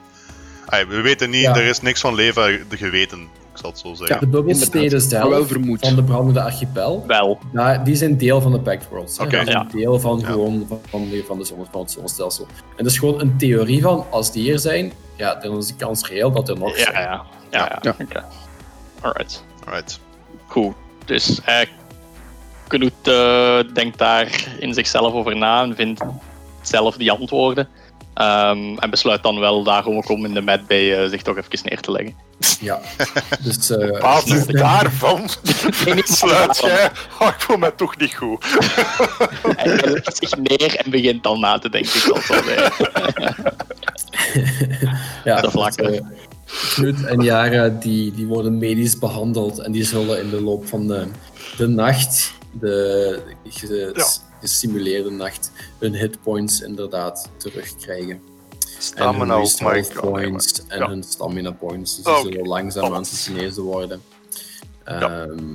Ay, 0.67 0.87
we 0.87 1.01
weten 1.01 1.31
niet, 1.31 1.41
Ja. 1.41 1.55
er 1.57 1.65
is 1.65 1.81
niks 1.81 2.01
van 2.01 2.15
leven 2.15 2.67
geweten, 2.69 3.21
ik 3.21 3.59
zal 3.63 3.71
het 3.71 3.79
zo 3.79 3.95
zeggen. 3.95 4.21
De 4.21 4.27
bubbelsteden 4.27 4.83
Inderdaad, 4.83 5.11
maar 5.21 5.31
wel 5.31 5.47
zelf 5.47 5.81
van 5.87 5.97
de 5.97 6.03
brandende 6.05 6.43
archipel, 6.43 7.05
Wel. 7.07 7.39
daar- 7.53 7.85
die 7.85 7.95
zijn 7.95 8.17
deel 8.19 8.41
van 8.41 8.53
de 8.53 8.61
Pact 8.61 8.89
Worlds. 8.89 9.19
is 9.19 9.55
een 9.55 9.69
deel 9.73 10.01
van, 10.01 10.19
Ja. 10.19 10.27
gewoon 10.27 10.65
van, 10.69 10.81
van, 10.89 11.09
de, 11.11 11.25
van, 11.27 11.39
de 11.39 11.45
zonne, 11.45 11.65
van 11.71 11.81
het 11.81 11.91
zonnestelsel. 11.91 12.47
En 12.77 12.85
dat 12.85 12.87
is 12.93 12.99
gewoon 12.99 13.21
een 13.21 13.37
theorie 13.39 13.83
van, 13.83 14.07
als 14.11 14.33
die 14.33 14.43
hier 14.43 14.59
zijn, 14.59 14.93
ja, 15.17 15.35
dan 15.35 15.57
is 15.57 15.67
de 15.67 15.75
kans 15.75 16.09
reëel 16.09 16.33
dat 16.33 16.49
er 16.49 16.59
nog 16.59 16.77
Ja, 16.77 16.83
zijn. 16.83 16.95
ja, 16.95 17.01
ja. 17.01 17.23
ja, 17.51 17.79
Ja. 17.83 17.95
Oké. 18.01 18.25
Alright. 19.01 19.45
Alright. 19.65 20.01
Goed. 20.47 20.75
Dus 21.05 21.41
eh 21.45 21.61
Knut 22.69 22.93
eh, 23.03 23.59
denkt 23.75 23.99
daar 23.99 24.45
in 24.59 24.75
zichzelf 24.75 25.13
over 25.13 25.37
na 25.37 25.63
en 25.63 25.75
vindt 25.77 26.01
zelf 26.63 26.97
die 26.97 27.11
antwoorden. 27.13 27.69
Ehm, 28.17 28.77
en 28.79 28.91
besluit 28.91 29.23
dan 29.23 29.39
wel 29.39 29.63
daarom 29.63 29.97
ook 29.97 30.09
om 30.09 30.25
in 30.25 30.35
de 30.35 30.41
Mad 30.41 30.67
Bay 30.67 30.93
eh, 30.93 31.09
zich 31.09 31.23
toch 31.23 31.37
even 31.37 31.59
neer 31.63 31.81
te 31.81 31.91
leggen. 31.93 32.15
Ja. 32.61 32.81
Dus, 33.45 33.71
eh, 33.71 34.01
basis 34.01 34.47
daarvan 34.65 35.29
Nee, 35.85 35.95
niet 35.95 36.09
sluit 36.09 36.47
daarvan. 36.47 36.69
jij, 36.69 36.91
oh, 37.21 37.29
ik 37.29 37.41
voel 37.41 37.57
me 37.57 37.75
toch 37.75 37.97
niet 37.97 38.15
goed. 38.15 38.45
Hij 39.57 39.73
hij 39.73 39.91
legt 39.91 40.17
zich 40.17 40.37
neer 40.37 40.77
en 40.77 40.91
begint 40.91 41.23
dan 41.23 41.41
na 41.41 41.59
te 41.59 41.69
denken. 41.69 41.91
weer. 42.45 42.73
ja, 45.25 45.41
de 45.41 45.51
vlakken. 45.51 45.87
dus, 45.87 45.99
eh, 45.99 46.07
Knut 46.75 47.05
en 47.05 47.21
Jara 47.23 47.69
die, 47.69 48.13
die 48.15 48.27
worden 48.27 48.59
medisch 48.59 48.99
behandeld 48.99 49.59
en 49.59 49.73
die 49.73 49.85
zullen 49.85 50.21
in 50.21 50.31
de 50.31 50.43
loop 50.43 50.67
van 50.67 50.87
de, 50.87 51.07
de 51.57 51.67
nacht, 51.67 52.33
de 52.61 53.23
gesimuleerde 54.41 55.11
nacht, 55.11 55.51
hun 55.79 55.95
hitpoints 55.95 56.61
inderdaad 56.61 57.31
terugkrijgen. 57.37 58.11
En 58.11 58.21
Stamina 58.83 59.39
hun 59.41 59.49
maar 59.63 59.77
ik 59.77 59.89
kan 59.89 60.11
points 60.11 60.63
en 60.69 60.79
Ja. 60.79 60.89
hun 60.89 61.03
stamina 61.03 61.51
points. 61.51 61.97
Dus 61.97 62.07
Oh, 62.07 62.15
die 62.15 62.23
oké. 62.25 62.33
zullen 62.33 62.49
langzaamaan 62.49 62.93
Alles. 62.93 63.25
te 63.25 63.31
genezen 63.33 63.63
worden. 63.63 64.03
Ehm, 64.85 65.55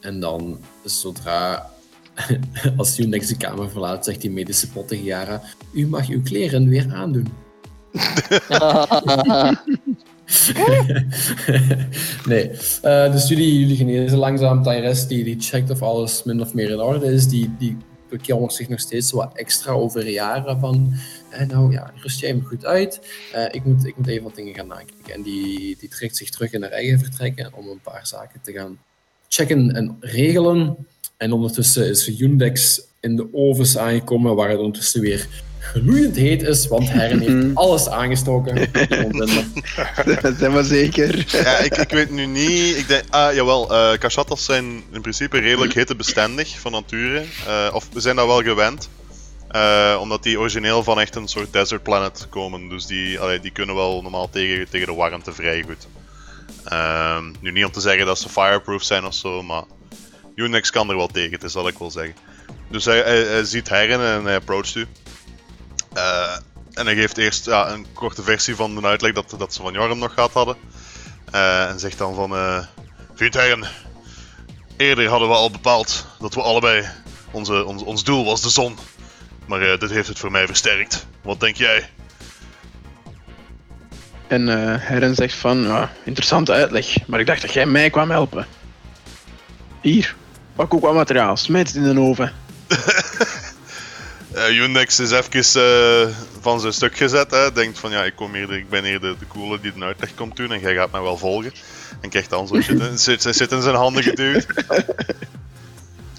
En 0.00 0.20
dan, 0.20 0.58
zodra 0.84 1.70
als 2.76 2.98
Unix 2.98 3.26
de 3.26 3.36
kamer 3.36 3.70
verlaat, 3.70 4.04
zegt 4.04 4.20
die 4.20 4.30
medische 4.30 4.68
pot 4.70 4.88
tegen 4.88 5.04
Yara: 5.04 5.42
U 5.72 5.86
mag 5.86 6.08
uw 6.08 6.22
kleren 6.22 6.68
weer 6.68 6.92
aandoen. 6.94 7.28
nee, 12.26 12.50
Eh, 12.82 13.12
dus 13.12 13.28
jullie, 13.28 13.58
jullie 13.60 13.76
genezen 13.76 14.18
langzaam. 14.18 14.62
Tyrese 14.62 15.06
die, 15.06 15.24
die 15.24 15.36
checkt 15.40 15.70
of 15.70 15.82
alles 15.82 16.22
min 16.22 16.40
of 16.40 16.54
meer 16.54 16.70
in 16.70 16.80
orde 16.80 17.06
is. 17.12 17.28
Die, 17.28 17.50
die 17.58 17.76
bekommert 18.08 18.52
zich 18.52 18.68
nog 18.68 18.80
steeds 18.80 19.10
wat 19.10 19.30
extra 19.34 19.72
over 19.72 20.08
jaren 20.08 20.60
van... 20.60 20.94
eh, 21.30 21.48
nou 21.48 21.72
ja, 21.72 21.92
rust 21.96 22.20
jij 22.20 22.34
me 22.34 22.42
goed 22.42 22.64
uit. 22.64 23.00
Eh, 23.32 23.44
ik, 23.50 23.64
moet, 23.64 23.86
ik 23.86 23.96
moet 23.96 24.06
even 24.06 24.22
wat 24.24 24.34
dingen 24.34 24.54
gaan 24.54 24.66
nakijken. 24.66 25.14
En 25.14 25.22
die, 25.22 25.76
die 25.80 25.88
trekt 25.88 26.16
zich 26.16 26.30
terug 26.30 26.52
in 26.52 26.62
haar 26.62 26.70
eigen 26.70 26.98
vertrekken 26.98 27.50
om 27.54 27.68
een 27.68 27.80
paar 27.82 28.06
zaken 28.06 28.40
te 28.42 28.52
gaan 28.52 28.78
checken 29.28 29.74
en 29.74 29.96
regelen. 30.00 30.76
En 31.16 31.32
ondertussen 31.32 31.88
is 31.88 32.06
Yundex 32.06 32.82
in 33.00 33.16
de 33.16 33.28
ovens 33.32 33.78
aangekomen, 33.78 34.34
waar 34.34 34.48
het 34.50 34.58
ondertussen 34.58 35.00
weer 35.00 35.28
gloeiend 35.60 36.16
heet 36.16 36.42
is, 36.42 36.68
want 36.68 36.90
Herren 36.90 37.20
heeft 37.20 37.54
alles 37.54 37.88
aangestoken. 37.88 38.54
Dat 40.22 40.34
zijn 40.38 40.52
we 40.52 40.62
zeker. 40.62 41.24
Ja, 41.42 41.58
ik, 41.58 41.76
ik 41.76 41.90
weet 41.90 42.10
nu 42.10 42.26
niet. 42.26 42.76
Ik 42.76 42.88
denk, 42.88 43.04
ah, 43.10 43.34
jawel, 43.34 43.74
eh 43.74 43.98
cachatas 43.98 44.44
zijn 44.44 44.82
in 44.92 45.00
principe 45.00 45.38
redelijk 45.38 45.74
hittebestendig 45.74 46.58
van 46.58 46.72
nature. 46.72 47.24
Eh, 47.46 47.74
of 47.74 47.88
we 47.92 48.00
zijn 48.00 48.16
dat 48.16 48.26
wel 48.26 48.42
gewend. 48.42 48.88
Eh, 49.48 49.98
omdat 50.00 50.22
die 50.22 50.38
origineel 50.38 50.82
van 50.82 51.00
echt 51.00 51.16
een 51.16 51.28
soort 51.28 51.52
desert 51.52 51.82
planet 51.82 52.26
komen. 52.28 52.68
Dus 52.68 52.86
die, 52.86 53.20
allee, 53.20 53.40
die 53.40 53.50
kunnen 53.50 53.74
wel 53.74 54.02
normaal 54.02 54.30
tegen, 54.30 54.68
tegen 54.68 54.86
de 54.86 54.94
warmte 54.94 55.32
vrij 55.32 55.62
goed. 55.62 55.86
Ehm, 56.64 57.24
nu 57.40 57.50
niet 57.50 57.64
om 57.64 57.72
te 57.72 57.80
zeggen 57.80 58.06
dat 58.06 58.18
ze 58.18 58.28
fireproof 58.28 58.82
zijn 58.82 59.04
of 59.04 59.14
zo, 59.14 59.42
maar 59.42 59.62
Unix 60.34 60.70
kan 60.70 60.90
er 60.90 60.96
wel 60.96 61.06
tegen, 61.06 61.30
dat 61.30 61.48
is 61.48 61.54
wat 61.54 61.68
ik 61.68 61.78
wil 61.78 61.90
zeggen. 61.90 62.14
Dus 62.70 62.84
hij, 62.84 63.00
hij, 63.00 63.22
hij 63.22 63.44
ziet 63.44 63.68
Herren 63.68 64.00
en 64.00 64.24
hij 64.24 64.34
approacht 64.34 64.74
u. 64.74 64.86
Eh, 65.92 66.36
en 66.72 66.86
hij 66.86 66.94
geeft 66.94 67.18
eerst 67.18 67.44
ja, 67.44 67.70
een 67.70 67.86
korte 67.92 68.22
versie 68.22 68.56
van 68.56 68.74
de 68.74 68.82
uitleg 68.86 69.12
dat, 69.12 69.34
dat 69.38 69.54
ze 69.54 69.62
van 69.62 69.72
Jorm 69.72 69.98
nog 69.98 70.14
gehad 70.14 70.32
hadden. 70.32 70.56
Eh, 71.30 71.68
en 71.68 71.78
zegt 71.78 71.98
dan 71.98 72.14
van... 72.14 72.30
Herren, 73.16 73.66
eerder 74.76 75.08
hadden 75.08 75.28
we 75.28 75.34
al 75.34 75.50
bepaald 75.50 76.06
dat 76.18 76.34
we 76.34 76.42
allebei... 76.42 76.88
Onze, 77.30 77.64
ons, 77.64 77.82
ons 77.82 78.04
doel 78.04 78.24
was 78.24 78.42
de 78.42 78.50
zon. 78.50 78.78
Maar 79.46 79.78
dit 79.78 79.90
heeft 79.90 80.08
het 80.08 80.18
voor 80.18 80.30
mij 80.30 80.46
versterkt. 80.46 81.06
Wat 81.22 81.40
denk 81.40 81.56
jij? 81.56 81.88
En 84.30 84.48
eh 84.48 84.74
Herren 84.78 85.14
zegt 85.14 85.34
van, 85.34 85.62
ja, 85.62 85.90
interessante 86.04 86.52
uitleg, 86.52 87.06
maar 87.06 87.20
ik 87.20 87.26
dacht 87.26 87.42
dat 87.42 87.52
jij 87.52 87.66
mij 87.66 87.90
kwam 87.90 88.10
helpen. 88.10 88.46
Hier, 89.80 90.14
pak 90.54 90.74
ook 90.74 90.80
wat 90.80 90.94
materiaal, 90.94 91.36
smijt 91.36 91.66
het 91.66 91.76
in 91.76 91.94
de 91.94 92.00
oven. 92.00 92.32
Eh 94.34 94.56
Unix 94.56 95.00
is 95.00 95.10
even 95.10 95.62
eh, 95.62 96.14
van 96.40 96.60
zijn 96.60 96.72
stuk 96.72 96.96
gezet. 96.96 97.30
Hè. 97.30 97.52
Denkt 97.52 97.78
van 97.78 97.90
ja, 97.90 98.04
ik, 98.04 98.16
kom 98.16 98.34
hier, 98.34 98.52
ik 98.52 98.68
ben 98.68 98.84
hier 98.84 99.00
de, 99.00 99.14
de 99.18 99.26
coole 99.26 99.60
die 99.60 99.72
de 99.72 99.84
uitleg 99.84 100.14
komt 100.14 100.36
doen 100.36 100.52
en 100.52 100.60
jij 100.60 100.74
gaat 100.74 100.90
mij 100.90 101.00
wel 101.00 101.16
volgen. 101.16 101.52
En 102.00 102.10
krijgt 102.10 102.30
dan 102.30 102.46
zo 102.46 102.60
shit, 102.98 103.22
zit, 103.22 103.52
in 103.52 103.62
zijn 103.62 103.74
handen 103.74 104.02
geduwd. 104.02 104.46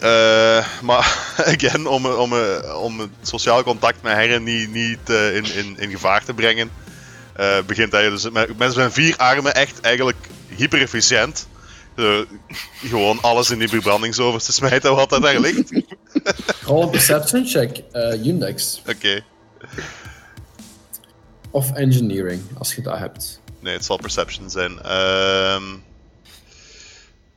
Eh, 0.02 0.66
maar 0.82 1.18
again, 1.56 1.88
om, 1.88 2.06
om, 2.06 2.34
om 2.76 3.00
het 3.00 3.10
sociaal 3.22 3.64
contact 3.64 4.02
met 4.02 4.14
Herren 4.14 4.44
niet, 4.44 4.72
niet 4.74 5.10
in, 5.10 5.54
in, 5.54 5.76
in 5.80 5.92
gevaar 5.92 6.24
te 6.24 6.34
brengen, 6.34 6.72
begint 7.66 7.92
hij 7.92 8.10
dus 8.10 8.30
met, 8.30 8.58
met 8.58 8.74
zijn 8.74 8.92
vier 8.92 9.18
armen 9.18 9.54
echt 9.54 9.80
eigenlijk 9.80 10.18
hyper 10.56 10.82
efficiënt. 10.82 11.48
eh, 11.96 12.20
gewoon 12.84 13.22
alles 13.22 13.50
in 13.50 13.60
die 13.60 13.68
verbrandingsoven 13.68 14.40
te 14.42 14.52
smijten 14.52 14.96
wat 14.96 15.12
er 15.12 15.22
daar 15.22 15.40
ligt. 15.40 15.72
Roll 16.66 16.84
een 16.84 16.90
perception 16.90 17.46
check, 17.48 17.84
eh 17.92 18.26
Undex. 18.26 18.82
Oké. 18.90 19.22
Of 21.52 21.72
engineering, 21.74 22.42
als 22.58 22.76
je 22.76 22.82
dat 22.82 22.98
hebt. 22.98 23.40
Nee, 23.60 23.74
het 23.74 23.86
zal 23.86 23.98
perception 23.98 24.50
zijn. 24.50 24.80
Ehm 24.82 25.64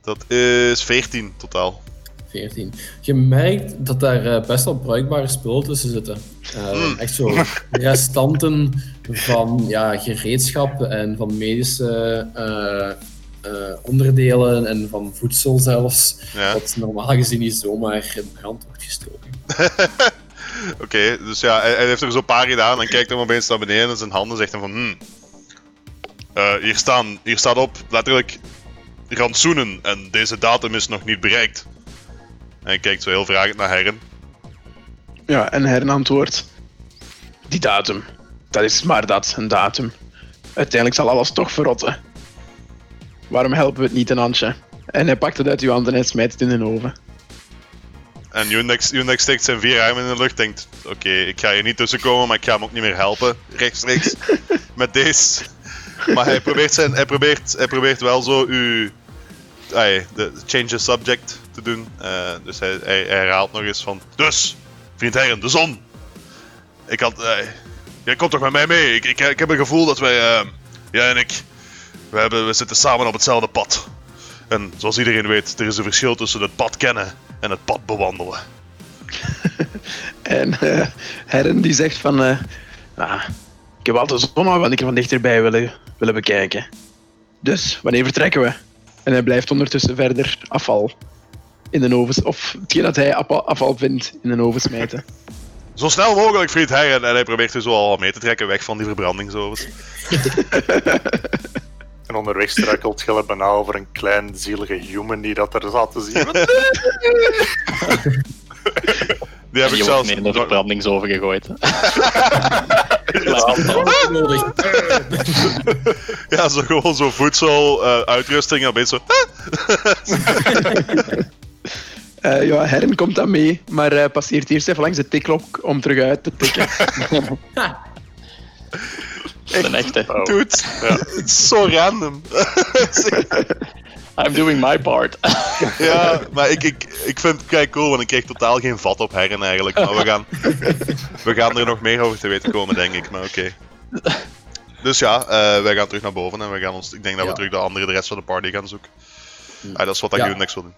dat 0.01 0.31
is 0.31 0.83
14 0.83 1.33
totaal. 1.37 1.81
14. 2.29 2.73
Je 3.01 3.13
merkt 3.13 3.73
dat 3.85 3.99
daar 3.99 4.25
eh, 4.25 4.47
best 4.47 4.65
wel 4.65 4.75
bruikbare 4.77 5.27
spullen 5.27 5.63
tussen 5.63 5.89
zitten. 5.89 6.17
Eh, 6.55 6.99
Echt 6.99 7.13
zo 7.13 7.43
restanten 7.71 8.73
van 9.11 9.65
ja, 9.67 9.97
gereedschap 9.97 10.81
en 10.81 11.17
van 11.17 11.37
medische 11.37 12.27
eh, 13.45 13.77
onderdelen 13.81 14.65
en 14.65 14.87
van 14.89 15.13
voedsel 15.15 15.59
zelfs. 15.59 16.17
Ja. 16.33 16.53
Wat 16.53 16.75
normaal 16.77 17.07
gezien 17.07 17.39
niet 17.39 17.55
zomaar 17.55 18.13
in 18.15 18.31
brand 18.39 18.63
wordt 18.67 18.83
gestoken. 18.83 19.31
Oké, 20.83 21.17
dus 21.25 21.39
ja, 21.39 21.61
hij, 21.61 21.71
hij 21.71 21.85
heeft 21.85 22.01
er 22.01 22.11
zo'n 22.11 22.25
paar 22.25 22.47
gedaan 22.47 22.81
en 22.81 22.87
kijkt 22.87 23.09
hem 23.09 23.19
opeens 23.19 23.47
naar 23.47 23.59
beneden 23.59 23.89
in 23.89 23.97
zijn 23.97 24.11
handen 24.11 24.31
en 24.31 24.37
zegt 24.37 24.51
dan 24.51 24.61
van 24.61 24.71
hmm, 24.71 24.97
eh, 26.33 26.53
hier, 26.61 26.77
staan, 26.77 27.19
hier 27.23 27.37
staat 27.37 27.57
op 27.57 27.77
letterlijk 27.89 28.39
rantsoenen 29.07 29.79
en 29.81 30.07
deze 30.11 30.37
datum 30.37 30.75
is 30.75 30.87
nog 30.87 31.05
niet 31.05 31.19
bereikt. 31.19 31.65
En 32.59 32.67
hij 32.67 32.79
kijkt 32.79 33.03
zo 33.03 33.09
heel 33.09 33.25
vragend 33.25 33.57
naar 33.57 33.69
Herren. 33.69 33.99
Ja, 35.25 35.51
en 35.51 35.65
Herren 35.65 35.89
antwoordt, 35.89 36.45
die 37.47 37.59
datum, 37.59 38.03
dat 38.49 38.63
is 38.63 38.83
maar 38.83 39.05
dat, 39.05 39.33
een 39.37 39.47
datum. 39.47 39.91
Uiteindelijk 40.53 40.95
zal 40.95 41.09
alles 41.09 41.31
toch 41.31 41.51
verrotten. 41.51 42.01
Waarom 43.27 43.53
helpen 43.53 43.79
we 43.79 43.85
het 43.85 43.95
niet 43.95 44.09
een 44.09 44.17
handje? 44.17 44.55
En 44.85 45.05
hij 45.05 45.17
pakt 45.17 45.37
het 45.37 45.47
uit 45.47 45.61
uw 45.61 45.71
handen 45.71 45.93
en 45.93 46.03
smijt 46.03 46.31
het 46.31 46.41
in 46.41 46.49
de 46.49 46.65
oven. 46.65 46.93
En 48.35 48.51
Unix 48.51 49.21
steekt 49.21 49.43
zijn 49.43 49.59
vier 49.59 49.81
armen 49.81 50.03
in 50.03 50.09
de 50.09 50.21
lucht 50.21 50.37
denkt, 50.37 50.67
oké, 50.85 51.09
ik 51.09 51.39
ga 51.39 51.53
hier 51.53 51.63
niet 51.63 51.77
tussenkomen, 51.77 52.27
maar 52.27 52.37
ik 52.37 52.45
ga 52.45 52.53
hem 52.53 52.63
ook 52.63 52.71
niet 52.71 52.81
meer 52.81 52.95
helpen, 52.95 53.37
rechtstreeks, 53.55 54.15
met 54.73 54.93
deze. 54.93 55.43
Maar 56.13 56.25
hij 56.25 56.41
probeert, 56.41 56.73
zijn, 56.73 56.91
hij 56.91 57.05
probeert, 57.05 57.53
hij 57.57 57.67
probeert 57.67 58.01
wel 58.01 58.21
zo 58.21 58.45
u, 58.45 58.91
ai, 59.73 60.05
de 60.15 60.31
change 60.45 60.65
the 60.65 60.77
subject 60.77 61.39
te 61.51 61.61
doen. 61.61 61.87
Eh, 61.97 62.31
dus 62.43 62.59
hij, 62.59 62.79
hij, 62.83 63.03
hij 63.07 63.17
herhaalt 63.17 63.51
nog 63.51 63.61
eens 63.61 63.83
van, 63.83 64.01
dus, 64.15 64.55
vriend 64.95 65.13
Herren, 65.13 65.39
de 65.39 65.49
zon. 65.49 65.81
Ik 66.85 66.99
had, 66.99 67.23
eh, 67.23 67.47
jij 68.03 68.15
komt 68.15 68.31
toch 68.31 68.41
met 68.41 68.51
mij 68.51 68.67
mee? 68.67 68.95
Ik, 68.95 69.05
ik, 69.05 69.19
ik 69.19 69.39
heb 69.39 69.49
een 69.49 69.57
gevoel 69.57 69.85
dat 69.85 69.99
wij, 69.99 70.19
eh, 70.19 70.45
jij 70.91 71.09
en 71.09 71.17
ik, 71.17 71.43
we, 72.15 72.21
hebben, 72.21 72.45
we 72.45 72.53
zitten 72.53 72.75
samen 72.75 73.07
op 73.07 73.13
hetzelfde 73.13 73.47
pad. 73.47 73.87
En 74.47 74.73
zoals 74.77 74.97
iedereen 74.97 75.27
weet, 75.27 75.59
er 75.59 75.65
is 75.65 75.77
een 75.77 75.83
verschil 75.83 76.15
tussen 76.15 76.41
het 76.41 76.55
pad 76.55 76.77
kennen 76.77 77.13
en 77.39 77.49
het 77.49 77.65
pad 77.65 77.85
bewandelen. 77.85 78.39
En 80.21 80.59
eh 80.59 80.87
Herren 81.25 81.61
die 81.61 81.73
zegt 81.73 81.97
van, 81.97 82.23
eh, 82.23 82.37
ah, 82.95 83.23
ik 83.79 83.85
heb 83.85 83.95
altijd 83.95 84.21
de 84.21 84.27
zon 84.35 84.47
al 84.47 84.59
wel 84.59 84.69
een 84.69 84.75
keer 84.75 84.85
van 84.85 84.95
dichterbij 84.95 85.41
willen, 85.41 85.73
willen 85.97 86.13
bekijken. 86.13 86.67
Dus, 87.39 87.79
wanneer 87.81 88.03
vertrekken 88.03 88.41
we? 88.41 88.53
En 89.03 89.11
hij 89.11 89.23
blijft 89.23 89.51
ondertussen 89.51 89.95
verder 89.95 90.37
afval 90.47 90.91
in 91.69 91.81
de 91.81 91.95
oven, 91.95 92.25
of 92.25 92.55
hetgeen 92.61 92.83
dat 92.83 92.95
hij 92.95 93.15
afval, 93.15 93.47
afval 93.47 93.77
vindt, 93.77 94.13
in 94.23 94.29
de 94.35 94.41
oven 94.41 94.61
smijten. 94.61 95.05
Zo 95.73 95.89
snel 95.89 96.15
mogelijk, 96.15 96.49
vriend 96.49 96.69
Herren. 96.69 97.03
En 97.03 97.13
hij 97.13 97.23
probeert 97.23 97.53
er 97.53 97.61
zo 97.61 97.69
al 97.69 97.97
mee 97.97 98.11
te 98.11 98.19
trekken 98.19 98.47
weg 98.47 98.63
van 98.63 98.77
die 98.77 98.85
verbrandingsovens. 98.85 99.67
En 102.07 102.15
onderweg 102.15 102.49
struikelt 102.49 103.07
er 103.07 103.25
bijna 103.25 103.45
over 103.45 103.75
een 103.75 103.87
klein 103.91 104.31
zielige 104.33 104.73
human 104.73 105.21
die 105.21 105.33
dat 105.33 105.53
er 105.53 105.69
zat 105.69 105.91
te 105.91 106.01
zien. 106.01 106.27
Die 109.51 109.63
heb 109.63 109.71
ik 109.71 109.83
zelfs... 109.83 110.09
in 110.09 110.23
de 110.23 110.33
verbrandingsoven 110.33 111.09
gegooid. 111.09 111.47
Nodig. 114.11 114.43
Ja, 116.29 116.49
zo 116.49 116.61
gewoon 116.61 116.95
zo 116.95 117.09
voedsel, 117.11 117.85
eh, 117.85 117.99
uitrusting 117.99 118.61
en 118.61 118.67
opeens 118.67 118.89
zo... 118.89 118.99
Eh, 122.25 122.47
ja, 122.47 122.65
Herren 122.65 122.95
komt 122.95 123.15
dan 123.15 123.31
mee, 123.31 123.61
maar 123.69 123.91
eh, 123.91 124.09
passeert 124.11 124.49
eerst 124.49 124.67
even 124.67 124.81
langs 124.81 124.97
de 124.97 125.07
tikklok 125.07 125.59
om 125.61 125.81
terug 125.81 126.03
uit 126.03 126.23
te 126.23 126.31
tikken. 126.37 126.67
Een 129.51 129.75
echte. 129.75 130.05
Oh. 130.07 130.23
Dude, 130.25 130.45
het 130.81 131.21
is 131.25 131.47
zo 131.47 131.67
random. 131.71 132.21
I'm 134.25 134.33
doing 134.33 134.59
my 134.61 134.79
part. 134.79 135.17
ja, 135.79 136.21
maar 136.31 136.49
ik, 136.49 136.63
ik, 136.63 136.83
ik 137.05 137.19
vind 137.19 137.37
het 137.37 137.45
kei 137.45 137.69
cool, 137.69 137.89
want 137.89 138.01
ik 138.01 138.07
kreeg 138.07 138.25
totaal 138.25 138.59
geen 138.59 138.77
vat 138.77 138.99
op 138.99 139.11
herren 139.11 139.43
eigenlijk. 139.43 139.75
Maar 139.75 139.95
we 139.95 140.05
gaan, 140.05 140.25
we 141.23 141.33
gaan 141.33 141.57
er 141.59 141.65
nog 141.65 141.81
meer 141.81 141.99
over 141.99 142.19
te 142.19 142.27
weten 142.27 142.51
komen, 142.51 142.75
denk 142.75 142.93
ik. 142.93 143.09
Maar 143.11 143.23
oké. 143.23 143.53
Dus 144.83 144.99
ja, 144.99 145.21
eh, 145.21 145.63
wij 145.63 145.75
gaan 145.75 145.87
terug 145.87 146.03
naar 146.03 146.13
boven 146.13 146.41
en 146.41 146.51
we 146.51 146.59
gaan 146.59 146.73
ons, 146.73 146.93
ik 146.93 147.03
denk 147.03 147.15
dat 147.15 147.23
we 147.23 147.29
Ja. 147.29 147.35
terug 147.35 147.51
de 147.51 147.57
andere, 147.57 147.85
de 147.85 147.91
rest 147.91 148.07
van 148.07 148.17
de 148.17 148.23
party 148.23 148.51
gaan 148.51 148.67
zoeken. 148.67 148.89
Ah, 149.73 149.85
dat 149.85 149.95
is 149.95 150.01
wat 150.01 150.13
ik 150.13 150.19
Ja. 150.19 150.27
nu 150.27 150.35
niks 150.35 150.53
wil 150.53 150.63
doen. 150.63 150.73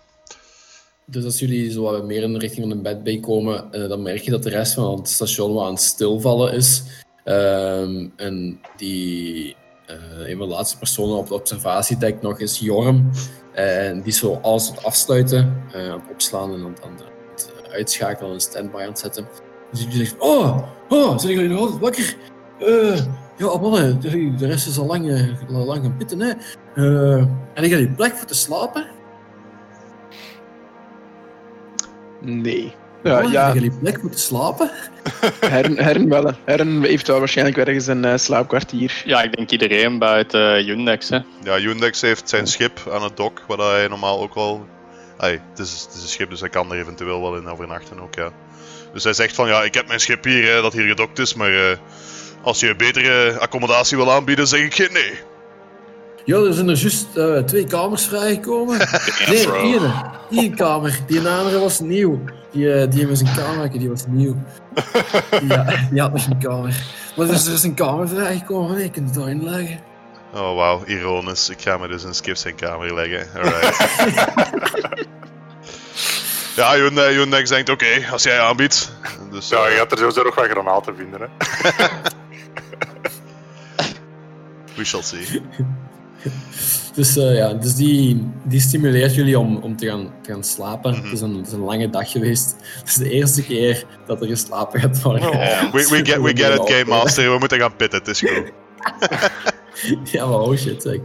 Dus 1.05 1.24
als 1.24 1.39
jullie 1.39 1.72
zo 1.72 1.82
wat 1.82 2.03
meer 2.03 2.24
in 2.24 2.34
de 2.34 2.39
richting 2.39 2.68
van 2.68 2.78
de 2.78 2.84
Bad 2.84 3.03
Bay 3.03 3.20
komen, 3.20 3.72
eh, 3.74 3.89
dan 3.89 4.01
merk 4.01 4.22
je 4.22 4.32
dat 4.32 4.43
de 4.43 4.49
rest 4.49 4.74
van 4.74 4.97
het 4.97 5.09
station 5.09 5.53
wat 5.53 5.65
aan 5.65 5.74
het 5.74 5.82
stilvallen 5.82 6.53
is. 6.53 6.84
Ehm, 7.28 8.07
en 8.15 8.59
die, 8.75 9.55
eh, 9.86 10.30
een 10.30 10.38
van 10.38 10.47
de 10.47 10.53
laatste 10.53 10.78
personen 10.78 11.17
op 11.17 11.28
de 11.28 11.34
observatiedeck 11.34 12.21
nog 12.21 12.39
is 12.39 12.59
Jorm. 12.59 13.11
En 13.53 14.01
die 14.01 14.13
zo 14.13 14.39
alles 14.41 14.69
aan 14.69 14.75
het 14.75 14.84
afsluiten, 14.84 15.63
eh, 15.73 15.89
aan 15.89 15.99
het 15.99 16.09
opslaan 16.11 16.53
en 16.53 16.59
aan, 16.59 16.75
aan 16.84 16.97
het 17.32 17.53
eh, 17.65 17.73
uitschakelen 17.73 18.34
en 18.34 18.39
standby 18.39 18.78
aan 18.78 18.88
het 18.88 18.99
zetten. 18.99 19.28
Dus 19.71 19.82
jullie 19.82 19.97
zeggen, 19.97 20.21
oh, 20.21 20.63
oh, 20.89 21.17
zijn 21.17 21.34
jullie 21.34 21.49
nog 21.49 21.59
altijd 21.59 21.80
wakker? 21.80 22.17
Eh, 22.59 23.05
ja, 23.38 23.57
mannen, 23.57 24.01
de 24.38 24.47
rest 24.47 24.67
is 24.67 24.78
al 24.78 24.86
lang, 24.86 25.36
al 25.53 25.65
lang 25.65 25.84
gaan 25.84 25.97
pitten, 25.97 26.19
hè. 26.19 26.34
En 27.53 27.63
ik 27.63 27.71
ga 27.71 27.78
die 27.78 27.91
plek 27.91 28.15
voor 28.15 28.28
te 28.28 28.36
slapen? 28.36 28.88
Nee. 32.21 32.75
Ja, 33.03 33.13
Mannen, 33.13 33.31
ja 33.31 33.51
die 33.51 33.71
plek 33.71 33.97
te 34.11 34.19
slapen? 34.19 34.71
Herren, 35.39 35.77
Herren 35.77 36.09
wel. 36.09 36.23
hè. 36.23 36.31
Herren 36.45 36.83
heeft 36.83 37.07
wel 37.07 37.19
waarschijnlijk 37.19 37.57
ergens 37.57 37.87
een 37.87 38.05
eh, 38.05 38.17
slaapkwartier. 38.17 39.01
Ja, 39.05 39.21
ik 39.21 39.35
denk 39.35 39.51
iedereen 39.51 39.99
buiten 39.99 40.57
uh, 40.59 40.65
Yundex. 40.65 41.09
Hè. 41.09 41.19
Ja, 41.43 41.59
Yundex 41.59 42.01
heeft 42.01 42.29
zijn 42.29 42.47
schip 42.47 42.89
aan 42.93 43.03
het 43.03 43.17
dok, 43.17 43.43
waar 43.47 43.57
hij 43.57 43.87
normaal 43.87 44.21
ook 44.21 44.33
wel... 44.33 44.65
Ai, 45.17 45.41
het 45.49 45.59
is, 45.59 45.85
het 45.87 45.95
is 45.95 46.01
een 46.01 46.07
schip, 46.09 46.29
dus 46.29 46.39
hij 46.39 46.49
kan 46.49 46.71
er 46.71 46.79
eventueel 46.79 47.21
wel 47.21 47.35
in 47.35 47.47
overnachten 47.47 47.99
ook, 48.01 48.15
ja. 48.15 48.31
Dus 48.93 49.03
hij 49.03 49.13
zegt 49.13 49.35
van, 49.35 49.47
ja, 49.47 49.63
ik 49.63 49.73
heb 49.73 49.87
mijn 49.87 49.99
schip 49.99 50.23
hier, 50.23 50.53
hè, 50.53 50.61
dat 50.61 50.73
hier 50.73 50.87
gedokt 50.87 51.19
is, 51.19 51.33
maar 51.33 51.53
eh, 51.53 51.77
als 52.41 52.59
je 52.59 52.75
betere 52.75 53.39
accommodatie 53.39 53.97
wil 53.97 54.11
aanbieden, 54.11 54.47
zeg 54.47 54.59
ik 54.61 54.75
geen 54.75 54.93
nee. 54.93 55.13
Ja, 56.25 56.37
er 56.37 56.53
zijn 56.53 56.69
er 56.69 56.75
juist 56.77 57.07
eh, 57.15 57.37
twee 57.37 57.65
kamers 57.65 58.05
vrijgekomen. 58.05 58.77
Nee, 59.29 59.51
één. 59.51 59.93
Eén 60.31 60.55
kamer. 60.55 60.99
Die 61.07 61.27
andere 61.27 61.59
was 61.59 61.79
nieuw. 61.79 62.19
Die, 62.51 62.73
eh, 62.73 62.89
die 62.91 63.07
met 63.07 63.17
zijn 63.17 63.35
kamer, 63.35 63.71
die 63.71 63.89
was 63.89 64.05
nieuw. 64.07 64.35
Ja, 65.47 65.87
die 65.91 66.01
had 66.01 66.13
nog 66.13 66.25
een 66.25 66.39
kamer. 66.39 66.83
Maar 67.15 67.27
er 67.27 67.33
is 67.33 67.43
dus 67.43 67.63
een 67.63 67.73
kamer 67.73 68.07
vrijgekomen. 68.07 68.81
Je 68.81 68.89
kunt 68.89 69.05
het 69.05 69.17
daarin 69.17 69.43
leggen. 69.43 69.79
Oh, 70.33 70.55
wauw, 70.55 70.83
ironisch. 70.85 71.49
Ik 71.49 71.61
ga 71.61 71.77
me 71.77 71.87
dus 71.87 72.03
in 72.03 72.13
Skip 72.13 72.35
zijn 72.35 72.55
kamer 72.55 72.93
leggen. 72.93 73.27
Alright. 73.35 73.77
ja, 76.55 76.73
Hyundai, 76.73 77.13
Hyundai 77.15 77.43
denkt, 77.43 77.69
oké, 77.69 78.07
als 78.11 78.23
jij 78.23 78.39
aanbiedt. 78.39 78.91
Dus, 79.31 79.49
Ja, 79.49 79.65
eh, 79.65 79.71
je 79.71 79.77
gaat 79.77 79.91
er 79.91 79.97
sowieso 79.97 80.23
nog 80.23 80.35
wat 80.35 80.45
granaten 80.45 80.95
vinden. 80.95 81.19
Hè. 81.21 81.27
we 84.75 84.83
shall 84.83 85.01
see. 85.01 85.41
Dus, 86.97 87.17
eh, 87.17 87.35
ja, 87.35 87.53
dus 87.53 87.75
die, 87.75 88.31
die 88.43 88.59
stimuleert 88.59 89.15
jullie 89.15 89.39
om, 89.39 89.57
om 89.57 89.75
te, 89.75 89.85
gaan, 89.85 90.11
te 90.21 90.31
gaan 90.31 90.43
slapen. 90.43 90.91
Mhm. 90.91 91.03
het, 91.03 91.13
is 91.13 91.21
een, 91.21 91.35
het 91.35 91.47
is 91.47 91.53
een 91.53 91.59
lange 91.59 91.89
dag 91.89 92.11
geweest. 92.11 92.55
Het 92.79 92.87
is 92.87 92.95
de 92.95 93.09
eerste 93.09 93.43
keer 93.43 93.85
dat 94.05 94.21
er 94.21 94.27
geslapen 94.27 94.79
gaat 94.79 95.01
worden. 95.01 95.31
We, 95.31 95.69
we, 95.71 96.05
get, 96.05 96.21
we 96.21 96.37
get 96.37 96.59
it, 96.59 96.71
Game 96.71 96.85
Master. 96.85 97.31
We 97.31 97.39
moeten 97.39 97.59
gaan 97.59 97.75
pitten, 97.75 97.99
het 97.99 98.07
is 98.07 98.19
goed. 98.19 98.51
Ja, 100.11 100.25
maar 100.25 100.39
oh 100.39 100.57
shit. 100.57 100.81
Zeg. 100.81 100.99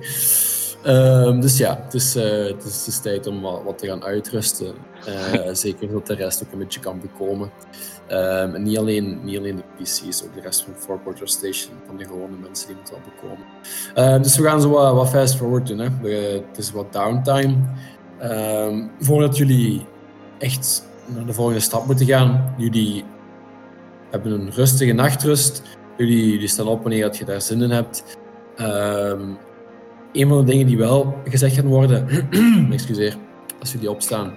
Ehm, 0.82 1.40
dus 1.40 1.58
ja, 1.58 1.80
het 1.84 1.94
is, 1.94 2.16
eh, 2.16 2.44
het, 2.44 2.64
is, 2.64 2.76
het 2.78 2.86
is 2.86 3.00
tijd 3.00 3.26
om 3.26 3.40
wat, 3.40 3.62
wat 3.64 3.78
te 3.78 3.86
gaan 3.86 4.04
uitrusten. 4.04 4.74
Eh, 5.06 5.54
zeker 5.64 5.92
dat 5.92 6.06
de 6.06 6.14
rest 6.14 6.44
ook 6.44 6.52
een 6.52 6.58
beetje 6.58 6.80
kan 6.80 7.00
bekomen. 7.00 7.50
Ehm, 8.06 8.54
en 8.54 8.62
niet 8.62 8.78
alleen, 8.78 9.20
niet 9.24 9.38
alleen 9.38 9.56
de 9.56 9.82
PC's, 9.82 10.22
ook 10.24 10.34
de 10.34 10.40
rest 10.40 10.62
van 10.62 10.74
Fort 10.76 11.02
Porter 11.02 11.28
Station, 11.28 11.74
van 11.86 11.96
de 11.96 12.04
gewone 12.04 12.36
mensen 12.42 12.66
die 12.66 12.76
moeten 12.76 12.94
wel 12.94 13.02
bekomen. 13.14 13.46
Ehm, 13.94 14.22
dus 14.22 14.36
we 14.36 14.42
gaan 14.42 14.60
zo 14.60 14.68
wat, 14.68 14.94
wat 14.94 15.08
fast 15.08 15.36
forward 15.36 15.66
doen. 15.66 15.78
Hè. 15.78 15.88
We, 16.02 16.44
het 16.48 16.58
is 16.58 16.72
wat 16.72 16.92
downtime. 16.92 17.56
Voordat 19.00 19.36
jullie 19.36 19.86
echt 20.38 20.86
naar 21.06 21.26
de 21.26 21.32
volgende 21.32 21.60
stap 21.60 21.86
moeten 21.86 22.06
gaan, 22.06 22.54
jullie 22.56 23.04
hebben 24.10 24.32
een 24.32 24.50
rustige 24.50 24.92
nachtrust. 24.92 25.62
Jullie, 25.96 26.30
jullie 26.32 26.48
staan 26.48 26.66
op 26.66 26.82
wanneer 26.82 27.16
je 27.16 27.24
daar 27.24 27.42
zin 27.42 27.62
in 27.62 27.70
hebt. 27.70 28.18
Ehm, 28.56 29.20
een 30.12 30.28
van 30.28 30.38
de 30.38 30.44
dingen 30.44 30.66
die 30.66 30.78
wel 30.78 31.14
gezegd 31.24 31.54
gaan 31.54 31.66
worden, 31.66 32.28
excuseer, 32.72 33.16
als 33.60 33.72
jullie 33.72 33.90
opstaan. 33.90 34.34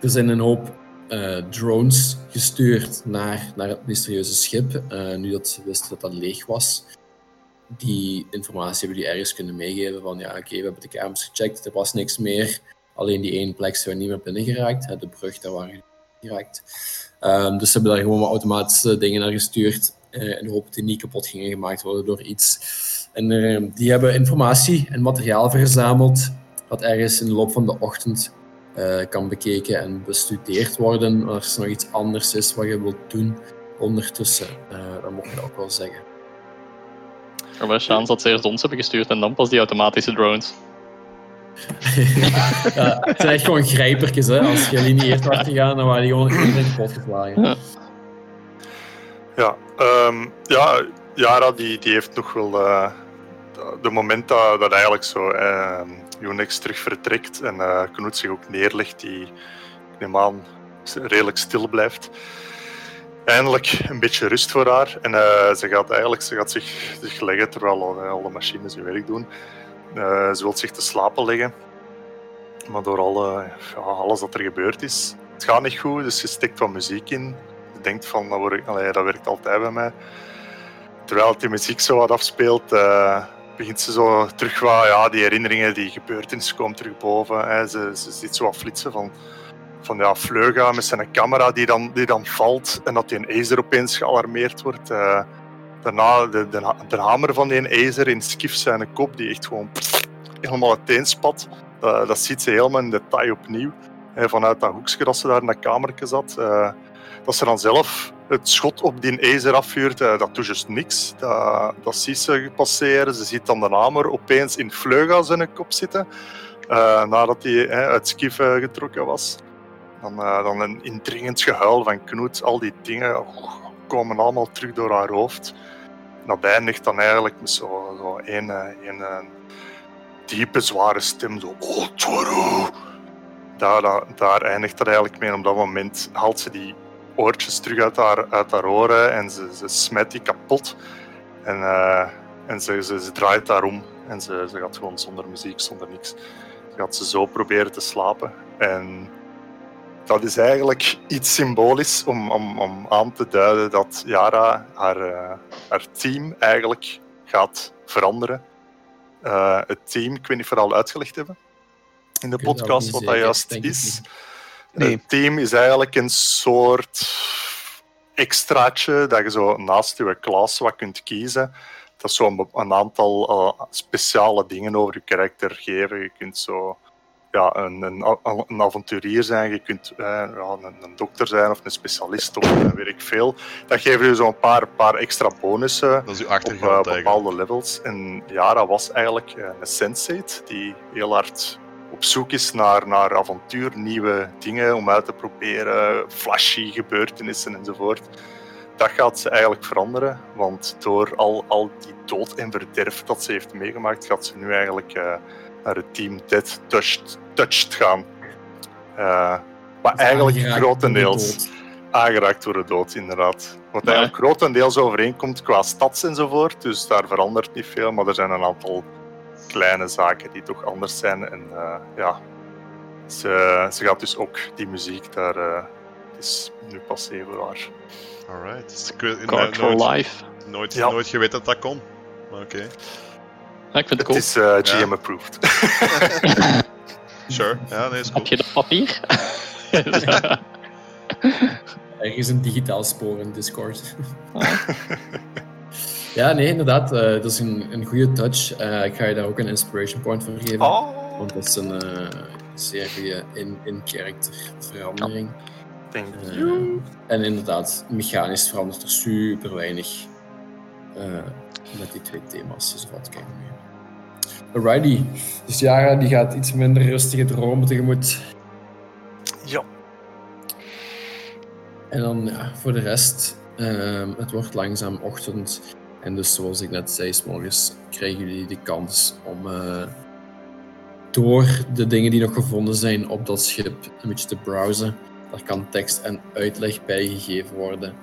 Er 0.00 0.10
zijn 0.10 0.28
een 0.28 0.38
hoop 0.38 0.76
eh, 1.08 1.36
drones 1.50 2.16
gestuurd 2.30 3.02
naar, 3.04 3.52
naar 3.56 3.68
het 3.68 3.86
mysterieuze 3.86 4.34
schip, 4.34 4.82
eh, 4.88 5.16
nu 5.16 5.30
dat 5.30 5.48
ze 5.48 5.62
wisten 5.64 5.88
dat 5.88 6.00
dat 6.00 6.12
leeg 6.12 6.46
was. 6.46 6.84
Die 7.78 8.26
informatie 8.30 8.78
hebben 8.78 8.96
jullie 8.96 9.12
ergens 9.12 9.34
kunnen 9.34 9.56
meegeven 9.56 10.02
van 10.02 10.18
ja, 10.18 10.28
oké, 10.28 10.56
we 10.56 10.62
hebben 10.62 10.80
de 10.80 10.88
kamers 10.88 11.24
gecheckt, 11.24 11.66
er 11.66 11.72
was 11.72 11.92
niks 11.92 12.18
meer. 12.18 12.60
Alleen 12.94 13.20
die 13.20 13.32
één 13.32 13.54
plek 13.54 13.76
zijn 13.76 13.94
we 13.94 14.00
niet 14.00 14.10
meer 14.10 14.20
binnen 14.20 14.44
geraakt, 14.44 14.86
hè, 14.86 14.96
de 14.96 15.08
brug, 15.08 15.38
daar 15.38 15.52
waren 15.52 15.68
jullie 15.68 15.84
geraakt. 16.20 16.62
Ehm, 17.20 17.58
dus 17.58 17.70
ze 17.70 17.78
hebben 17.78 17.96
daar 17.96 18.04
gewoon 18.04 18.20
wat 18.20 18.28
automatische 18.28 18.98
dingen 18.98 19.20
naar 19.20 19.32
gestuurd 19.32 19.92
eh, 20.10 20.38
in 20.40 20.46
de 20.46 20.50
hoop 20.50 20.64
dat 20.64 20.74
die 20.74 20.84
niet 20.84 21.00
kapot 21.00 21.26
gingen 21.26 21.50
gemaakt 21.50 21.82
worden 21.82 22.04
door 22.04 22.22
iets. 22.22 22.58
En 23.16 23.30
eh, 23.30 23.62
die 23.74 23.90
hebben 23.90 24.14
informatie 24.14 24.86
en 24.90 25.02
materiaal 25.02 25.50
verzameld 25.50 26.32
dat 26.68 26.82
ergens 26.82 27.20
in 27.20 27.26
de 27.26 27.32
loop 27.32 27.52
van 27.52 27.66
de 27.66 27.76
ochtend 27.78 28.34
eh, 28.74 28.98
kan 29.08 29.28
bekeken 29.28 29.80
en 29.80 30.02
bestudeerd 30.06 30.76
worden. 30.76 31.28
Als 31.28 31.54
er 31.54 31.60
nog 31.60 31.70
iets 31.70 31.86
anders 31.92 32.34
is 32.34 32.54
wat 32.54 32.66
je 32.66 32.82
wilt 32.82 32.96
doen 33.08 33.36
ondertussen, 33.78 34.46
eh, 34.70 34.78
dan 35.02 35.14
mocht 35.14 35.30
je 35.30 35.34
dat 35.34 35.44
ook 35.44 35.56
wel 35.56 35.70
zeggen. 35.70 36.00
Er 37.60 37.66
was 37.66 37.86
chance 37.86 38.06
dat 38.06 38.22
ze 38.22 38.30
eerst 38.30 38.44
ons 38.44 38.60
hebben 38.60 38.78
gestuurd 38.78 39.08
en 39.08 39.20
dan 39.20 39.34
pas 39.34 39.48
die 39.48 39.58
automatische 39.58 40.12
drones. 40.12 40.52
ja, 42.74 42.98
het 43.00 43.20
zijn 43.20 43.32
echt 43.32 43.44
gewoon 43.44 43.64
grijpertjes, 43.64 44.26
hè. 44.26 44.40
Als 44.40 44.68
je 44.68 44.78
niet 44.78 45.02
eerst 45.02 45.24
was 45.24 45.38
gegaan, 45.38 45.76
dan 45.76 45.86
waren 45.86 46.02
die 46.02 46.10
gewoon 46.10 46.30
iedereen 46.30 46.74
kapot 46.76 46.92
geslagen. 46.92 47.56
Ja, 49.36 49.56
ehm, 49.76 50.26
ja 50.42 50.84
Yara 51.14 51.52
die, 51.52 51.78
die 51.78 51.92
heeft 51.92 52.14
nog 52.14 52.32
wel 52.32 52.66
eh, 52.66 52.90
de 53.82 53.90
moment 53.90 54.28
dat, 54.28 54.60
dat 54.60 54.72
eigenlijk 54.72 55.04
zo 55.04 55.30
Unix 56.20 56.58
terug 56.58 56.78
vertrekt 56.78 57.40
en 57.40 57.60
eh 57.60 57.82
Knut 57.92 58.16
zich 58.16 58.30
ook 58.30 58.48
neerlegt, 58.48 59.00
die 59.00 59.22
ik 59.98 60.08
redelijk 60.94 61.36
stil 61.36 61.68
blijft. 61.68 62.10
Eindelijk 63.24 63.78
een 63.88 64.00
beetje 64.00 64.26
rust 64.26 64.50
voor 64.50 64.68
haar 64.68 64.98
en 65.02 65.14
eh, 65.14 65.54
ze 65.54 65.68
gaat 65.68 65.90
eigenlijk 65.90 66.22
ze 66.22 66.36
gaat 66.36 66.50
zich, 66.50 66.96
zich 67.00 67.20
leggen 67.20 67.50
terwijl 67.50 67.82
al, 67.82 68.00
alle 68.00 68.30
machines 68.30 68.74
hun 68.74 68.84
werk 68.84 69.06
doen. 69.06 69.26
Eh, 69.94 70.32
ze 70.32 70.42
wil 70.42 70.56
zich 70.56 70.70
te 70.70 70.82
slapen 70.82 71.24
leggen, 71.24 71.54
maar 72.68 72.82
door 72.82 72.98
alle, 72.98 73.44
alles 73.76 74.20
wat 74.20 74.34
er 74.34 74.40
gebeurd 74.40 74.82
is, 74.82 75.14
het 75.32 75.44
gaat 75.44 75.62
niet 75.62 75.78
goed, 75.78 76.02
dus 76.02 76.18
ze 76.18 76.28
steekt 76.28 76.58
wat 76.58 76.68
muziek 76.68 77.10
in 77.10 77.36
je 77.72 77.80
denkt 77.80 78.06
van, 78.06 78.28
dat, 78.28 78.92
dat 78.92 79.04
werkt 79.04 79.26
altijd 79.26 79.60
bij 79.60 79.70
mij. 79.70 79.92
Terwijl 81.04 81.38
die 81.38 81.48
muziek 81.48 81.80
zo 81.80 81.96
wat 81.96 82.10
afspeelt, 82.10 82.72
eh, 82.72 83.24
begint 83.56 83.80
ze 83.80 83.92
zo 83.92 84.26
terug 84.36 84.60
ja, 84.60 85.08
die 85.08 85.22
herinneringen, 85.22 85.74
die 85.74 85.90
gebeurtenissen 85.90 86.56
komen 86.56 86.76
terug 86.76 86.96
boven. 86.96 87.48
Hè. 87.48 87.66
Ze, 87.66 87.90
ze 87.94 88.10
ziet 88.10 88.36
zo 88.36 88.44
wat 88.44 88.56
flitsen 88.56 88.92
van, 88.92 89.10
van 89.80 89.96
ja, 89.96 90.14
Vleuga 90.14 90.72
met 90.72 90.84
zijn 90.84 91.12
camera 91.12 91.50
die 91.50 91.66
dan, 91.66 91.90
die 91.94 92.06
dan 92.06 92.26
valt 92.26 92.80
en 92.84 92.94
dat 92.94 93.08
die 93.08 93.18
een 93.18 93.40
Acer 93.40 93.58
opeens 93.58 93.96
gealarmeerd 93.96 94.62
wordt. 94.62 94.90
Eh, 94.90 95.22
daarna 95.82 96.26
de, 96.26 96.48
de, 96.48 96.74
de 96.88 97.00
hamer 97.00 97.34
van 97.34 97.48
die 97.48 97.86
Acer 97.86 98.08
in 98.08 98.22
Skif 98.22 98.54
zijn 98.54 98.92
kop, 98.92 99.16
die 99.16 99.28
echt 99.28 99.46
gewoon 99.46 99.70
helemaal 100.40 100.70
uiteenspat. 100.70 101.48
Dat, 101.80 102.08
dat 102.08 102.18
ziet 102.18 102.42
ze 102.42 102.50
helemaal 102.50 102.80
in 102.80 102.90
detail 102.90 103.32
opnieuw. 103.32 103.72
Vanuit 104.16 104.60
dat 104.60 104.72
hoekje 104.72 105.04
dat 105.04 105.16
ze 105.16 105.26
daar 105.26 105.40
in 105.40 105.46
dat 105.46 105.58
kamertje 105.58 106.06
zat. 106.06 106.36
Dat 107.26 107.34
ze 107.34 107.44
dan 107.44 107.58
zelf 107.58 108.12
het 108.28 108.48
schot 108.48 108.82
op 108.82 109.02
die 109.02 109.34
Acer 109.34 109.54
afvuurt, 109.54 110.00
eh, 110.00 110.18
dat 110.18 110.34
doet 110.34 110.46
dus 110.46 110.66
niks. 110.68 111.14
Dat, 111.18 111.74
dat 111.82 111.96
ziet 111.96 112.18
ze 112.18 112.50
passeren. 112.56 113.14
Ze 113.14 113.24
ziet 113.24 113.46
dan 113.46 113.60
de 113.60 113.68
hamer 113.68 114.10
opeens 114.10 114.56
in 114.56 114.70
Vleuga 114.70 115.22
zijn 115.22 115.52
kop 115.52 115.72
zitten, 115.72 116.06
eh, 116.68 117.04
nadat 117.04 117.42
hij 117.42 117.68
eh, 117.68 117.88
uit 117.88 118.08
Skif 118.08 118.38
eh, 118.38 118.54
getrokken 118.54 119.06
was. 119.06 119.36
Dan, 120.02 120.16
dan 120.16 120.60
een 120.60 120.78
indringend 120.82 121.42
gehuil 121.42 121.84
van 121.84 122.04
Knoet, 122.04 122.42
al 122.42 122.58
die 122.58 122.72
dingen 122.82 123.20
oh, 123.20 123.54
komen 123.86 124.18
allemaal 124.18 124.48
terug 124.52 124.72
door 124.72 124.92
haar 124.92 125.08
hoofd. 125.08 125.54
Dat 126.26 126.44
eindigt 126.44 126.84
dan 126.84 127.00
eigenlijk 127.00 127.40
met 127.40 127.50
zo'n 127.50 127.96
zo 127.98 128.18
eh, 128.18 128.34
één, 128.34 128.50
eh, 128.50 129.18
diepe, 130.24 130.60
zware 130.60 131.00
stem, 131.00 131.40
zo... 131.40 131.54
Daar, 133.56 134.04
daar, 134.14 134.42
eindigt 134.42 134.78
dat 134.78 134.86
eigenlijk 134.86 135.18
mee. 135.18 135.34
Op 135.34 135.44
dat 135.44 135.56
moment 135.56 136.10
haalt 136.12 136.40
ze 136.40 136.50
die 136.50 136.74
oortjes 137.16 137.58
terug 137.58 137.82
uit 137.82 137.96
haar, 137.96 138.26
uit 138.30 138.50
haar 138.50 138.64
oren 138.64 139.12
en 139.12 139.30
ze, 139.30 139.48
ze 139.54 139.68
smijt 139.68 140.10
die 140.10 140.20
kapot. 140.20 140.76
En, 141.42 141.62
eh, 141.62 142.08
en 142.46 142.60
ze, 142.60 142.82
ze, 142.82 143.00
ze 143.00 143.12
draait 143.12 143.46
daarom. 143.46 143.82
En 144.08 144.20
ze, 144.20 144.46
ze 144.50 144.58
gaat 144.58 144.76
gewoon 144.76 144.98
zonder 144.98 145.28
muziek, 145.28 145.60
zonder 145.60 145.88
niks. 145.88 146.08
Ze 146.70 146.76
gaat 146.76 146.96
ze 146.96 147.04
zo 147.04 147.26
proberen 147.26 147.72
te 147.72 147.80
slapen. 147.80 148.32
En 148.58 149.08
dat 150.04 150.22
is 150.22 150.36
eigenlijk 150.36 150.98
iets 151.08 151.34
symbolisch 151.34 152.04
om, 152.04 152.30
om, 152.30 152.58
om 152.58 152.86
aan 152.88 153.12
te 153.12 153.28
duiden 153.28 153.70
dat 153.70 154.02
Yara 154.06 154.66
haar, 154.74 155.00
eh, 155.00 155.32
haar 155.68 155.86
team 155.92 156.34
eigenlijk 156.38 157.00
gaat 157.24 157.72
veranderen. 157.86 158.44
Eh, 159.22 159.60
het 159.66 159.90
team, 159.90 160.14
ik 160.14 160.26
weet 160.26 160.36
niet 160.36 160.46
of 160.46 160.50
we 160.50 160.60
het 160.60 160.70
al 160.70 160.74
uitgelegd 160.74 161.16
hebben 161.16 161.36
in 162.22 162.30
de 162.30 162.38
podcast 162.38 162.90
wat 162.90 163.02
dat 163.02 163.16
juist 163.16 163.52
is. 163.52 164.00
Niet. 164.76 164.86
Nee. 164.86 164.96
Het 164.96 165.08
team 165.08 165.38
is 165.38 165.52
eigenlijk 165.52 165.94
een 165.94 166.10
soort 166.10 167.14
extraatje 168.14 169.06
dat 169.06 169.22
je 169.22 169.30
zo 169.30 169.56
naast 169.56 169.98
je 169.98 170.16
klas 170.20 170.58
wat 170.58 170.76
kunt 170.76 171.02
kiezen. 171.02 171.52
Dat 171.96 172.10
is 172.10 172.16
zo 172.16 172.26
een, 172.26 172.36
be- 172.36 172.46
een 172.52 172.72
aantal 172.72 173.28
eh, 173.28 173.64
speciale 173.70 174.46
dingen 174.46 174.76
over 174.76 174.94
je 174.94 175.00
karakter 175.00 175.50
geven. 175.50 175.98
Je 175.98 176.10
kunt 176.18 176.38
zo 176.38 176.78
ja, 177.30 177.56
een, 177.56 177.82
een, 177.82 178.62
avonturier 178.62 179.22
zijn, 179.22 179.50
je 179.50 179.58
kunt 179.58 179.92
eh, 179.96 180.04
ja, 180.34 180.56
een, 180.62 180.76
een 180.82 180.96
dokter 180.96 181.26
zijn 181.26 181.50
of 181.50 181.60
een 181.64 181.70
specialist 181.70 182.36
of 182.36 182.44
eh, 182.44 182.72
weet 182.72 182.86
ik 182.86 183.00
veel. 183.00 183.34
Dat 183.66 183.80
geeft 183.80 184.00
je 184.00 184.14
zo 184.14 184.26
een 184.26 184.38
paar, 184.38 184.68
paar 184.68 184.94
extra 184.94 185.30
bonussen 185.40 186.04
Dat 186.04 186.14
is 186.14 186.20
uw 186.20 186.24
op 186.26 186.30
eh, 186.30 186.36
eigenlijk. 186.36 187.04
bepaalde 187.04 187.34
levels. 187.34 187.80
En 187.82 188.22
Yara 188.26 188.66
was 188.66 188.92
eigenlijk 188.92 189.30
eh, 189.30 189.44
een 189.60 189.66
sensei 189.66 190.22
die 190.46 190.74
heel 190.92 191.12
hard 191.14 191.58
op 191.96 192.04
zoek 192.04 192.32
is 192.32 192.52
naar, 192.52 192.88
naar 192.88 193.16
avontuur, 193.16 193.70
nieuwe 193.74 194.28
dingen 194.38 194.76
om 194.76 194.90
uit 194.90 195.04
te 195.04 195.12
proberen, 195.12 196.10
flashy 196.10 196.72
gebeurtenissen 196.72 197.54
enzovoort. 197.54 198.02
Dat 198.76 198.90
gaat 198.90 199.18
ze 199.18 199.30
eigenlijk 199.30 199.64
veranderen, 199.64 200.20
want 200.34 200.76
door 200.78 201.12
al, 201.16 201.44
al 201.48 201.70
die 201.80 201.94
dood 202.04 202.34
en 202.34 202.50
verderf 202.50 203.02
dat 203.02 203.22
ze 203.22 203.32
heeft 203.32 203.54
meegemaakt, 203.54 204.06
gaat 204.06 204.26
ze 204.26 204.36
nu 204.36 204.52
eigenlijk 204.52 204.92
eh, 204.92 205.14
naar 205.64 205.76
het 205.76 205.94
team 205.94 206.20
Dead 206.26 206.60
Touched, 206.66 207.18
touched 207.32 207.74
gaan. 207.74 208.04
Eh, 208.96 209.38
maar 209.82 209.94
eigenlijk 209.94 210.38
grotendeels 210.38 211.48
aangeraakt 211.90 212.44
door 212.44 212.52
de 212.52 212.64
dood, 212.64 212.94
inderdaad. 212.94 213.58
Wat 213.72 213.86
eigenlijk 213.86 214.16
grotendeels 214.16 214.78
overeenkomt 214.78 215.42
qua 215.42 215.62
stads 215.62 216.02
enzovoort, 216.02 216.62
dus 216.62 216.86
daar 216.86 217.06
verandert 217.06 217.54
niet 217.54 217.66
veel, 217.66 217.92
maar 217.92 218.06
er 218.06 218.14
zijn 218.14 218.30
een 218.30 218.44
aantal 218.44 218.84
kleine 219.46 219.88
zaken 219.88 220.30
die 220.32 220.42
toch 220.42 220.64
anders 220.64 220.98
zijn. 220.98 221.28
En 221.28 221.42
eh, 221.54 221.74
ja, 221.96 222.20
ze, 223.06 223.66
ze 223.72 223.84
gaat 223.84 224.00
dus 224.00 224.16
ook 224.16 224.38
die 224.54 224.66
muziek 224.68 225.12
daar. 225.12 225.36
eh, 225.36 225.62
het 226.14 226.24
is 226.24 226.50
nu 226.70 226.78
pas 226.78 227.10
even 227.10 227.36
waar. 227.36 227.68
Alright. 228.30 228.90
Ik 228.94 229.00
weet- 229.00 229.26
no- 229.30 229.52
for 229.52 229.74
nooit, 229.76 229.96
life. 229.96 230.24
nooit, 230.46 230.74
Ja. 230.74 230.90
nooit 230.90 231.06
geweten 231.08 231.38
dat 231.38 231.44
dat 231.44 231.58
kon. 231.58 231.80
Maar 232.30 232.40
Oké, 232.40 232.66
Ja, 233.72 233.78
ik 233.82 233.88
vind 233.88 233.90
het 233.90 233.98
Het 233.98 234.06
cool. 234.06 234.16
is 234.18 234.36
eh, 234.36 234.56
GM 234.62 234.92
approved. 234.92 235.38
sure. 237.28 237.58
Ja, 237.68 237.88
nee, 237.88 238.00
is 238.00 238.12
cool. 238.12 238.22
Heb 238.22 238.26
je 238.26 238.36
dat 238.36 238.52
papier? 238.52 239.00
Ergens 242.00 242.28
een 242.28 242.40
digitaal 242.40 242.84
spoor 242.84 243.18
in 243.18 243.32
Discord. 243.32 243.94
Ja, 246.16 246.32
nee, 246.32 246.46
inderdaad. 246.46 246.92
eh, 246.92 247.00
dat 247.00 247.24
is 247.24 247.38
een, 247.38 247.64
een 247.72 247.84
goede 247.84 248.12
touch. 248.12 248.52
Eh, 248.56 248.84
ik 248.84 248.94
ga 248.94 249.04
je 249.04 249.14
daar 249.14 249.24
ook 249.24 249.38
een 249.38 249.46
inspiration 249.48 250.00
point 250.00 250.24
voor 250.24 250.32
geven. 250.40 250.60
oh, 250.66 251.18
Want 251.18 251.34
dat 251.34 251.46
is 251.46 251.56
een 251.56 251.82
eh, 251.82 252.08
zeer 252.54 252.86
goede 252.88 253.22
in- 253.34 253.58
in-character 253.64 254.34
verandering. 254.58 255.28
Eh, 255.92 256.02
you. 256.36 256.80
en 257.06 257.24
inderdaad, 257.24 257.84
mechanisch 257.88 258.48
verandert 258.48 258.82
er 258.82 258.90
super 258.90 259.54
weinig 259.54 259.88
met 261.78 261.92
die 261.92 262.00
twee 262.02 262.20
thema's. 262.26 262.72
Dus 262.72 262.86
wat 262.92 263.08
kijken 263.08 263.30
we 263.32 263.38
nu. 263.38 264.64
Alrighty. 264.66 265.02
Dus 265.46 265.58
Yara 265.60 265.94
die 265.96 266.08
gaat 266.08 266.34
iets 266.34 266.52
minder 266.52 266.82
rustige 266.82 267.24
dromen 267.24 267.66
tegemoet. 267.66 268.18
Ja, 269.44 269.62
En 271.88 272.00
dan 272.00 272.24
ja, 272.24 272.50
voor 272.54 272.72
de 272.72 272.80
rest, 272.80 273.36
het 274.16 274.30
wordt 274.32 274.54
langzaam 274.54 274.98
ochtend. 275.02 275.60
En 276.06 276.14
dus 276.14 276.34
zoals 276.34 276.60
ik 276.60 276.70
net 276.70 276.90
zei, 276.90 277.12
's 277.12 277.24
morgens 277.24 277.72
krijgen 277.90 278.18
jullie 278.18 278.46
de 278.46 278.58
kans 278.62 279.14
om 279.24 279.46
eh, 279.46 279.82
door 281.10 281.46
de 281.74 281.86
dingen 281.86 282.10
die 282.10 282.20
nog 282.20 282.34
gevonden 282.34 282.74
zijn 282.74 283.08
op 283.08 283.26
dat 283.26 283.42
schip 283.42 283.90
een 284.02 284.08
beetje 284.08 284.28
te 284.28 284.36
browsen. 284.36 284.96
Daar 285.30 285.42
kan 285.42 285.70
tekst 285.70 286.00
en 286.02 286.20
uitleg 286.34 286.84
bij 286.84 287.06
gegeven 287.06 287.56
worden. 287.56 287.94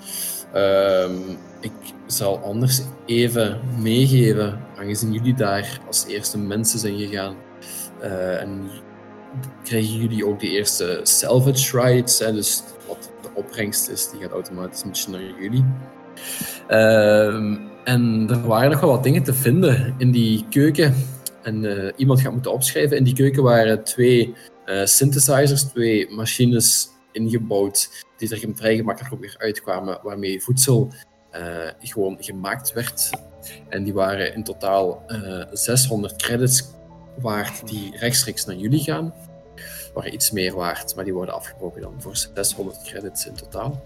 Ehm, 0.53 1.15
ik 1.59 1.71
zal 2.05 2.37
anders 2.37 2.81
even 3.05 3.59
meegeven, 3.81 4.59
aangezien 4.77 5.13
jullie 5.13 5.33
daar 5.33 5.79
als 5.87 6.05
eerste 6.05 6.37
mensen 6.37 6.79
zijn 6.79 6.97
gegaan. 6.97 7.35
eh, 8.01 8.41
en 8.41 8.69
krijgen 9.63 9.95
jullie 9.95 10.25
ook 10.25 10.39
de 10.39 10.49
eerste 10.49 10.99
salvage 11.03 11.81
rights. 11.81 12.17
Dus 12.17 12.63
wat 12.87 13.11
de 13.21 13.29
opbrengst 13.33 13.89
is, 13.89 14.09
die 14.09 14.21
gaat 14.21 14.31
automatisch 14.31 14.83
een 14.83 14.89
beetje 14.89 15.11
naar 15.11 15.41
jullie. 15.41 15.65
Ehm, 16.67 17.71
en 17.83 18.27
er 18.29 18.47
waren 18.47 18.71
nog 18.71 18.79
wel 18.79 18.89
wat 18.89 19.03
dingen 19.03 19.23
te 19.23 19.33
vinden 19.33 19.95
in 19.97 20.11
die 20.11 20.45
keuken. 20.49 20.95
En 21.41 21.65
eh, 21.65 21.93
iemand 21.97 22.21
gaat 22.21 22.31
moeten 22.31 22.51
opschrijven. 22.51 22.97
In 22.97 23.03
die 23.03 23.13
keuken 23.13 23.43
waren 23.43 23.83
twee 23.83 24.33
eh, 24.65 24.85
synthesizers, 24.85 25.63
twee 25.63 26.11
machines 26.11 26.89
ingebouwd, 27.11 28.05
die 28.17 28.29
er 28.29 28.55
vrij 28.55 28.75
gemakkelijk 28.75 29.13
ook 29.13 29.19
weer 29.19 29.35
uitkwamen, 29.37 29.99
waarmee 30.03 30.41
voedsel 30.41 30.93
eh, 31.31 31.67
gewoon 31.79 32.17
gemaakt 32.19 32.73
werd. 32.73 33.09
En 33.69 33.83
die 33.83 33.93
waren 33.93 34.33
in 34.33 34.43
totaal 34.43 35.03
eh 35.07 35.45
600 35.51 36.15
credits 36.15 36.71
waard, 37.19 37.67
die 37.67 37.97
rechtstreeks 37.97 38.45
naar 38.45 38.55
jullie 38.55 38.79
gaan 38.83 39.13
waren 39.93 40.13
iets 40.13 40.31
meer 40.31 40.55
waard, 40.55 40.95
maar 40.95 41.03
die 41.03 41.13
worden 41.13 41.35
afgebroken 41.35 41.81
dan 41.81 41.93
voor 41.97 42.15
600 42.33 42.83
credits 42.83 43.27
in 43.27 43.33
totaal. 43.33 43.83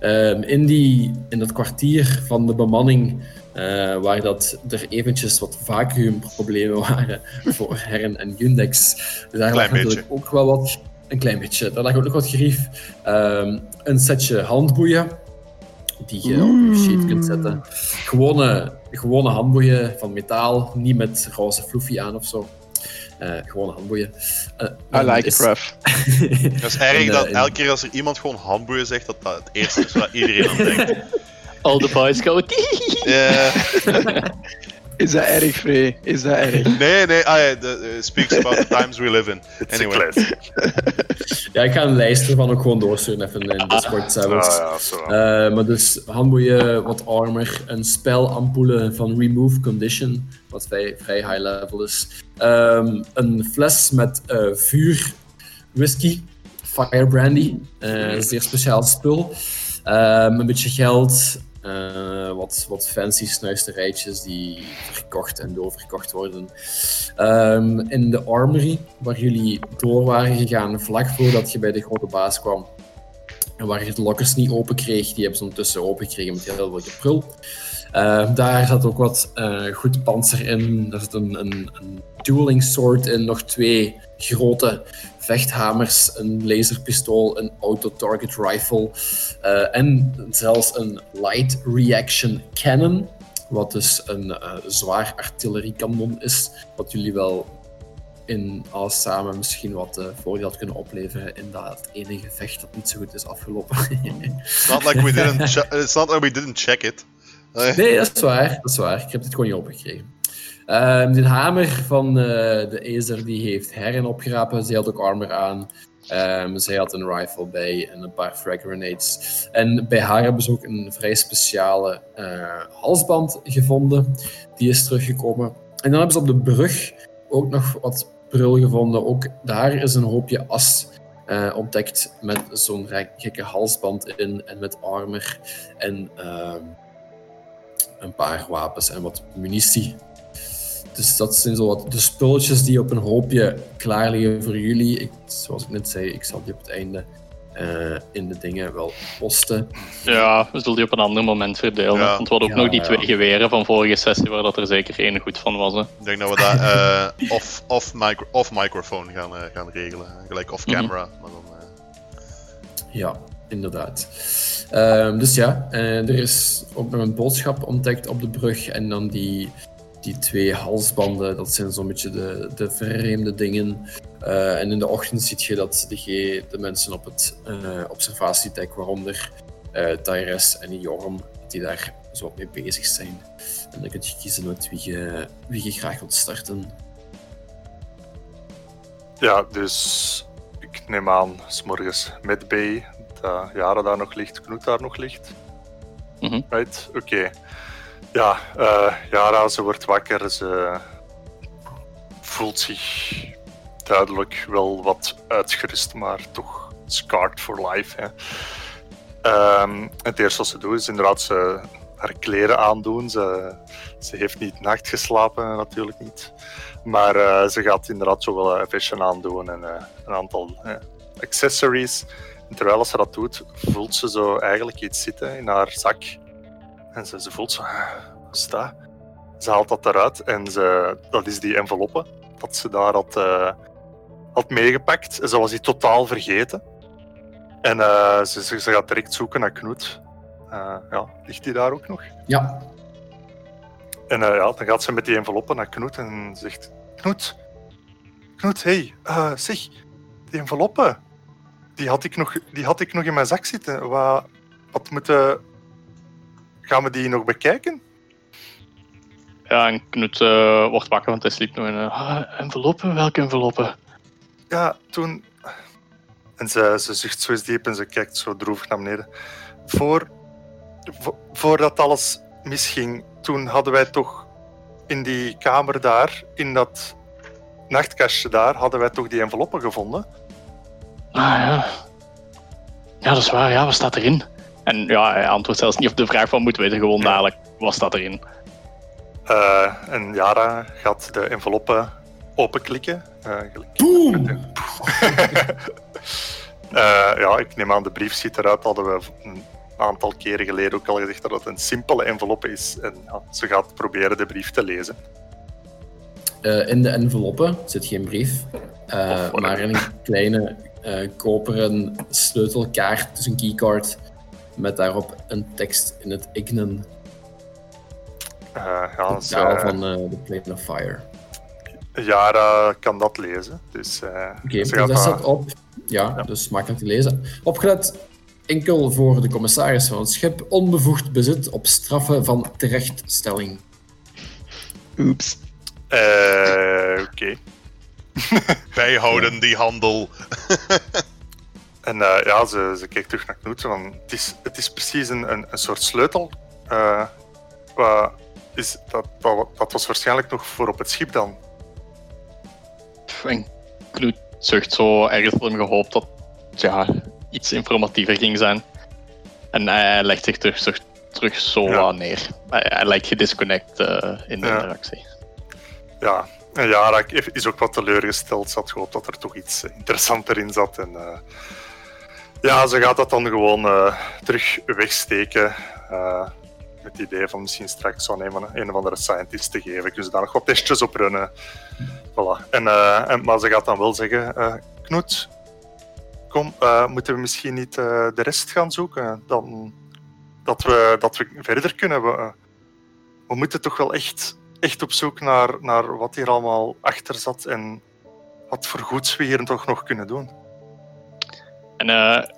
Ehm, 0.00 0.42
in, 0.42 0.66
die, 0.66 1.10
in 1.28 1.38
dat 1.38 1.52
kwartier 1.52 2.22
van 2.26 2.46
de 2.46 2.54
bemanning, 2.54 3.22
eh, 3.52 3.96
waar 3.96 4.20
dat 4.20 4.58
er 4.68 4.86
eventjes 4.88 5.38
wat 5.38 5.58
vacuümproblemen 5.62 6.78
waren 6.88 7.20
voor 7.44 7.76
Herren 7.78 8.16
en 8.16 8.34
Yundex, 8.36 8.96
daar 9.30 9.54
lag 9.54 9.70
natuurlijk 9.70 10.06
ook 10.08 10.30
wel 10.30 10.46
wat, 10.46 10.80
een 11.08 11.18
klein 11.18 11.38
beetje, 11.38 11.70
daar 11.70 11.82
lag 11.82 11.96
ook 11.96 12.04
nog 12.04 12.12
wat 12.12 12.28
gerief. 12.28 12.68
Ehm, 13.02 13.58
een 13.82 13.98
setje 13.98 14.40
handboeien, 14.40 15.08
die 16.06 16.28
je 16.28 16.34
op 16.34 16.74
je 16.74 16.80
sheet 16.84 17.06
kunt 17.06 17.24
zetten. 17.24 17.60
Gewone, 18.06 18.72
gewone 18.90 19.28
handboeien 19.28 19.94
van 19.98 20.12
metaal, 20.12 20.72
niet 20.74 20.96
met 20.96 21.28
roze 21.32 21.62
floefie 21.62 22.02
aan 22.02 22.14
of 22.14 22.24
zo. 22.26 22.48
Eh, 23.24 23.30
gewone 23.46 23.72
handboeien. 23.72 24.14
Eh, 24.56 24.68
I 25.00 25.02
like 25.04 25.18
it, 25.18 25.26
is- 25.26 25.38
Ruff. 25.38 25.76
Dat 26.60 26.70
is 26.70 26.76
erg 26.78 26.98
En, 27.00 27.06
dat 27.06 27.26
eh, 27.26 27.32
elke 27.34 27.52
keer 27.52 27.70
als 27.70 27.82
er 27.82 27.88
iemand 27.92 28.18
gewoon 28.18 28.36
handboeien 28.36 28.86
zegt, 28.86 29.06
dat 29.06 29.16
dat 29.22 29.34
het 29.34 29.48
eerste 29.52 29.80
is 29.84 29.92
waar 29.92 30.08
iedereen 30.12 30.48
aan 30.48 30.56
denkt. 30.56 30.92
All 31.62 31.78
the 31.78 31.88
boys 31.92 32.20
go. 32.20 32.40
Ja. 33.04 33.50
Is 34.96 35.10
dat 35.10 35.24
erg, 35.24 35.56
Frey? 35.56 35.98
Is 36.02 36.22
dat 36.22 36.36
erg? 36.36 36.78
nee, 36.78 37.06
nee, 37.06 37.26
ah, 37.26 37.38
ja, 37.38 37.54
de, 37.54 37.68
eh, 37.68 38.02
speaks 38.02 38.38
about 38.38 38.56
the 38.56 38.66
times 38.66 38.98
we 38.98 39.10
live 39.10 39.30
in. 39.30 39.36
it's 39.58 39.80
Anyway. 39.80 40.12
Ja, 41.52 41.62
ik 41.62 41.72
ga 41.72 41.82
een 41.82 41.96
lijst 41.96 42.28
ervan 42.28 42.50
ook 42.50 42.62
gewoon 42.62 42.78
doorsturen 42.78 43.28
even 43.28 43.40
in 43.40 43.68
Discord 43.68 44.12
zelfs. 44.12 44.60
Ah, 44.60 44.78
ja. 45.08 45.46
Eh, 45.46 45.54
maar 45.54 45.64
dus 45.64 46.00
handboeien, 46.06 46.82
wat 46.82 47.06
armor, 47.06 47.60
een 47.66 47.84
spelampoule 47.84 48.92
van 48.92 49.18
Remove 49.18 49.60
Condition, 49.60 50.28
wat 50.48 50.66
vrij, 50.66 50.96
vrij 50.98 51.16
high 51.16 51.38
level 51.38 51.82
is. 51.82 52.08
Ehm, 52.36 53.02
een 53.14 53.48
fles 53.52 53.90
met 53.90 54.20
eh, 54.26 54.38
vuur, 54.52 55.12
whisky, 55.72 56.20
fire 56.62 57.06
brandy, 57.06 57.54
eh, 57.78 58.12
een 58.12 58.22
zeer 58.22 58.42
speciaal 58.42 58.82
spul. 58.82 59.34
Ehm, 59.84 60.40
een 60.40 60.46
beetje 60.46 60.68
geld, 60.68 61.38
eh, 61.64 62.32
wat, 62.32 62.66
wat 62.68 62.88
fancy 62.88 63.26
snuisterijtjes 63.26 64.22
die 64.22 64.64
verkocht 64.92 65.40
en 65.40 65.54
doorverkocht 65.54 66.12
worden. 66.12 66.48
Ehm, 67.16 67.80
in 67.80 68.10
de 68.10 68.22
armory, 68.22 68.78
waar 68.98 69.18
jullie 69.18 69.60
door 69.76 70.04
waren 70.04 70.36
gegaan 70.36 70.80
vlak 70.80 71.08
voordat 71.08 71.52
je 71.52 71.58
bij 71.58 71.72
de 71.72 71.80
grote 71.80 72.06
baas 72.06 72.40
kwam, 72.40 72.66
en 73.56 73.66
waar 73.66 73.84
je 73.84 73.92
de 73.92 74.02
lokkers 74.02 74.34
niet 74.34 74.50
open 74.50 74.74
kreeg, 74.74 75.06
die 75.06 75.20
hebben 75.20 75.36
ze 75.36 75.42
ondertussen 75.42 75.82
open 75.82 76.06
gekregen 76.06 76.34
met 76.34 76.44
heel 76.44 76.70
veel 76.70 76.80
geprul. 76.80 77.24
Eh, 77.90 78.34
daar 78.34 78.66
zat 78.66 78.84
ook 78.84 78.96
wat 78.98 79.30
eh, 79.34 79.64
goed 79.64 80.04
panzer 80.04 80.46
in. 80.46 80.88
Er 80.92 81.00
zit 81.00 81.14
een, 81.14 81.38
een, 81.40 81.70
een 81.72 82.02
dueling 82.22 82.62
sword 82.62 83.06
in, 83.06 83.24
nog 83.24 83.42
twee 83.42 83.96
grote 84.16 84.82
vechthamers, 85.24 86.18
een 86.18 86.46
laserpistool, 86.46 87.38
een 87.38 87.52
auto-target 87.60 88.36
rifle 88.36 88.90
eh, 89.40 89.76
en 89.76 90.14
zelfs 90.30 90.76
een 90.78 91.00
light 91.12 91.58
reaction 91.74 92.42
cannon. 92.54 93.08
Wat 93.48 93.72
dus 93.72 94.02
een 94.04 94.30
eh, 94.30 94.52
zwaar 94.66 95.12
artilleriekanon 95.16 96.20
is, 96.20 96.50
wat 96.76 96.92
jullie 96.92 97.12
wel 97.12 97.62
in 98.26 98.64
alles 98.70 99.00
samen 99.00 99.36
misschien 99.36 99.72
wat 99.72 99.98
eh, 99.98 100.06
voordeel 100.22 100.48
had 100.48 100.56
kunnen 100.56 100.76
opleveren 100.76 101.34
in 101.34 101.50
dat 101.50 101.88
ene 101.92 102.18
gevecht 102.18 102.60
dat 102.60 102.76
niet 102.76 102.88
zo 102.88 102.98
goed 102.98 103.14
is 103.14 103.26
afgelopen. 103.26 103.76
It's 104.42 104.68
not 104.68 104.84
like 104.84 105.02
we 105.02 105.12
didn't, 105.12 105.40
it's 105.72 105.94
not 105.94 106.08
like 106.08 106.20
we 106.20 106.30
didn't 106.30 106.58
check 106.58 106.82
it. 106.82 107.04
Nee. 107.52 107.74
Nee, 107.76 107.96
dat 107.96 108.10
is 108.14 108.22
waar. 108.22 108.48
Dat 108.48 108.70
is 108.70 108.76
waar. 108.76 109.02
Ik 109.02 109.12
heb 109.12 109.22
dit 109.22 109.30
gewoon 109.30 109.46
niet 109.46 109.54
opgekregen. 109.54 110.13
Ehm 110.66 111.12
de 111.12 111.26
hamer 111.26 111.66
van 111.66 112.06
eh, 112.18 112.70
de 112.70 112.96
Acer 112.96 113.24
die 113.24 113.50
heeft 113.50 113.74
Herren 113.74 114.04
opgerapen. 114.04 114.64
Zij 114.64 114.76
had 114.76 114.88
ook 114.88 114.98
armor 114.98 115.32
aan. 115.32 115.70
Ehm, 116.06 116.58
zij 116.58 116.76
had 116.76 116.92
een 116.92 117.06
rifle 117.06 117.46
bij 117.46 117.90
en 117.92 118.02
een 118.02 118.12
paar 118.12 118.34
frag 118.34 118.60
grenades. 118.60 119.48
En 119.52 119.86
bij 119.88 120.00
haar 120.00 120.22
hebben 120.22 120.42
ze 120.42 120.50
ook 120.50 120.64
een 120.64 120.92
vrij 120.92 121.14
speciale 121.14 122.02
eh, 122.14 122.64
halsband 122.70 123.40
gevonden. 123.44 124.14
Die 124.56 124.68
is 124.68 124.84
teruggekomen. 124.84 125.46
En 125.82 125.90
dan 125.90 126.00
hebben 126.00 126.12
ze 126.12 126.18
op 126.18 126.26
de 126.26 126.52
brug 126.52 126.92
ook 127.28 127.50
nog 127.50 127.78
wat 127.80 128.10
prul 128.28 128.58
gevonden. 128.58 129.06
Ook 129.06 129.26
daar 129.42 129.74
is 129.74 129.94
een 129.94 130.02
hoopje 130.02 130.46
as 130.46 130.88
eh, 131.26 131.52
ontdekt 131.56 132.16
met 132.20 132.40
zo'n 132.50 132.88
gekke 133.16 133.42
halsband 133.42 134.08
in 134.16 134.46
en 134.46 134.58
met 134.58 134.82
armor 134.82 135.38
en 135.78 136.10
ehm, 136.16 136.62
een 137.98 138.14
paar 138.14 138.46
wapens 138.48 138.90
en 138.90 139.02
wat 139.02 139.22
munitie. 139.34 139.94
Dus 140.94 141.16
dat 141.16 141.36
zijn 141.36 141.56
zo 141.56 141.66
wat 141.66 141.90
de 141.92 141.98
spulletjes 141.98 142.62
die 142.64 142.80
op 142.80 142.90
een 142.90 142.96
hoopje 142.98 143.56
klaar 143.76 144.10
liggen 144.10 144.42
voor 144.42 144.58
jullie. 144.58 144.98
Ik, 144.98 145.10
zoals 145.26 145.62
ik 145.62 145.68
net 145.68 145.88
zei, 145.88 146.06
ik 146.12 146.24
zal 146.24 146.42
die 146.44 146.52
op 146.54 146.58
het 146.60 146.70
einde 146.70 147.04
eh, 147.52 147.96
in 148.12 148.28
de 148.28 148.38
dingen 148.38 148.74
wel 148.74 148.92
posten. 149.18 149.68
Ja, 150.04 150.48
we 150.52 150.60
zullen 150.60 150.76
die 150.76 150.84
op 150.84 150.92
een 150.92 150.98
ander 150.98 151.24
moment 151.24 151.58
verdelen. 151.58 151.98
Ja. 151.98 152.16
Want 152.16 152.28
we 152.28 152.34
hadden 152.34 152.50
ook 152.50 152.56
Ja, 152.56 152.62
nog 152.62 152.70
die 152.70 152.80
ja. 152.80 152.86
twee 152.86 153.06
geweren 153.06 153.48
van 153.48 153.64
vorige 153.64 153.96
sessie, 153.96 154.30
waar 154.30 154.42
dat 154.42 154.56
er 154.56 154.66
zeker 154.66 154.98
één 154.98 155.18
goed 155.20 155.38
van 155.38 155.56
was. 155.56 155.72
Hè. 155.74 155.80
Ik 155.80 155.86
denk 156.04 156.18
dat 156.18 156.30
we 156.30 156.36
dat 156.36 156.54
eh 156.60 157.06
off, 157.28 157.62
off, 157.66 157.94
micro, 157.94 158.26
off 158.30 158.50
microphone 158.52 159.12
gaan, 159.12 159.36
eh, 159.36 159.42
gaan 159.54 159.70
regelen. 159.72 160.06
Gelijk 160.28 160.52
off 160.52 160.66
Mhm. 160.66 160.76
camera. 160.76 161.08
Maar 161.20 161.30
dan, 161.30 161.44
eh, 161.58 162.94
Ja, 162.94 163.16
inderdaad. 163.48 164.08
Ehm, 164.70 165.18
dus 165.18 165.34
ja, 165.34 165.68
eh, 165.70 166.08
er 166.08 166.14
is 166.18 166.64
ook 166.74 166.90
nog 166.90 167.00
een 167.00 167.14
boodschap 167.14 167.62
ontdekt 167.66 168.06
op 168.06 168.20
de 168.20 168.28
brug. 168.28 168.68
En 168.68 168.88
dan 168.88 169.08
die, 169.08 169.50
die 170.04 170.18
twee 170.18 170.54
halsbanden, 170.54 171.36
dat 171.36 171.54
zijn 171.54 171.72
zo'n 171.72 171.86
beetje 171.86 172.10
de, 172.10 172.50
de 172.54 172.70
vreemde 172.70 173.34
dingen. 173.34 173.88
Eh, 174.20 174.60
en 174.60 174.70
in 174.72 174.78
de 174.78 174.86
ochtend 174.88 175.22
ziet 175.22 175.42
je 175.42 175.54
dat 175.54 175.86
de, 175.88 175.96
G- 175.96 176.50
de 176.50 176.58
mensen 176.58 176.92
op 176.92 177.04
het 177.04 177.36
eh, 177.46 177.84
observatiedek, 177.88 178.74
waaronder 178.74 179.30
eh 179.72 179.96
Tyrese 179.96 180.58
en 180.58 180.80
Jorm, 180.80 181.20
die 181.48 181.60
daar 181.60 181.94
zo 182.12 182.32
mee 182.36 182.48
bezig 182.48 182.86
zijn. 182.86 183.20
En 183.72 183.80
dan 183.80 183.90
kun 183.90 184.00
je 184.02 184.14
kiezen 184.20 184.46
met 184.46 184.68
wie 184.70 184.80
je, 184.82 185.26
wie 185.48 185.64
je 185.64 185.70
graag 185.70 185.98
wilt 185.98 186.14
starten. 186.14 186.64
Ja, 189.18 189.46
dus 189.52 190.26
ik 190.58 190.88
neem 190.88 191.08
aan, 191.08 191.40
s'morgens 191.46 192.12
met 192.22 192.48
B, 192.48 192.54
dat 193.20 193.50
Jara 193.54 193.82
daar 193.82 193.96
nog 193.96 194.14
ligt, 194.14 194.40
Knoet 194.40 194.64
daar 194.64 194.80
nog 194.80 194.96
ligt. 194.96 195.30
Mhm. 196.20 196.40
Right, 196.48 196.90
oké. 196.94 197.30
Ja, 198.14 198.38
eh 198.56 198.94
Jara, 199.10 199.48
ze 199.48 199.62
wordt 199.62 199.84
wakker, 199.84 200.30
ze 200.30 200.78
voelt 202.20 202.58
zich 202.58 203.24
duidelijk 203.84 204.46
wel 204.48 204.82
wat 204.82 205.14
uitgerust, 205.28 205.94
maar 205.94 206.20
toch 206.32 206.72
scarred 206.86 207.40
for 207.40 207.70
life. 207.70 208.00
Hè. 208.00 208.06
Ehm, 209.22 209.88
het 210.02 210.18
eerste 210.18 210.38
wat 210.38 210.46
ze 210.46 210.58
doet 210.58 210.80
is 210.80 210.88
inderdaad 210.88 211.20
ze 211.20 211.60
haar 211.96 212.12
kleren 212.18 212.58
aandoen. 212.58 213.10
Ze, 213.10 213.54
ze 213.98 214.16
heeft 214.16 214.38
niet 214.38 214.60
nacht 214.60 214.88
geslapen, 214.88 215.56
natuurlijk 215.56 215.98
niet. 215.98 216.32
Maar 216.84 217.16
eh, 217.16 217.48
ze 217.48 217.62
gaat 217.62 217.88
inderdaad 217.88 218.22
zo 218.22 218.34
wel 218.34 218.60
een 218.60 218.68
vestje 218.68 219.02
aandoen 219.02 219.50
en 219.50 219.64
eh, 219.64 219.84
een 220.06 220.14
aantal 220.14 220.56
eh, 220.62 220.74
accessories. 221.20 222.04
En 222.50 222.56
terwijl 222.56 222.84
ze 222.84 222.96
dat 222.96 223.14
doet, 223.14 223.42
voelt 223.54 223.94
ze 223.94 224.08
zo 224.08 224.36
eigenlijk 224.36 224.80
iets 224.80 225.02
zitten 225.02 225.36
in 225.36 225.48
haar 225.48 225.70
zak. 225.70 226.02
En 226.94 227.06
ze, 227.06 227.20
ze 227.20 227.30
voelt 227.30 227.52
zo, 227.52 227.62
"Ah, 227.62 227.90
wat 228.24 228.36
is 228.36 228.48
dat? 228.48 228.74
Ze 229.38 229.50
haalt 229.50 229.68
dat 229.68 229.86
eruit 229.86 230.20
en 230.22 230.46
ze, 230.46 230.96
dat 231.10 231.26
is 231.26 231.40
die 231.40 231.56
enveloppe 231.56 232.06
dat 232.38 232.56
ze 232.56 232.68
daar 232.68 232.92
had, 232.92 233.16
eh, 233.16 233.52
had 234.32 234.50
meegepakt. 234.50 235.20
En 235.20 235.28
ze 235.28 235.38
was 235.38 235.50
die 235.50 235.60
totaal 235.60 236.06
vergeten. 236.06 236.62
En 237.62 237.80
eh, 237.80 238.24
ze, 238.24 238.42
ze, 238.44 238.60
ze 238.60 238.72
gaat 238.72 238.88
direct 238.88 239.12
zoeken 239.14 239.40
naar 239.40 239.52
Knoet. 239.52 240.00
Eh, 240.50 240.76
ja, 240.90 241.06
ligt 241.24 241.44
die 241.44 241.52
daar 241.52 241.72
ook 241.72 241.88
nog? 241.88 242.02
Ja, 242.26 242.62
En 244.08 244.20
ja, 244.20 244.52
dan 244.52 244.66
gaat 244.66 244.82
ze 244.82 244.92
met 244.92 245.04
die 245.04 245.16
enveloppen 245.16 245.56
naar 245.56 245.68
Knoet 245.68 245.98
en 245.98 246.36
zegt: 246.36 246.70
Knoet, 246.96 247.36
Knoet, 248.36 248.62
hey, 248.62 248.94
zeg, 249.36 249.58
die 250.30 250.40
enveloppen, 250.40 251.02
die 251.74 251.88
had, 251.88 252.04
ik 252.04 252.16
nog, 252.16 252.36
die 252.52 252.64
had 252.64 252.80
ik 252.80 252.92
nog 252.92 253.04
in 253.04 253.14
mijn 253.14 253.26
zak 253.26 253.44
zitten. 253.44 253.88
Wat, 253.88 254.24
wat 254.70 254.90
moeten. 254.90 255.40
Gaan 256.64 256.82
we 256.82 256.90
die 256.90 257.08
nog 257.08 257.24
bekijken? 257.24 257.80
Ja, 259.44 259.68
en 259.68 259.88
Knut 259.90 260.20
eh, 260.20 260.68
wordt 260.68 260.88
wakker, 260.88 261.10
want 261.10 261.22
hij 261.22 261.30
sliep 261.30 261.54
nog 261.54 261.66
in 261.66 261.74
een 261.74 261.90
ah, 261.90 262.40
enveloppen. 262.40 262.94
Welke 262.94 263.20
enveloppen? 263.20 263.76
Ja, 264.48 264.76
toen. 264.90 265.24
En 266.36 266.48
ze, 266.48 266.76
ze 266.80 266.94
zucht 266.94 267.20
zo 267.20 267.32
eens 267.32 267.42
diep 267.42 267.66
en 267.66 267.74
ze 267.74 267.84
kijkt 267.84 268.16
zo 268.16 268.36
droevig 268.36 268.68
naar 268.68 268.78
beneden. 268.78 269.08
Voor, 269.66 270.08
vo- 271.00 271.18
voordat 271.32 271.80
alles 271.80 272.20
misging, 272.42 273.04
toen 273.22 273.46
hadden 273.46 273.72
wij 273.72 273.84
toch 273.84 274.26
in 274.86 275.02
die 275.02 275.38
kamer 275.38 275.80
daar, 275.80 276.22
in 276.34 276.54
dat 276.54 276.96
nachtkastje 277.68 278.28
daar, 278.28 278.54
hadden 278.56 278.80
wij 278.80 278.90
toch 278.90 279.08
die 279.08 279.20
enveloppen 279.20 279.60
gevonden. 279.60 280.06
Ah 281.12 281.22
ja. 281.22 281.66
Ja, 283.00 283.08
dat 283.14 283.22
is 283.22 283.30
waar. 283.30 283.50
Ja, 283.50 283.64
wat 283.64 283.74
staat 283.74 283.96
erin? 283.96 284.22
En 284.64 284.76
ja, 284.86 285.12
hij 285.12 285.28
antwoordt 285.28 285.60
zelfs 285.60 285.76
niet 285.76 285.90
op 285.90 285.96
de 285.96 286.06
vraag 286.06 286.28
van 286.28 286.42
moeten 286.42 286.62
weten, 286.62 286.78
gewoon 286.78 287.00
dadelijk, 287.00 287.36
wat 287.58 287.74
staat 287.74 287.94
erin? 287.94 288.22
Eh, 289.24 289.72
en 289.88 290.14
Yara 290.14 290.66
gaat 290.74 291.14
de 291.14 291.20
enveloppen 291.20 291.92
openklikken. 292.34 293.02
Eh, 293.22 293.36
gelijk- 293.52 293.76
boom! 293.76 294.26
Eh, 296.74 297.12
ja, 297.18 297.38
ik 297.38 297.56
neem 297.56 297.72
aan 297.72 297.82
de 297.82 297.90
brief 297.90 298.12
ziet 298.12 298.38
eruit. 298.38 298.62
Hadden 298.64 298.84
we 298.84 299.00
een 299.22 299.42
aantal 299.76 300.12
keren 300.18 300.46
geleden 300.46 300.78
ook 300.78 300.88
al 300.88 300.96
gezegd 300.96 301.22
dat 301.22 301.30
het 301.30 301.46
een 301.46 301.58
simpele 301.58 302.04
envelop 302.04 302.44
is. 302.44 302.78
En 302.82 302.94
ja, 303.06 303.22
ze 303.30 303.46
gaat 303.46 303.74
proberen 303.74 304.16
de 304.16 304.26
brief 304.26 304.50
te 304.50 304.62
lezen. 304.64 304.96
Eh, 306.40 306.68
in 306.68 306.82
de 306.82 306.88
enveloppen 306.88 307.56
zit 307.64 307.86
geen 307.86 308.04
brief, 308.04 308.32
eh, 308.86 309.32
maar 309.32 309.60
een 309.60 309.76
kleine 310.02 310.56
eh, 310.82 311.08
koperen 311.16 311.96
sleutelkaart, 312.10 313.16
dus 313.16 313.26
een 313.26 313.36
keycard, 313.36 313.98
met 314.56 314.76
daarop 314.76 315.14
een 315.28 315.46
tekst 315.54 315.94
in 316.00 316.10
het 316.10 316.28
Ignen, 316.32 316.84
Eh, 318.52 318.62
ja, 318.96 319.18
de 319.18 319.26
taal 319.26 319.58
ze, 319.58 319.58
van 319.60 319.84
eh, 319.84 320.10
de 320.10 320.16
Plane 320.24 320.52
of 320.52 320.60
Fire. 320.62 320.98
Yara 321.94 322.74
kan 322.80 322.98
dat 322.98 323.16
lezen. 323.18 323.60
Dus 323.72 324.02
eh, 324.02 324.30
Oké, 324.44 324.50
ze 324.50 324.58
dus 324.58 324.68
gaat 324.70 324.78
dat 324.78 324.88
dat- 324.88 324.98
staat 324.98 325.24
op. 325.24 325.50
Ja, 325.86 326.22
dus 326.22 326.48
makkelijk 326.48 326.80
te 326.80 326.86
lezen. 326.86 327.24
Opgelet 327.42 327.94
enkel 328.46 328.90
voor 328.92 329.20
de 329.20 329.28
commissaris 329.28 329.88
van 329.88 329.98
het 329.98 330.10
schip, 330.10 330.46
onbevoegd 330.48 331.12
bezit 331.12 331.48
op 331.48 331.66
straffen 331.66 332.24
van 332.24 332.50
terechtstelling. 332.56 333.58
Oeps. 334.98 335.38
Eh, 335.88 337.02
Oké. 337.12 337.36
bijhouden 338.74 339.40
die 339.40 339.56
handel. 339.56 340.08
En 341.84 342.02
eh, 342.02 342.22
ja, 342.24 342.44
ze, 342.44 342.76
ze 342.78 342.88
kijkt 342.88 343.08
terug 343.08 343.26
naar 343.26 343.36
Knoet. 343.42 343.60
Van, 343.60 343.84
het, 344.02 344.12
is, 344.12 344.34
het 344.42 344.56
is 344.58 344.72
precies 344.72 345.08
een, 345.08 345.32
een, 345.32 345.46
een 345.50 345.58
soort 345.58 345.82
sleutel. 345.82 346.30
Wat 347.74 348.12
is, 348.54 348.76
dat, 348.88 349.06
dat, 349.20 349.48
dat 349.56 349.72
was 349.72 349.86
waarschijnlijk 349.86 350.30
nog 350.30 350.46
voor 350.46 350.68
op 350.68 350.78
het 350.78 350.90
schip 350.90 351.12
dan. 351.12 351.36
En 353.24 353.46
Knut 353.90 354.16
zucht 354.38 354.72
zo 354.72 355.06
ergens 355.06 355.34
voor 355.38 355.48
hem 355.48 355.58
gehoopt 355.58 355.92
dat 355.92 356.06
ja, 356.50 356.86
iets 357.30 357.52
informatiever 357.52 358.16
ging 358.16 358.38
zijn. 358.38 358.62
En 359.50 359.68
hij 359.68 360.02
legt 360.02 360.24
zich 360.24 360.38
terug, 360.38 360.58
terug, 360.58 360.80
terug 361.10 361.38
zo 361.38 361.68
Ja. 361.68 361.90
neer. 361.90 362.28
Hij, 362.50 362.66
hij 362.68 362.84
lijkt 362.84 363.06
gedisconnect 363.06 363.78
eh, 363.80 364.20
in 364.26 364.40
de 364.40 364.46
Ja. 364.46 364.54
interactie. 364.54 365.06
Ja, 366.00 366.26
en 366.54 366.68
Yara 366.68 367.04
is 367.32 367.46
ook 367.46 367.58
wat 367.58 367.72
teleurgesteld. 367.72 368.50
Ze 368.50 368.58
had 368.58 368.72
gehoopt 368.72 368.92
dat 368.92 369.06
er 369.06 369.18
toch 369.18 369.36
iets 369.36 369.64
interessanter 369.64 370.38
in 370.38 370.50
zat. 370.50 370.78
En, 370.78 370.96
ja, 372.48 372.66
ze 372.66 372.80
gaat 372.80 372.96
dat 372.96 373.10
dan 373.10 373.26
gewoon 373.26 373.64
eh, 373.66 373.98
terug 374.24 374.58
wegsteken. 374.66 375.54
eh, 375.90 376.28
met 376.82 376.92
het 376.98 377.00
idee 377.12 377.28
van 377.28 377.40
misschien 377.40 377.68
straks 377.68 378.10
aan 378.10 378.20
een, 378.22 378.32
van- 378.32 378.48
een 378.52 378.68
of 378.70 378.74
andere 378.76 378.96
scientist 378.96 379.50
te 379.52 379.60
geven. 379.60 379.82
Kunnen 379.82 380.04
ze 380.04 380.10
daar 380.10 380.20
nog 380.20 380.32
wat 380.32 380.46
testjes 380.46 380.82
op 380.82 380.94
runnen. 380.94 381.30
Voilà. 382.10 382.48
En, 382.50 382.66
eh, 382.68 383.16
maar 383.22 383.38
ze 383.38 383.48
gaat 383.48 383.64
dan 383.64 383.78
wel 383.78 383.94
zeggen: 383.94 384.36
eh 384.36 384.54
Knoet, 384.82 385.28
kom, 386.28 386.54
eh, 386.60 386.86
moeten 386.86 387.14
we 387.14 387.20
misschien 387.20 387.54
niet 387.54 387.78
eh, 387.78 388.08
de 388.14 388.22
rest 388.22 388.50
gaan 388.50 388.70
zoeken? 388.72 389.22
Dan, 389.26 389.74
dat, 390.44 390.62
we, 390.62 390.96
dat 390.98 391.16
we 391.16 391.26
verder 391.40 391.74
kunnen. 391.74 392.02
We, 392.02 392.10
eh, 392.16 392.28
we 393.28 393.34
moeten 393.34 393.60
toch 393.60 393.76
wel 393.76 393.94
echt 393.94 394.36
echt 394.60 394.82
op 394.82 394.92
zoek 394.92 395.20
naar, 395.20 395.56
naar 395.60 395.96
wat 395.96 396.14
hier 396.14 396.28
allemaal 396.30 396.76
achter 396.80 397.14
zat 397.14 397.44
en 397.44 397.82
wat 398.48 398.66
voor 398.66 398.80
goeds 398.80 399.16
we 399.16 399.24
hier 399.24 399.44
toch 399.44 399.66
nog 399.66 399.82
kunnen 399.82 400.06
doen. 400.06 400.30
En 401.84 401.90
eh 401.90 402.28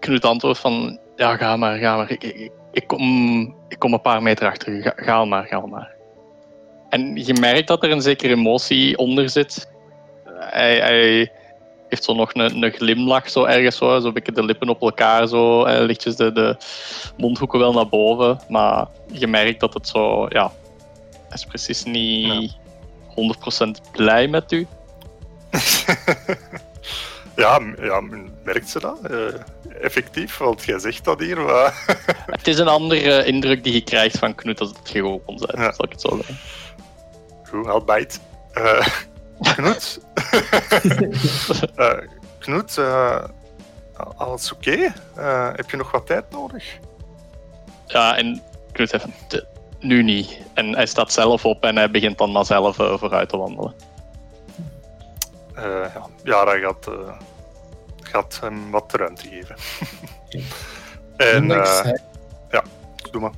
Knut 0.00 0.24
antwoordt 0.24 0.58
van, 0.58 0.98
ja, 1.16 1.36
ga 1.36 1.56
maar, 1.56 1.78
ga 1.78 1.96
maar. 1.96 2.10
Ik, 2.10 2.24
ik, 2.24 2.50
ik 2.72 2.86
kom, 2.86 3.54
ik 3.68 3.78
kom 3.78 3.92
een 3.92 4.00
paar 4.00 4.22
meter 4.22 4.46
achter 4.46 4.68
u. 4.68 4.82
Ga, 4.96 5.24
maar, 5.24 5.46
ga 5.46 5.66
maar. 5.66 5.94
En 6.88 7.16
je 7.24 7.34
merkt 7.34 7.68
dat 7.68 7.82
er 7.82 7.90
een 7.90 8.02
zekere 8.02 8.34
emotie 8.34 8.98
onder 8.98 9.30
zit. 9.30 9.68
Hij, 10.24 10.76
hij 10.76 11.32
heeft 11.88 12.04
zo 12.04 12.14
nog 12.14 12.34
een, 12.34 12.62
een 12.62 12.72
glimlach 12.72 13.30
zo 13.30 13.44
ergens 13.44 13.76
zo, 13.76 14.00
zo 14.00 14.12
beetje 14.12 14.32
de 14.32 14.44
lippen 14.44 14.68
op 14.68 14.82
elkaar 14.82 15.26
zo, 15.26 15.64
eh, 15.64 15.84
lichtjes 15.84 16.16
de, 16.16 16.32
de 16.32 16.56
mondhoeken 17.16 17.58
wel 17.58 17.72
naar 17.72 17.88
boven, 17.88 18.38
maar 18.48 18.86
je 19.12 19.26
merkt 19.26 19.60
dat 19.60 19.74
het 19.74 19.88
zo, 19.88 20.26
ja, 20.28 20.52
hij 21.10 21.34
is 21.34 21.44
precies 21.44 21.84
niet 21.84 22.56
100% 23.10 23.90
blij 23.92 24.28
met 24.28 24.52
u. 24.52 24.66
ja, 27.36 27.60
ja, 27.80 28.00
merkt 28.44 28.68
ze 28.68 28.80
dat? 28.80 28.98
Eh, 29.00 29.18
effectief, 29.80 30.38
want 30.38 30.64
jij 30.64 30.78
zegt 30.78 31.04
dat 31.04 31.20
hier. 31.20 31.40
Maar... 31.40 31.84
Het 32.26 32.46
is 32.48 32.58
een 32.58 32.68
andere 32.68 33.24
indruk 33.24 33.64
die 33.64 33.72
je 33.72 33.80
krijgt 33.84 34.18
van 34.18 34.34
Knut 34.34 34.60
als 34.60 34.68
het 34.68 34.78
gewoon 34.88 35.20
bent, 35.26 35.52
Ja. 35.56 35.72
zal 35.72 35.84
ik 35.84 35.92
het 35.92 36.00
zo 36.00 36.16
zeggen. 36.16 36.36
Goed, 37.48 37.86
bite. 37.86 38.18
Eh, 39.36 39.52
Knut? 39.54 40.00
Eh, 41.76 41.98
Knut, 42.38 42.80
alles 44.16 44.52
oké? 44.52 44.92
Heb 45.56 45.70
je 45.70 45.76
nog 45.76 45.90
wat 45.90 46.06
tijd 46.06 46.24
nodig? 46.30 46.78
Ja, 47.86 48.16
en 48.16 48.42
Knut 48.72 49.04
"Te- 49.28 49.46
nu 49.80 50.02
niet. 50.02 50.38
En 50.54 50.74
hij 50.74 50.86
staat 50.86 51.12
zelf 51.12 51.44
op 51.44 51.64
en 51.64 51.76
hij 51.76 51.90
begint 51.90 52.18
dan 52.18 52.32
maar 52.32 52.44
zelf 52.44 52.76
vooruit 52.76 53.28
te 53.28 53.36
wandelen. 53.36 53.74
Eh, 55.56 55.64
ja, 55.94 56.06
ja, 56.24 56.44
dat 56.44 56.54
gaat, 56.60 56.86
eh, 56.86 57.12
gaat 58.02 58.38
hem 58.40 58.70
wat 58.70 58.92
ruimte 58.94 59.28
geven. 59.28 59.56
en, 61.34 61.50
eh, 61.50 61.82
hij- 61.82 62.00
doe 63.10 63.20
maar. 63.20 63.32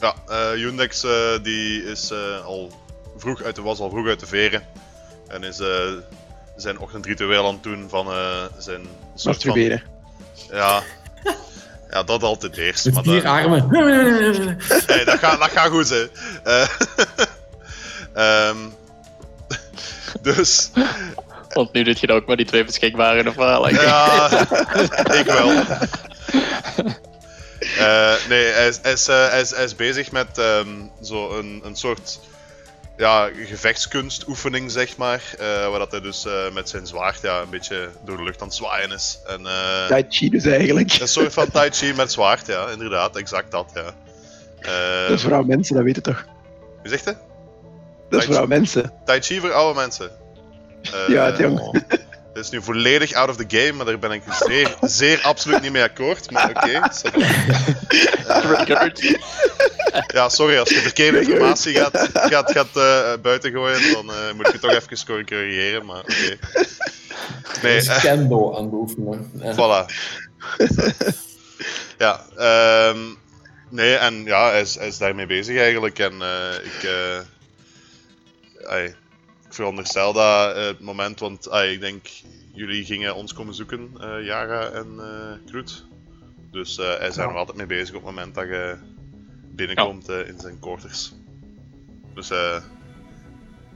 Ja, 0.00 0.14
eh 0.28 0.56
Yundex 0.58 1.04
eh, 1.04 1.42
die 1.42 1.82
is 1.84 2.10
eh, 2.10 2.44
al 2.44 2.72
vroeg 3.16 3.42
uit 3.42 3.54
de, 3.54 3.62
was 3.62 3.78
al 3.78 3.90
vroeg 3.90 4.06
uit 4.08 4.20
de 4.20 4.26
veren. 4.26 4.62
En 5.28 5.42
is 5.42 5.58
eh, 5.60 5.92
zijn 6.56 6.78
ochtendritueel 6.78 7.46
aan 7.46 7.54
het 7.54 7.62
doen 7.62 7.86
van 7.88 8.06
eh, 8.06 8.44
zijn 8.58 8.80
soort 9.14 9.42
van... 9.42 9.52
Masturberen. 9.52 9.82
Ja. 10.50 10.82
ja, 11.90 12.02
dat 12.02 12.22
altijd 12.22 12.56
eerst. 12.56 12.84
Met 12.84 12.94
maar 12.94 13.02
vier 13.04 13.22
dat- 13.22 13.32
armen. 13.32 13.68
Hey, 14.86 15.04
dat, 15.04 15.18
gaat, 15.18 15.38
dat 15.38 15.50
gaat 15.50 15.70
goed, 15.70 15.88
hè. 15.88 16.06
Eh, 16.44 16.68
ehm, 18.48 18.56
dus, 20.22 20.70
Want 21.52 21.72
nu 21.72 21.82
doet 21.82 22.00
je 22.00 22.06
dat 22.06 22.16
ook 22.16 22.26
maar 22.26 22.36
die 22.36 22.46
twee 22.46 22.64
beschikbare 22.64 23.32
verhalen. 23.32 23.72
ja, 23.74 24.28
ik 25.20 25.24
wel. 25.26 25.62
Eh, 27.78 28.14
nee, 28.28 28.44
hij 28.44 28.68
is, 28.68 28.78
hij, 28.82 28.92
is, 28.92 29.08
eh, 29.08 29.28
hij, 29.28 29.40
is, 29.40 29.50
hij 29.50 29.64
is 29.64 29.76
bezig 29.76 30.10
met 30.12 30.38
ehm, 30.38 30.68
zo 31.02 31.38
een, 31.38 31.60
een 31.64 31.76
soort 31.76 32.18
ja, 32.96 33.28
gevechtskunstoefening, 33.46 34.70
zeg 34.70 34.96
maar. 34.96 35.22
eh, 35.38 35.46
waar 35.68 35.78
dat 35.78 35.90
hij 35.90 36.00
dus 36.00 36.24
eh, 36.26 36.32
met 36.52 36.68
zijn 36.68 36.86
zwaard 36.86 37.18
ja, 37.22 37.40
een 37.40 37.50
beetje 37.50 37.88
door 38.04 38.16
de 38.16 38.22
lucht 38.22 38.40
aan 38.40 38.46
het 38.46 38.56
zwaaien 38.56 38.90
is. 38.92 39.18
En, 39.26 39.46
eh, 39.46 39.86
Tai 39.88 40.04
Chi 40.08 40.30
dus 40.30 40.44
eigenlijk. 40.44 40.92
Een 41.00 41.08
soort 41.08 41.32
van 41.32 41.50
Tai 41.50 41.70
Chi 41.70 41.92
met 41.94 42.12
zwaard, 42.12 42.46
ja, 42.46 42.68
inderdaad, 42.68 43.16
exact 43.16 43.50
dat, 43.50 43.70
ja. 43.74 43.94
Eh, 44.60 45.08
Dat 45.08 45.16
is 45.16 45.22
vooral 45.22 45.42
mensen, 45.44 45.74
dat 45.74 45.84
weet 45.84 45.94
je 45.94 46.00
toch? 46.00 46.24
Wie 46.82 46.90
zegt 46.90 47.04
het? 47.04 47.16
Dat 48.10 48.20
is 48.20 48.26
vooral 48.26 48.46
mensen. 48.46 48.92
Tai 49.04 49.20
Chi 49.20 49.40
voor 49.40 49.52
oude 49.52 49.80
mensen. 49.80 50.10
Eh, 50.86 51.08
Ja, 51.08 51.24
het 51.26 51.38
jong. 51.38 51.72
Dit 52.34 52.44
is 52.44 52.50
nu 52.50 52.62
volledig 52.62 53.12
out 53.12 53.28
of 53.28 53.36
the 53.36 53.44
game, 53.48 53.72
maar 53.72 53.86
daar 53.86 53.98
ben 53.98 54.10
ik 54.10 54.22
zeer, 54.46 54.76
zeer 54.80 55.20
absoluut 55.22 55.62
niet 55.62 55.72
mee 55.72 55.82
akkoord. 55.82 56.30
Maar 56.30 56.50
oké. 56.50 56.70
ja, 60.14 60.28
sorry, 60.28 60.58
als 60.58 60.68
je 60.68 60.80
verkeerde 60.80 61.20
informatie 61.20 61.74
gaat, 61.74 62.08
gaat, 62.12 62.52
gaat 62.52 62.76
eh, 62.76 63.12
buiten 63.22 63.52
gooien, 63.52 63.92
dan 63.92 64.10
eh, 64.10 64.32
moet 64.34 64.46
ik 64.46 64.52
het 64.52 64.60
toch 64.62 64.70
even 64.70 65.06
cor- 65.06 65.24
corrigeren. 65.24 65.86
Maar 65.86 65.98
oké. 65.98 66.36
Nee, 67.62 67.76
is 67.76 67.86
eh, 67.88 68.00
kendo 68.00 68.56
aan. 68.56 68.70
Voilà. 69.54 69.84
ja, 71.98 72.24
ehm, 72.36 72.98
nee, 73.70 73.94
en 73.94 74.24
ja, 74.24 74.50
hij 74.50 74.60
is, 74.60 74.74
hij 74.74 74.86
is 74.86 74.98
daarmee 74.98 75.26
bezig 75.26 75.58
eigenlijk. 75.58 75.98
En 75.98 76.22
eh, 76.22 76.54
ik, 76.64 76.88
ik 78.68 78.96
veronderstel 79.48 80.12
dat 80.12 80.56
eh, 80.56 80.64
het 80.66 80.80
moment, 80.80 81.20
want 81.20 81.46
ik 81.52 81.80
denk, 81.80 82.06
jullie 82.52 82.84
gingen 82.84 83.14
ons 83.14 83.32
komen 83.32 83.54
zoeken, 83.54 83.90
eh 84.00 84.24
Yara 84.24 84.68
en 84.70 84.94
eh 84.98 85.50
Kroet. 85.50 85.84
Dus 86.50 86.78
eh, 86.78 86.98
hij 86.98 87.08
is 87.08 87.14
daar 87.14 87.26
nog 87.26 87.36
altijd 87.36 87.56
mee 87.56 87.66
bezig 87.66 87.94
op 87.94 88.04
het 88.06 88.14
moment 88.14 88.34
dat 88.34 88.46
je 88.46 88.76
binnenkomt 89.54 90.08
eh, 90.08 90.28
in 90.28 90.40
zijn 90.40 90.58
quarters. 90.58 91.12
Dus 92.14 92.30
eh, 92.30 92.62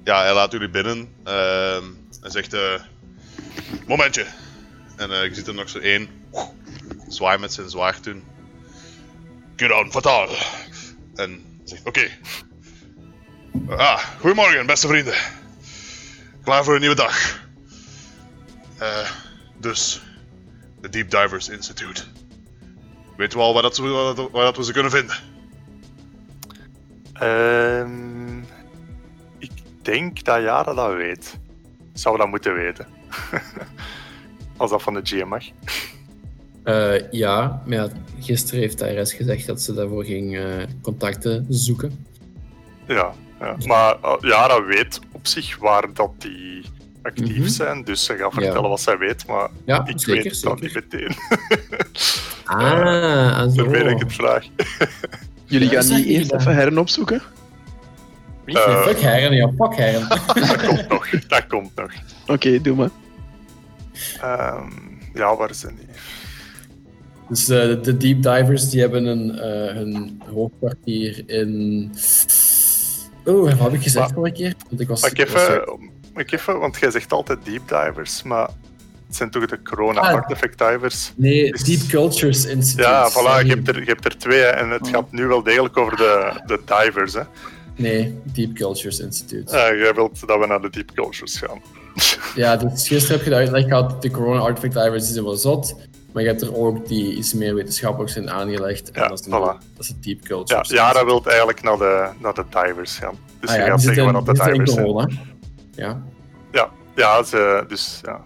ja, 0.05 0.23
hij 0.23 0.35
laat 0.35 0.53
jullie 0.53 0.71
binnen. 0.71 1.09
ehm 1.25 1.85
hij 2.21 2.31
zegt, 2.31 2.55
eh, 2.55 2.83
momentje. 3.87 4.27
En 4.97 5.11
eh, 5.11 5.25
je 5.25 5.35
ziet 5.35 5.47
er 5.47 5.55
nog 5.55 5.69
zo 5.69 5.79
één 5.79 6.09
zwaai 7.09 7.39
met 7.39 7.53
zijn 7.53 7.71
zwaard 7.71 8.05
doen. 8.05 8.25
Get 9.57 9.73
on, 9.73 9.91
fataal. 9.91 10.29
En 11.15 11.61
zegt, 11.65 11.87
oké. 11.87 12.11
Ah, 13.69 13.99
goedemorgen, 14.19 14.67
beste 14.67 14.87
vrienden. 14.89 15.15
Klaar 16.45 16.65
voor 16.65 16.75
een 16.75 16.81
nieuwe 16.81 16.95
dag. 16.97 17.41
Eh, 18.79 19.11
dus, 19.59 20.03
de 20.81 20.89
Deep 20.89 21.11
Divers 21.11 21.49
Institute. 21.49 22.03
Weten 23.17 23.39
we 23.39 23.45
al 23.45 23.53
waar, 23.53 23.63
dat, 23.63 23.75
ze- 23.75 23.83
waar, 23.83 24.15
dat, 24.15 24.31
waar 24.31 24.45
dat 24.45 24.57
we 24.57 24.65
ze 24.65 24.73
kunnen 24.73 24.91
vinden? 24.91 25.17
Ehm, 27.13 28.39
ik 29.39 29.51
denk 29.83 30.25
dat 30.25 30.43
Jara 30.43 30.75
dat 30.75 30.95
weet. 30.95 31.39
Zou 31.93 32.17
dat 32.17 32.29
moeten 32.29 32.55
weten. 32.55 32.87
Als 34.57 34.71
dat 34.71 34.83
van 34.83 34.95
de 34.95 35.01
GM 35.05 35.27
mag. 35.29 35.45
Eh, 36.65 37.11
ja, 37.11 37.63
maar 37.67 37.77
ja, 37.77 37.89
gisteren 38.21 38.61
heeft 38.61 38.81
IRS 38.83 39.13
gezegd 39.13 39.47
dat 39.47 39.63
ze 39.63 39.75
daarvoor 39.75 40.05
ging 40.05 40.37
eh, 40.39 40.45
contacten 40.83 41.47
zoeken. 41.49 42.07
Ja, 42.87 43.13
ja. 43.41 43.57
maar 43.67 43.97
uh, 44.05 44.13
Jara 44.21 44.65
weet 44.65 45.01
op 45.13 45.27
zich 45.27 45.57
waar 45.59 45.85
dat 45.95 46.11
die 46.19 46.63
actief 47.03 47.37
Mhm. 47.39 47.49
zijn. 47.49 47.85
Dus 47.85 48.05
ze 48.05 48.17
gaat 48.17 48.33
vertellen 48.33 48.63
Ja. 48.63 48.69
wat 48.69 48.81
zij 48.81 48.99
weet, 48.99 49.27
maar 49.27 49.49
Ja, 49.65 49.87
ik 49.87 50.01
zeker. 50.01 50.23
weet 50.23 50.33
het 50.33 50.43
dan 50.43 50.59
niet 50.61 50.75
meteen. 50.75 51.15
Ah, 52.45 53.39
en 53.41 53.51
zo. 53.51 53.57
Daarmee 53.63 53.83
dat 53.83 53.93
ik 53.93 53.99
het 53.99 54.13
vraag. 54.13 54.45
Jullie 55.45 55.69
gaan 55.69 55.87
niet 55.97 56.07
eerst 56.07 56.33
even 56.33 56.55
heren 56.57 56.79
opzoeken? 56.79 57.23
Eh. 58.45 58.83
fuck 58.83 58.99
heren, 58.99 59.33
ja, 59.37 59.51
fuck 59.59 59.75
heren. 59.75 60.09
Dat 60.49 60.67
komt 60.67 60.89
nog. 60.89 61.09
Dat 61.11 61.47
komt 61.47 61.75
nog. 61.77 61.91
Oké, 62.27 62.61
doe 62.61 62.77
maar. 62.77 62.91
Ehm, 64.21 64.69
ja, 65.15 65.37
waar 65.37 65.55
zijn 65.55 65.77
die? 65.77 65.87
Dus 67.29 67.49
eh, 67.49 67.83
de 67.83 67.97
deep 67.97 68.23
divers 68.23 68.71
die 68.71 68.81
hebben 68.81 69.05
een, 69.07 69.39
eh, 69.39 69.75
hun 69.75 70.23
hoofdkwartier 70.35 71.23
in. 71.27 71.91
Oh, 73.25 73.41
wat 73.43 73.59
heb 73.59 73.73
ik 73.73 73.83
gezegd 73.83 74.05
Maar- 74.07 74.15
vorige 74.15 74.35
keer? 74.35 74.55
Want 74.69 74.81
ik 74.81 74.89
was. 74.89 75.03
Ik 75.03 75.19
ik 75.19 75.29
was- 75.29 75.43
even, 75.49 75.63
ik 76.15 76.33
even, 76.33 76.59
want 76.59 76.77
jij 76.77 76.91
zegt 76.91 77.13
altijd 77.13 77.39
deep 77.45 77.69
divers, 77.69 78.23
maar 78.23 78.49
het 79.07 79.17
zijn 79.17 79.31
toch 79.31 79.47
de 79.47 79.63
corona 79.63 80.01
Ah. 80.01 80.15
artifact 80.15 80.59
divers? 80.59 81.13
Nee, 81.17 81.53
Deep 81.53 81.81
Cultures 81.89 82.45
Institute. 82.45 82.89
Ja, 82.89 83.11
voilà, 83.11 83.47
je 83.47 83.53
hebt, 83.55 83.69
er, 83.69 83.79
je 83.79 83.85
hebt 83.85 84.05
er 84.05 84.19
twee 84.19 84.39
hè, 84.41 84.47
en 84.47 84.71
het 84.71 84.87
Oh. 84.87 84.93
gaat 84.93 85.13
nu 85.13 85.27
wel 85.27 85.43
degelijk 85.43 85.77
over 85.77 85.97
de, 85.97 86.41
de 86.47 86.61
divers. 86.65 87.15
Hè. 87.15 87.23
Nee, 87.77 88.19
Deep 88.25 88.55
Cultures 88.55 88.99
Institute. 89.01 89.57
Eh, 89.57 89.79
jij 89.81 89.95
wilt 89.95 90.27
dat 90.27 90.39
we 90.39 90.47
naar 90.47 90.61
de 90.61 90.71
deep 90.71 90.91
cultures 90.95 91.37
gaan. 91.39 91.61
Ja, 92.35 92.57
dus 92.57 92.89
gisteren 92.89 93.17
heb 93.17 93.25
je 93.25 93.31
de 93.31 93.37
uitleg 93.37 93.65
gehad, 93.65 94.03
de 94.03 94.11
Corona 94.11 94.41
Artifact 94.41 94.73
Divers 94.75 95.05
die 95.05 95.13
zijn 95.13 95.25
wel 95.25 95.35
zot, 95.37 95.77
maar 96.13 96.23
je 96.23 96.29
hebt 96.29 96.43
er 96.43 96.57
ook 96.57 96.89
die 96.89 97.15
iets 97.15 97.35
meer 97.35 97.55
wetenschappelijk 97.55 98.13
zijn 98.13 98.31
aangelegd. 98.31 98.91
En 98.91 99.03
Ja, 99.03 99.09
dat, 99.09 99.21
is 99.21 99.27
voilà. 99.27 99.31
dat 99.31 99.61
is 99.79 99.89
de 99.89 99.99
Deep 100.01 100.21
Ja, 100.21 100.27
Cultures. 100.27 100.69
Jara 100.69 101.05
wil 101.05 101.23
eigenlijk 101.25 101.63
naar 101.63 101.79
de, 101.79 102.09
naar 102.19 102.35
de 102.35 102.45
divers 102.51 102.99
gaan. 102.99 103.19
Dus 103.41 103.51
Ah 103.51 103.57
je 103.57 103.63
ja, 103.63 103.69
gaat 103.69 103.83
zeggen 103.83 104.13
wat 104.13 104.27
dat 104.27 104.37
de 104.37 104.53
divers 104.53 104.73
zijn. 104.73 105.21
Ja. 105.71 106.03
Ja, 106.53 106.71
ja 106.95 107.23
ze, 107.23 107.65
dus 107.69 108.01
ja. 108.03 108.21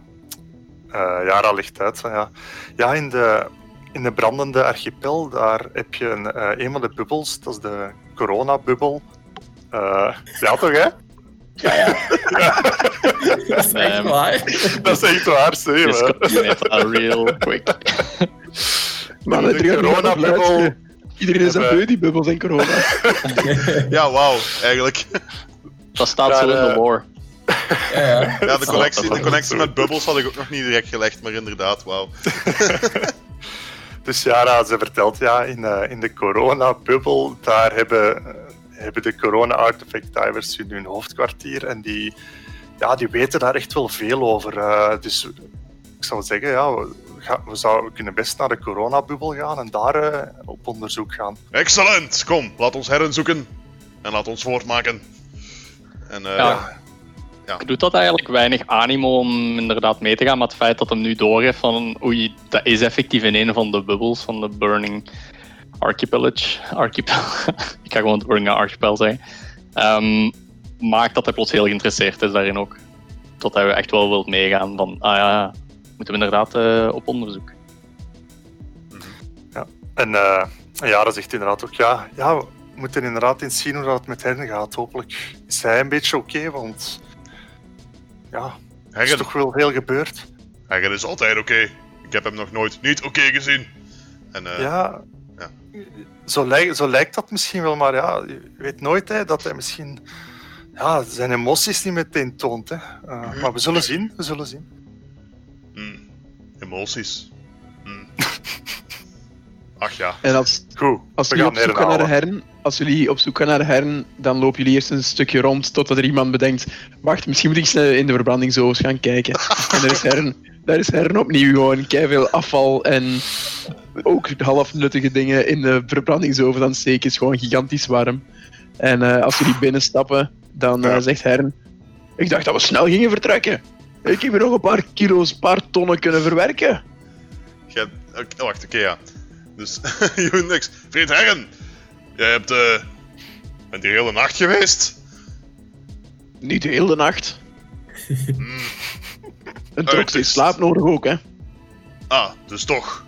Eh, 0.91 1.27
Jara 1.27 1.53
ligt 1.53 1.81
uit. 1.81 2.01
Ja, 2.03 2.31
ja 2.77 2.95
in, 2.95 3.09
de, 3.09 3.47
in 3.93 4.03
de 4.03 4.13
brandende 4.13 4.65
archipel, 4.65 5.29
daar 5.29 5.67
heb 5.73 5.95
je 5.95 6.11
een, 6.11 6.33
eh, 6.33 6.65
een 6.65 6.73
van 6.73 6.81
de 6.81 6.93
bubbels, 6.95 7.41
dat 7.41 7.55
is 7.55 7.61
de 7.61 7.91
corona-bubbel. 8.15 9.03
Eh, 9.71 10.17
ja, 10.41 10.57
toch, 10.57 10.73
hè? 10.73 10.89
Dat 13.49 13.65
is 13.65 13.73
echt 13.73 13.73
Ehm, 13.73 14.03
waar. 14.03 14.43
Dat 14.83 15.03
is 15.03 15.11
echt 15.15 15.25
waar, 15.25 15.57
zie 15.57 15.73
je 15.73 16.55
that 16.59 16.91
real 16.91 17.37
quick. 17.39 17.69
Maar 19.25 19.43
De 19.43 19.75
corona-bubbel. 19.75 20.73
Iedereen 21.19 21.47
is 21.47 21.53
hebben- 21.55 21.77
beu, 21.77 21.85
die 21.85 21.99
bubbels 21.99 22.27
en 22.27 22.39
corona. 22.39 22.65
Ja, 23.91 24.11
wauw, 24.11 24.37
eigenlijk. 24.63 25.05
Dat 25.93 26.09
staat 26.09 26.29
Ja, 26.31 26.39
zo 26.39 26.43
in 26.49 26.51
de 26.51 26.57
eh, 26.57 26.77
lore. 26.77 27.03
Ja, 27.95 28.01
ja. 28.01 28.37
Ja, 28.41 28.57
de 28.57 28.67
connectie, 28.67 29.11
de 29.11 29.21
connectie 29.21 29.57
met 29.57 29.75
bubbels 29.75 30.05
had 30.05 30.19
ik 30.19 30.27
ook 30.27 30.37
nog 30.37 30.51
niet 30.51 30.65
direct 30.65 30.89
gelegd, 30.89 31.23
maar 31.23 31.33
inderdaad, 31.33 31.85
wauw. 31.85 32.09
Dus 34.03 34.23
Jara, 34.23 34.65
ze 34.65 34.79
vertelt 34.79 35.19
ja, 35.19 35.43
in, 35.43 35.65
eh, 35.65 35.91
in 35.91 36.01
de 36.01 36.13
corona-bubbel, 36.13 37.37
daar 37.41 37.75
hebben, 37.75 38.17
eh, 38.17 38.35
hebben 38.75 39.03
de 39.03 39.17
corona-artifact 39.19 40.15
divers 40.15 40.57
hun, 40.57 40.71
hun 40.71 40.85
hoofdkwartier 40.85 41.67
en 41.67 41.81
die, 41.81 42.15
ja, 42.79 42.95
die 42.95 43.09
weten 43.09 43.41
daar 43.41 43.55
echt 43.55 43.73
wel 43.73 43.89
veel 43.89 44.23
over. 44.23 44.59
Eh, 44.59 45.01
dus 45.01 45.29
ik 45.99 46.05
zou 46.05 46.23
zeggen, 46.23 46.49
ja, 46.49 46.75
we, 46.75 46.89
ga- 47.19 47.43
we, 47.47 47.55
zouden, 47.57 47.85
we 47.85 47.93
kunnen 47.97 48.15
best 48.15 48.39
naar 48.39 48.49
de 48.49 48.59
coronabubbel 48.59 49.35
gaan 49.35 49.59
en 49.59 49.71
daar 49.71 49.95
eh, 49.95 50.29
op 50.45 50.67
onderzoek 50.67 51.15
gaan. 51.15 51.37
Excellent! 51.51 52.25
Kom, 52.27 52.53
laat 52.59 52.75
ons 52.77 52.89
herren 52.89 53.13
zoeken. 53.13 53.47
En 54.03 54.13
laat 54.13 54.29
ons 54.29 54.43
voortmaken. 54.43 55.03
En 56.09 56.27
eh, 56.27 56.37
Ja. 57.47 57.57
Doet 57.57 57.81
dat 57.81 57.95
eigenlijk 57.95 58.29
weinig 58.29 58.63
animo 58.67 59.19
om 59.19 59.59
inderdaad 59.59 60.01
mee 60.01 60.17
te 60.17 60.25
gaan 60.25 60.39
met 60.39 60.49
het 60.49 60.57
feit 60.61 60.79
dat 60.79 60.89
hem 60.89 61.01
nu 61.01 61.15
doorheeft 61.15 61.59
van 61.59 61.97
oei, 62.05 62.35
dat 62.49 62.61
is 62.67 62.81
effectief 62.81 63.23
in 63.23 63.35
een 63.35 63.55
van 63.55 63.71
de 63.71 63.83
bubbels 63.83 64.21
van 64.23 64.41
de 64.41 64.49
Burning 64.49 65.11
Archipelage. 65.85 66.75
Archipel. 66.75 67.15
Ik 67.85 67.93
ga 67.93 67.99
gewoon 67.99 68.19
het 68.19 68.49
Archipel 68.49 68.97
zeggen. 68.97 69.21
Ehm, 69.73 70.31
maakt 70.81 71.15
dat 71.15 71.25
hij 71.25 71.35
plots 71.35 71.53
heel 71.53 71.65
geïnteresseerd 71.65 72.23
is 72.23 72.33
daarin 72.33 72.59
ook. 72.59 72.77
Tot 73.39 73.55
hij 73.55 73.71
echt 73.71 73.91
wel 73.91 74.09
wilt 74.09 74.27
meegaan 74.27 74.77
van, 74.77 74.97
ah 74.99 75.17
ja, 75.17 75.55
moeten 75.97 76.15
we 76.15 76.25
inderdaad 76.25 76.55
eh, 76.55 76.95
op 76.95 77.09
onderzoek. 77.09 77.53
En 79.95 80.15
eh 80.15 80.47
Jara 80.73 81.11
zegt 81.11 81.33
inderdaad 81.33 81.65
ook, 81.65 81.75
ja, 81.75 82.09
ja, 82.17 82.37
we 82.37 82.47
moeten 82.75 83.03
inderdaad 83.05 83.43
eens 83.43 83.63
zien 83.63 83.75
hoe 83.75 83.85
dat 83.85 83.99
het 83.99 84.07
met 84.07 84.23
hen 84.23 84.47
gaat. 84.47 84.75
Hopelijk 84.75 85.35
is 85.47 85.63
hij 85.63 85.81
een 85.81 85.89
beetje 85.89 86.17
oké, 86.17 86.51
want 86.51 87.01
ja, 88.31 88.55
er 88.91 89.03
is 89.03 89.17
toch 89.17 89.33
wel 89.33 89.53
veel 89.53 89.73
gebeurd. 89.73 90.27
Herren 90.67 90.93
is 90.93 91.05
altijd 91.05 91.39
oké. 91.39 91.69
Ik 92.03 92.13
heb 92.13 92.25
hem 92.25 92.35
nog 92.35 92.53
nooit 92.53 92.79
niet 92.83 93.03
oké 93.03 93.21
gezien. 93.21 93.67
En 94.33 94.47
eh, 94.47 94.59
ja, 94.59 94.63
ja. 94.63 95.03
Zo, 96.25 96.47
lijkt, 96.47 96.77
zo 96.77 96.89
lijkt 96.89 97.15
dat 97.15 97.31
misschien 97.31 97.63
wel, 97.63 97.77
maar 97.77 97.95
ja, 97.95 98.23
je 98.27 98.41
weet 98.59 98.81
nooit 98.81 99.09
hè, 99.09 99.25
dat 99.25 99.43
hij 99.43 99.55
misschien 99.55 99.99
ja, 100.75 101.03
zijn 101.03 101.33
emoties 101.33 101.85
niet 101.85 101.95
meteen 101.95 102.37
toont. 102.37 102.69
Hè. 102.69 102.77
Uh, 102.77 103.41
maar 103.43 103.53
we 103.53 103.59
zullen 103.59 103.83
zien, 103.83 104.13
we 104.17 104.23
zullen 104.23 104.47
zien. 104.47 104.69
hmm, 105.75 106.09
emoties. 106.59 107.33
Hmm. 107.85 108.09
Ach 109.79 109.93
ja. 109.93 110.15
En 110.23 110.35
als, 110.35 110.65
Goed, 110.75 111.01
als 111.15 111.29
we 111.29 111.37
jullie 111.37 111.51
gaan 111.53 111.63
op 111.63 111.69
zoek 111.69 111.79
gaan 111.79 111.99
naar 111.99 112.09
hern, 112.09 112.43
als 112.63 112.77
jullie 112.77 113.11
op 113.11 113.19
zoek 113.19 113.39
gaan 113.39 113.47
naar 113.47 113.59
de 113.59 113.65
hern, 113.65 114.05
dan 114.17 114.39
lopen 114.39 114.59
jullie 114.59 114.75
eerst 114.75 114.91
een 114.91 115.05
stukje 115.05 115.41
rond 115.41 115.73
totdat 115.73 115.99
er 115.99 116.05
iemand 116.05 116.31
bedenkt, 116.31 116.67
wacht, 117.01 117.27
misschien 117.27 117.49
moet 117.49 117.59
ik 117.59 117.65
eens 117.65 117.75
eh, 117.75 117.97
in 117.99 118.07
de 118.07 118.13
verbrandingsovens 118.13 118.79
gaan 118.81 119.01
kijken. 119.01 119.35
en 119.73 119.81
daar 119.81 119.91
is 119.91 120.03
hern, 120.03 120.37
daar 120.65 120.79
is 120.79 120.91
hern 120.91 121.19
opnieuw 121.19 121.53
gewoon 121.53 121.85
veel 121.89 122.29
afval 122.29 122.85
en 122.85 123.21
ook 124.03 124.29
half 124.39 124.75
nuttige 124.75 125.11
dingen 125.11 125.49
in 125.49 125.61
de 125.63 125.83
verbrandingsoven 125.87 126.61
het 126.63 126.77
steken. 126.77 127.11
is 127.11 127.19
gewoon 127.19 127.39
gigantisch 127.39 127.87
warm. 127.87 128.23
En 128.77 129.03
eh, 129.03 129.23
als 129.23 129.39
jullie 129.39 129.59
binnenstappen, 129.59 130.31
dan 130.53 130.85
eh, 130.85 130.97
zegt 131.01 131.23
hern, 131.23 131.55
ik 132.17 132.29
dacht 132.29 132.45
dat 132.45 132.55
we 132.55 132.61
snel 132.61 132.85
gingen 132.85 133.11
vertrekken. 133.11 133.63
Ik 134.05 134.21
heb 134.23 134.33
hier 134.33 134.39
nog 134.39 134.53
een 134.53 134.61
paar 134.61 134.85
kilo's, 134.95 135.31
een 135.31 135.39
paar 135.39 135.71
tonnen 135.71 135.99
kunnen 135.99 136.23
verwerken. 136.23 136.83
Jij- 137.67 137.89
oké, 138.15 138.45
wacht, 138.45 138.65
oké, 138.65 138.79
ja. 138.79 138.99
Dus, 139.57 139.81
Unix. 140.33 140.71
Vriend 140.89 141.09
Herren, 141.09 141.47
jij 142.17 142.31
hebt, 142.31 142.51
eh 142.51 142.83
bent 143.71 143.83
hier 143.83 143.93
heel 143.93 144.05
de 144.05 144.13
nacht 144.13 144.37
geweest? 144.37 145.01
Niet 146.41 146.63
de 146.63 146.69
hele 146.69 146.97
nacht. 146.97 147.39
Hmm. 148.37 148.59
Een 149.75 149.89
Uiterst. 149.89 150.31
slaap 150.31 150.59
nodig 150.59 150.83
ook, 150.83 151.05
hè. 151.05 151.15
Ah, 152.09 152.31
dus 152.47 152.65
toch. 152.65 153.05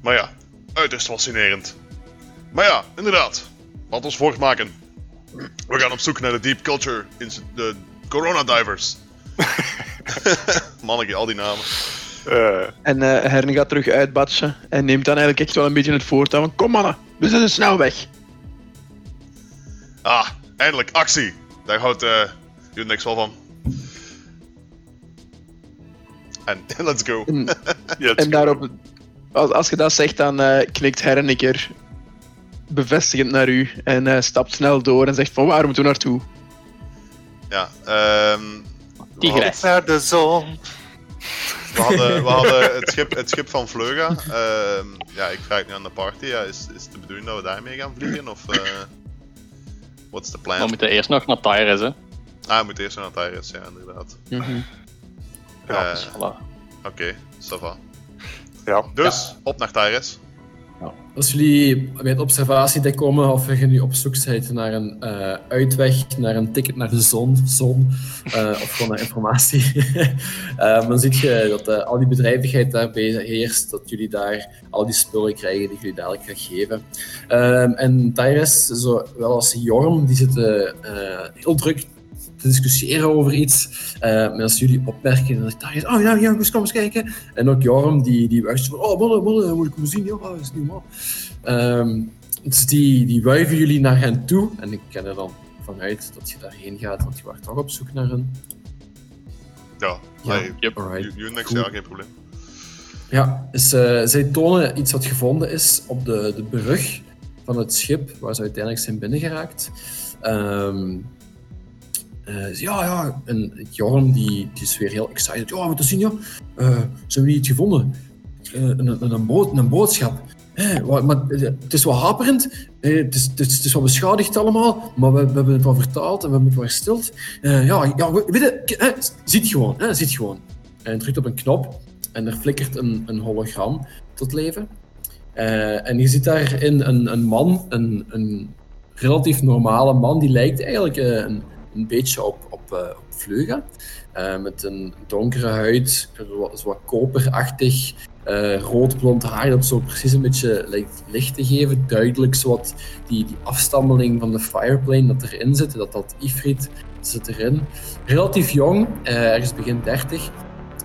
Maar 0.00 0.14
ja, 0.14 0.30
uiterst 0.72 1.06
fascinerend. 1.06 1.76
Maar 2.52 2.64
ja, 2.64 2.84
inderdaad. 2.96 3.48
Laat 3.90 4.04
ons 4.04 4.16
voortmaken. 4.16 4.74
We 5.68 5.78
gaan 5.78 5.92
op 5.92 5.98
zoek 5.98 6.20
naar 6.20 6.32
de 6.32 6.40
Deep 6.40 6.62
Culture, 6.62 7.04
Inst- 7.18 7.42
de 7.54 7.74
Corona 8.08 8.44
Divers. 8.44 8.96
Manneke, 10.82 11.14
al 11.14 11.26
die 11.26 11.34
namen. 11.34 11.64
Eh, 12.26 12.62
En 12.82 13.02
eh 13.02 13.30
Herne 13.30 13.52
gaat 13.52 13.68
terug 13.68 13.88
uitbatsen 13.88 14.56
en 14.68 14.84
neemt 14.84 15.04
dan 15.04 15.16
eigenlijk 15.16 15.46
echt 15.46 15.56
wel 15.56 15.66
een 15.66 15.72
beetje 15.72 15.92
het 15.92 16.02
voortouw 16.02 16.40
van 16.40 16.54
kom 16.54 16.70
mannen, 16.70 16.96
we 17.18 17.28
zijn 17.28 17.48
snel 17.50 17.78
weg. 17.78 18.06
Ah, 20.02 20.28
eindelijk, 20.56 20.90
actie. 20.92 21.34
Daar 21.66 21.78
houdt 21.78 22.02
eh 22.02 22.20
Unix 22.74 23.04
wel 23.04 23.14
van. 23.14 23.32
En 26.44 26.64
let's 26.86 27.02
go. 27.02 27.24
En, 27.24 27.48
ja, 27.98 28.14
en 28.14 28.30
daarop, 28.30 28.68
als, 29.32 29.50
als 29.50 29.70
je 29.70 29.76
dat 29.76 29.92
zegt, 29.92 30.16
dan 30.16 30.40
eh, 30.40 30.66
knikt 30.72 31.02
Herne 31.02 31.30
een 31.30 31.36
keer 31.36 31.70
bevestigend 32.68 33.30
naar 33.30 33.48
u 33.48 33.70
en 33.84 34.06
eh, 34.06 34.20
stapt 34.20 34.54
snel 34.54 34.82
door 34.82 35.06
en 35.06 35.14
zegt 35.14 35.32
van 35.32 35.46
waar 35.46 35.64
moeten 35.64 35.82
we 35.82 35.88
naartoe? 35.88 36.20
Ja, 37.48 37.68
ehm 37.84 38.42
Tigres. 39.18 39.60
naar 39.60 39.84
de 39.84 40.00
zon. 40.00 40.58
We 41.74 41.82
hadden, 41.82 42.22
we 42.22 42.28
hadden 42.38 42.74
het, 42.74 42.90
schip, 42.90 43.14
het 43.14 43.30
schip 43.30 43.48
van 43.48 43.68
Vleuga. 43.68 44.08
Ehm, 44.08 44.86
ja, 45.14 45.28
ik 45.28 45.38
vraag 45.46 45.66
nu 45.66 45.72
aan 45.72 45.82
de 45.82 45.90
party. 45.90 46.26
Ja, 46.26 46.40
is, 46.40 46.66
is 46.74 46.82
het 46.82 46.92
de 46.92 46.98
bedoeling 46.98 47.26
dat 47.26 47.36
we 47.36 47.42
daarmee 47.42 47.78
gaan 47.78 47.92
vliegen? 47.98 48.28
Of 48.28 48.48
eh 48.48 48.60
what's 50.10 50.30
the 50.30 50.38
plan? 50.38 50.58
We 50.58 50.66
moeten 50.66 50.88
eerst 50.88 51.08
nog 51.08 51.26
naar 51.26 51.40
Tyrus, 51.40 51.80
hè. 51.80 51.90
Ah, 52.46 52.58
we 52.58 52.64
moeten 52.64 52.84
eerst 52.84 52.96
naar 52.96 53.10
Tyrus, 53.10 53.50
ja, 53.50 53.60
inderdaad. 53.68 54.18
Ja, 55.68 55.92
Eh, 55.92 55.98
Voilà. 55.98 56.42
Oké, 56.86 57.14
va. 57.38 57.76
Ja, 58.64 58.84
Dus, 58.94 59.34
op 59.42 59.58
naar 59.58 59.70
Tyrus. 59.70 60.18
Ja. 60.80 60.92
Als 61.16 61.32
jullie 61.32 61.90
bij 62.02 62.10
het 62.10 62.20
observatiedek 62.20 62.96
komen 62.96 63.32
of 63.32 63.58
je 63.58 63.66
nu 63.66 63.78
op 63.78 63.94
zoek 63.94 64.24
bent 64.24 64.52
naar 64.52 64.72
een 64.72 64.96
eh, 65.00 65.36
uitweg, 65.48 66.18
naar 66.18 66.36
een 66.36 66.52
ticket 66.52 66.76
naar 66.76 66.90
de 66.90 67.00
zon, 67.00 67.36
zon 67.44 67.90
eh, 68.24 68.48
of 68.62 68.70
gewoon 68.72 68.88
naar 68.88 69.00
informatie, 69.00 69.72
eh, 70.56 70.88
dan 70.88 70.98
zie 70.98 71.12
je 71.12 71.46
dat 71.48 71.68
eh, 71.68 71.84
al 71.86 71.98
die 71.98 72.06
bedrijvigheid 72.06 72.70
daarbij 72.70 73.02
heerst, 73.02 73.70
dat 73.70 73.90
jullie 73.90 74.08
daar 74.08 74.48
al 74.70 74.84
die 74.84 74.94
spullen 74.94 75.34
krijgen 75.34 75.60
die 75.60 75.72
ik 75.76 75.80
jullie 75.80 75.94
dadelijk 75.96 76.22
ga 76.24 76.32
geven. 76.36 76.82
Ehm, 77.28 77.70
en 77.70 78.12
Tyrus, 78.14 78.66
zowel 78.66 79.32
als 79.34 79.56
Jorm, 79.58 80.06
die 80.06 80.16
zitten 80.16 80.74
eh, 80.82 81.28
heel 81.34 81.54
druk 81.54 81.86
te 82.44 82.50
discussiëren 82.50 83.14
over 83.14 83.34
iets. 83.34 83.68
Eh, 84.00 84.10
maar 84.10 84.42
als 84.42 84.58
jullie 84.58 84.82
opmerken, 84.84 85.40
dan 85.40 85.50
zegt 85.50 85.60
Tyrus, 85.60 85.86
oh 85.86 86.00
ja, 86.00 86.14
ja, 86.14 86.32
kom 86.50 86.60
eens, 86.60 86.72
kijken. 86.72 87.12
En 87.34 87.48
ook 87.48 87.62
Jorm, 87.62 88.02
die, 88.02 88.28
die 88.28 88.42
wuist 88.42 88.68
van, 88.68 88.78
oh, 88.78 88.98
mannen, 89.00 89.22
mannen, 89.22 89.56
moet 89.56 89.66
ik 89.66 89.74
hem 89.74 89.86
zien? 89.86 90.04
Ja, 90.04 90.16
dat 90.22 90.40
is 90.40 90.52
niet 90.52 90.66
normaal. 90.66 90.84
Ehm, 91.42 92.00
dus 92.42 92.66
die, 92.66 93.06
die 93.06 93.22
wuiven 93.22 93.56
jullie 93.56 93.80
naar 93.80 93.98
hen 94.00 94.24
toe. 94.24 94.50
En 94.60 94.72
ik 94.72 94.80
ken 94.90 95.06
er 95.06 95.14
dan 95.14 95.30
vanuit 95.64 96.10
dat 96.18 96.30
je 96.30 96.36
daarheen 96.40 96.78
gaat, 96.78 97.02
want 97.04 97.18
je 97.18 97.24
was 97.24 97.36
toch 97.40 97.56
op 97.56 97.70
zoek 97.70 97.92
naar 97.92 98.08
hen. 98.08 98.30
Ja, 99.78 99.98
Ja, 100.24 100.38
nee, 100.40 100.50
yep. 100.60 100.78
alright. 100.78 101.16
U- 101.16 101.24
Unix, 101.26 101.42
Cool. 101.42 101.64
ja, 101.64 101.70
geen 101.70 101.82
probleem. 101.82 102.06
Ja, 103.10 103.48
dus 103.52 103.72
eh, 103.72 104.02
zij 104.04 104.24
tonen 104.24 104.78
iets 104.78 104.92
wat 104.92 105.04
gevonden 105.04 105.50
is 105.50 105.82
op 105.86 106.04
de, 106.04 106.32
de 106.36 106.42
brug 106.42 107.00
van 107.44 107.58
het 107.58 107.74
schip 107.74 108.10
waar 108.20 108.34
ze 108.34 108.40
uiteindelijk 108.40 108.84
zijn 108.84 108.98
binnengeraakt. 108.98 109.70
Ehm 110.20 110.96
eh, 112.24 112.54
ja, 112.54 112.84
ja, 112.84 113.22
en 113.24 113.66
Jorm 113.70 114.12
die, 114.12 114.50
die 114.54 114.62
is 114.62 114.78
weer 114.78 114.90
heel 114.90 115.10
excited. 115.10 115.48
Ja, 115.48 115.68
wat 115.68 115.76
te 115.76 115.82
zien, 115.82 115.98
ja. 115.98 116.12
Eh, 116.56 116.78
ze 117.06 117.18
hebben 117.18 117.36
iets 117.36 117.48
gevonden. 117.48 117.94
Eh, 118.54 118.62
een, 118.62 119.12
een, 119.12 119.26
boot, 119.26 119.58
een 119.58 119.68
boodschap. 119.68 120.22
Maar 120.84 121.16
het 121.28 121.72
is 121.72 121.84
wat 121.84 122.00
haperend. 122.00 122.68
Het, 122.80 123.14
is, 123.14 123.22
het, 123.26 123.40
is, 123.40 123.56
het 123.56 123.64
is 123.64 123.72
wat 123.72 123.82
beschadigd 123.82 124.36
allemaal. 124.36 124.92
Maar 124.96 125.12
we, 125.12 125.26
we 125.26 125.32
hebben 125.32 125.52
het 125.54 125.64
wel 125.64 125.74
vertaald 125.74 126.24
en 126.24 126.28
we 126.30 126.34
hebben 126.34 126.44
het 126.44 126.54
wel 126.54 126.64
hersteld. 126.64 127.12
Ja, 127.42 127.84
ja, 127.96 128.12
we- 128.12 128.24
weet 128.26 128.62
je, 128.64 128.94
ziet 129.24 129.46
gewoon, 129.48 129.80
eh, 129.80 129.92
ziet 129.92 130.10
gewoon. 130.10 130.38
En 130.82 130.98
drukt 130.98 131.16
op 131.16 131.24
een 131.24 131.34
knop 131.34 131.80
en 132.12 132.26
er 132.26 132.36
flikkert 132.36 132.76
een, 132.76 133.02
een 133.06 133.18
hologram 133.18 133.86
tot 134.14 134.32
leven. 134.32 134.68
En 135.32 135.98
je 135.98 136.08
ziet 136.08 136.24
daarin 136.24 136.80
een, 136.80 137.12
een 137.12 137.22
man, 137.24 137.66
een, 137.68 138.04
een 138.08 138.54
relatief 138.94 139.42
normale 139.42 139.92
man, 139.92 140.18
die 140.20 140.28
lijkt 140.28 140.62
eigenlijk 140.62 140.96
een, 140.96 141.42
een 141.74 141.86
beetje 141.86 142.22
op, 142.22 142.46
op, 142.50 142.72
eh, 142.72 142.78
op 142.78 143.04
Vleuga. 143.08 143.64
Eh, 144.12 144.38
met 144.38 144.62
een 144.62 144.94
donkere 145.06 145.46
huid, 145.46 146.10
wat, 146.38 146.62
wat 146.62 146.78
koperachtig, 146.84 147.92
eh 148.24 148.60
rood-blond 148.60 149.22
haar, 149.22 149.50
dat 149.50 149.66
zo 149.66 149.78
precies 149.78 150.12
een 150.12 150.20
beetje 150.20 150.64
lijkt 150.68 151.02
licht 151.06 151.34
te 151.34 151.44
geven. 151.44 151.84
Duidelijk 151.86 152.34
zowat 152.34 152.74
die, 153.06 153.24
die 153.24 153.36
afstammeling 153.42 154.20
van 154.20 154.30
de 154.30 154.38
Fireplane 154.38 155.06
dat 155.06 155.22
erin 155.22 155.54
zit, 155.54 155.74
dat 155.74 155.92
dat 155.92 156.14
Ifrit 156.18 156.70
zit 157.00 157.28
erin. 157.28 157.60
Relatief 158.04 158.50
jong, 158.50 158.88
ergens 159.02 159.54
begin 159.54 159.80
30, 159.84 160.30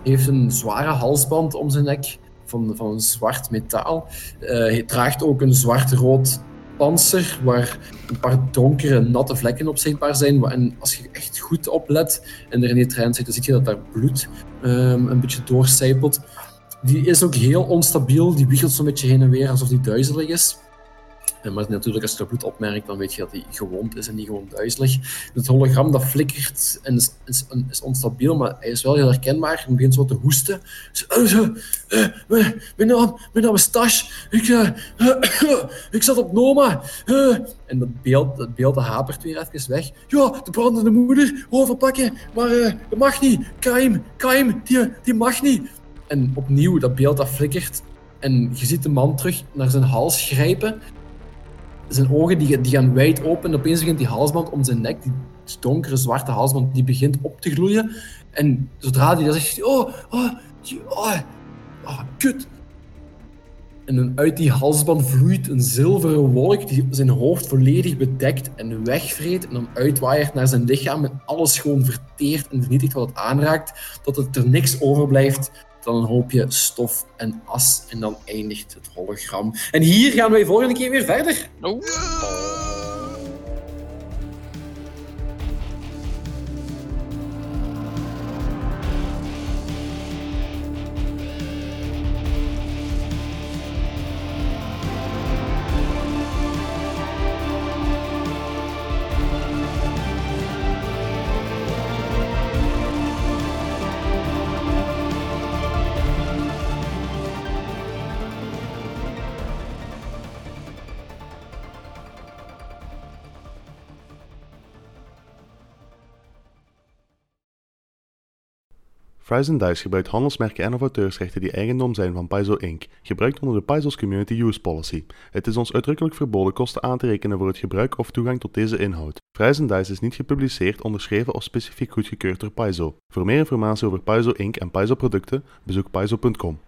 heeft 0.04 0.28
een 0.28 0.52
zware 0.52 0.90
halsband 0.90 1.54
om 1.54 1.70
zijn 1.70 1.86
nek 1.86 2.18
van, 2.46 2.74
van 2.76 3.02
zwart 3.02 3.50
metaal. 3.50 4.08
Hij 4.40 4.84
draagt 4.84 5.24
ook 5.24 5.42
een 5.42 5.54
zwart-rood 5.54 6.40
panzer 6.80 7.40
waar 7.44 7.78
een 8.08 8.20
paar 8.20 8.40
donkere, 8.52 9.00
natte 9.00 9.36
vlekken 9.36 9.68
op 9.68 9.78
zichtbaar 9.78 10.16
zijn. 10.16 10.44
En 10.44 10.76
als 10.80 10.96
je 10.96 11.10
echt 11.12 11.40
goed 11.40 11.68
oplet 11.68 12.28
en 12.50 12.64
er 12.64 12.70
in 12.70 12.76
die 12.76 12.86
trein 12.86 13.14
zit, 13.14 13.26
dan 13.26 13.34
zie 13.34 13.44
je 13.46 13.52
dat 13.52 13.66
daar 13.66 13.78
bloed 13.92 14.28
ehm, 14.62 15.08
een 15.08 15.20
beetje 15.20 15.44
doorcijpelt. 15.46 16.20
Die 16.82 17.06
is 17.06 17.24
ook 17.24 17.36
heel 17.36 17.64
onstabiel, 17.64 18.36
die 18.36 18.48
wiegelt 18.48 18.72
zo'n 18.72 18.86
beetje 18.86 19.08
heen 19.08 19.22
en 19.22 19.30
weer 19.30 19.50
alsof 19.50 19.68
die 19.68 19.82
duizelig 19.82 20.28
is. 20.28 20.58
Maar 21.44 21.66
natuurlijk, 21.70 22.04
als 22.04 22.12
je 22.12 22.18
dat 22.18 22.28
bloed 22.28 22.44
opmerkt, 22.44 22.88
dan 22.88 22.98
weet 22.98 23.14
je 23.14 23.22
dat 23.22 23.32
hij 23.32 23.44
gewond 23.50 23.98
is 23.98 24.08
en 24.08 24.16
niet 24.16 24.26
gewoon 24.26 24.48
duizelig. 24.50 24.98
Het 25.34 25.48
hologram 25.48 25.92
dat 25.92 26.04
flikkert 26.04 26.80
en 26.84 26.96
is, 26.96 27.12
is, 27.70 27.82
onstabiel, 27.82 28.36
maar 28.36 28.56
hij 28.60 28.70
is 28.70 28.84
wel 28.84 28.96
heel 28.96 29.08
herkenbaar. 29.10 29.64
Hij 29.66 29.76
begint 29.76 29.94
zo 29.94 30.06
te 30.06 30.14
hoesten. 30.14 30.62
Eh, 31.08 31.34
eh, 31.88 32.12
mijn, 32.28 32.90
naam, 33.34 33.54
is 33.54 33.68
Tash. 33.68 34.04
Ik, 34.30 34.48
eh, 34.48 34.70
ik 35.92 36.04
zat 36.04 36.18
op 36.18 36.34
Noma. 36.34 36.82
eh. 37.06 37.38
en 37.66 37.80
dat 37.80 38.02
beeld, 38.02 38.38
dat 38.38 38.56
beeld 38.56 38.76
dat 38.76 38.84
hapert 38.84 39.24
weer 39.24 39.48
even 39.52 39.72
weg. 39.72 39.90
Ja, 40.08 40.42
de 40.44 40.52
brandende 40.52 40.92
moeder, 40.92 41.46
overpakken. 41.50 42.14
Maar 42.36 42.52
eh, 42.52 42.74
dat 42.90 43.00
mag 43.00 43.22
niet. 43.22 43.40
Kaim, 43.60 44.04
Kaim, 44.18 44.62
die, 44.64 44.92
die 45.04 45.14
mag 45.14 45.42
niet. 45.42 45.70
En 46.08 46.32
opnieuw, 46.36 46.80
dat 46.80 46.96
beeld 46.96 47.18
dat 47.18 47.30
flikkert. 47.30 47.82
En 48.20 48.50
je 48.54 48.66
ziet 48.66 48.84
de 48.84 48.90
man 48.90 49.16
terug 49.16 49.44
naar 49.52 49.70
zijn 49.70 49.84
hals 49.84 50.22
grijpen 50.22 50.82
zijn 51.90 52.12
ogen 52.12 52.38
die, 52.38 52.62
die 52.62 52.72
gaan 52.72 52.94
wijd 52.94 53.24
open. 53.24 53.50
En 53.50 53.60
opeens 53.60 53.80
begint 53.80 53.98
die 53.98 54.08
halsband 54.08 54.50
om 54.50 54.64
zijn 54.64 54.82
nek, 54.82 55.04
die 55.04 55.12
donkere 55.60 55.98
zwarte 55.98 56.32
halsband, 56.32 56.74
die 56.74 56.84
begint 56.84 57.18
op 57.22 57.42
te 57.42 57.50
gloeien. 57.50 57.92
En 58.32 58.70
zodra 58.78 59.16
hij 59.16 59.24
dat 59.24 59.34
zegt, 59.34 59.64
oh, 59.64 59.90
oh, 60.10 60.32
oh, 60.90 61.18
oh, 61.86 62.00
kut. 62.18 62.48
En 63.86 64.12
uit 64.16 64.38
die 64.38 64.52
halsband 64.52 65.10
vloeit 65.10 65.50
een 65.50 65.62
zilveren 65.62 66.32
wolk 66.32 66.68
die 66.68 66.88
zijn 66.90 67.10
hoofd 67.10 67.48
volledig 67.48 67.98
bedekt 67.98 68.56
en 68.56 68.86
wegvreet. 68.86 69.48
En 69.48 69.54
dan 69.54 69.68
uitwaaiert 69.74 70.34
naar 70.34 70.48
zijn 70.48 70.64
lichaam 70.64 71.06
en 71.06 71.22
alles 71.26 71.60
gewoon 71.60 71.86
verteert 71.86 72.48
en 72.48 72.62
vernietigt 72.62 72.94
wat 72.94 73.08
het 73.08 73.18
aanraakt. 73.18 74.00
Tot 74.04 74.16
het 74.16 74.36
er 74.36 74.50
niks 74.50 74.82
overblijft 74.82 75.52
dan 75.84 75.96
een 75.96 76.04
hoopje 76.04 76.46
stof 76.48 77.06
en 77.18 77.42
as. 77.46 77.86
En 77.90 78.00
dan 78.00 78.18
eindigt 78.26 78.74
het 78.74 78.90
hologram. 78.96 79.54
En 79.72 79.82
hier 79.82 80.12
gaan 80.12 80.32
wij 80.32 80.46
volgende 80.46 80.74
keer 80.74 80.90
weer 80.90 81.06
verder. 81.06 81.50
Oeh. 81.62 82.79
Fries 119.30 119.48
Dice 119.48 119.82
gebruikt 119.82 120.08
handelsmerken 120.08 120.64
en 120.64 120.74
of 120.74 120.82
auteursrechten 120.82 121.42
die 121.42 121.52
eigendom 121.52 121.94
zijn 121.94 122.14
van 122.14 122.28
Paizo 122.28 122.54
Inc., 122.54 122.86
gebruikt 123.02 123.40
onder 123.40 123.58
de 123.58 123.66
Paizo's 123.66 123.98
Community 123.98 124.34
Use 124.34 124.60
Policy. 124.60 125.06
Het 125.32 125.48
is 125.48 125.58
ons 125.58 125.74
uitdrukkelijk 125.74 126.16
verboden 126.16 126.54
kosten 126.54 126.84
aan 126.84 126.98
te 126.98 127.08
rekenen 127.08 127.38
voor 127.38 127.48
het 127.48 127.58
gebruik 127.58 127.98
of 127.98 128.12
toegang 128.12 128.40
tot 128.40 128.54
deze 128.54 128.78
inhoud. 128.78 129.22
Fries 129.38 129.58
Dice 129.58 129.92
is 129.92 130.00
niet 130.00 130.16
gepubliceerd, 130.16 130.82
onderschreven 130.82 131.34
of 131.34 131.44
specifiek 131.44 131.92
goedgekeurd 131.92 132.40
door 132.40 132.50
Paizo. 132.50 132.96
Voor 133.14 133.26
meer 133.26 133.38
informatie 133.38 133.88
over 133.88 134.02
Paizo 134.02 134.32
Inc. 134.32 134.56
en 134.56 134.72
Paizo 134.72 134.96
producten, 134.96 135.44
bezoek 135.64 135.92
paizo.com. 135.92 136.60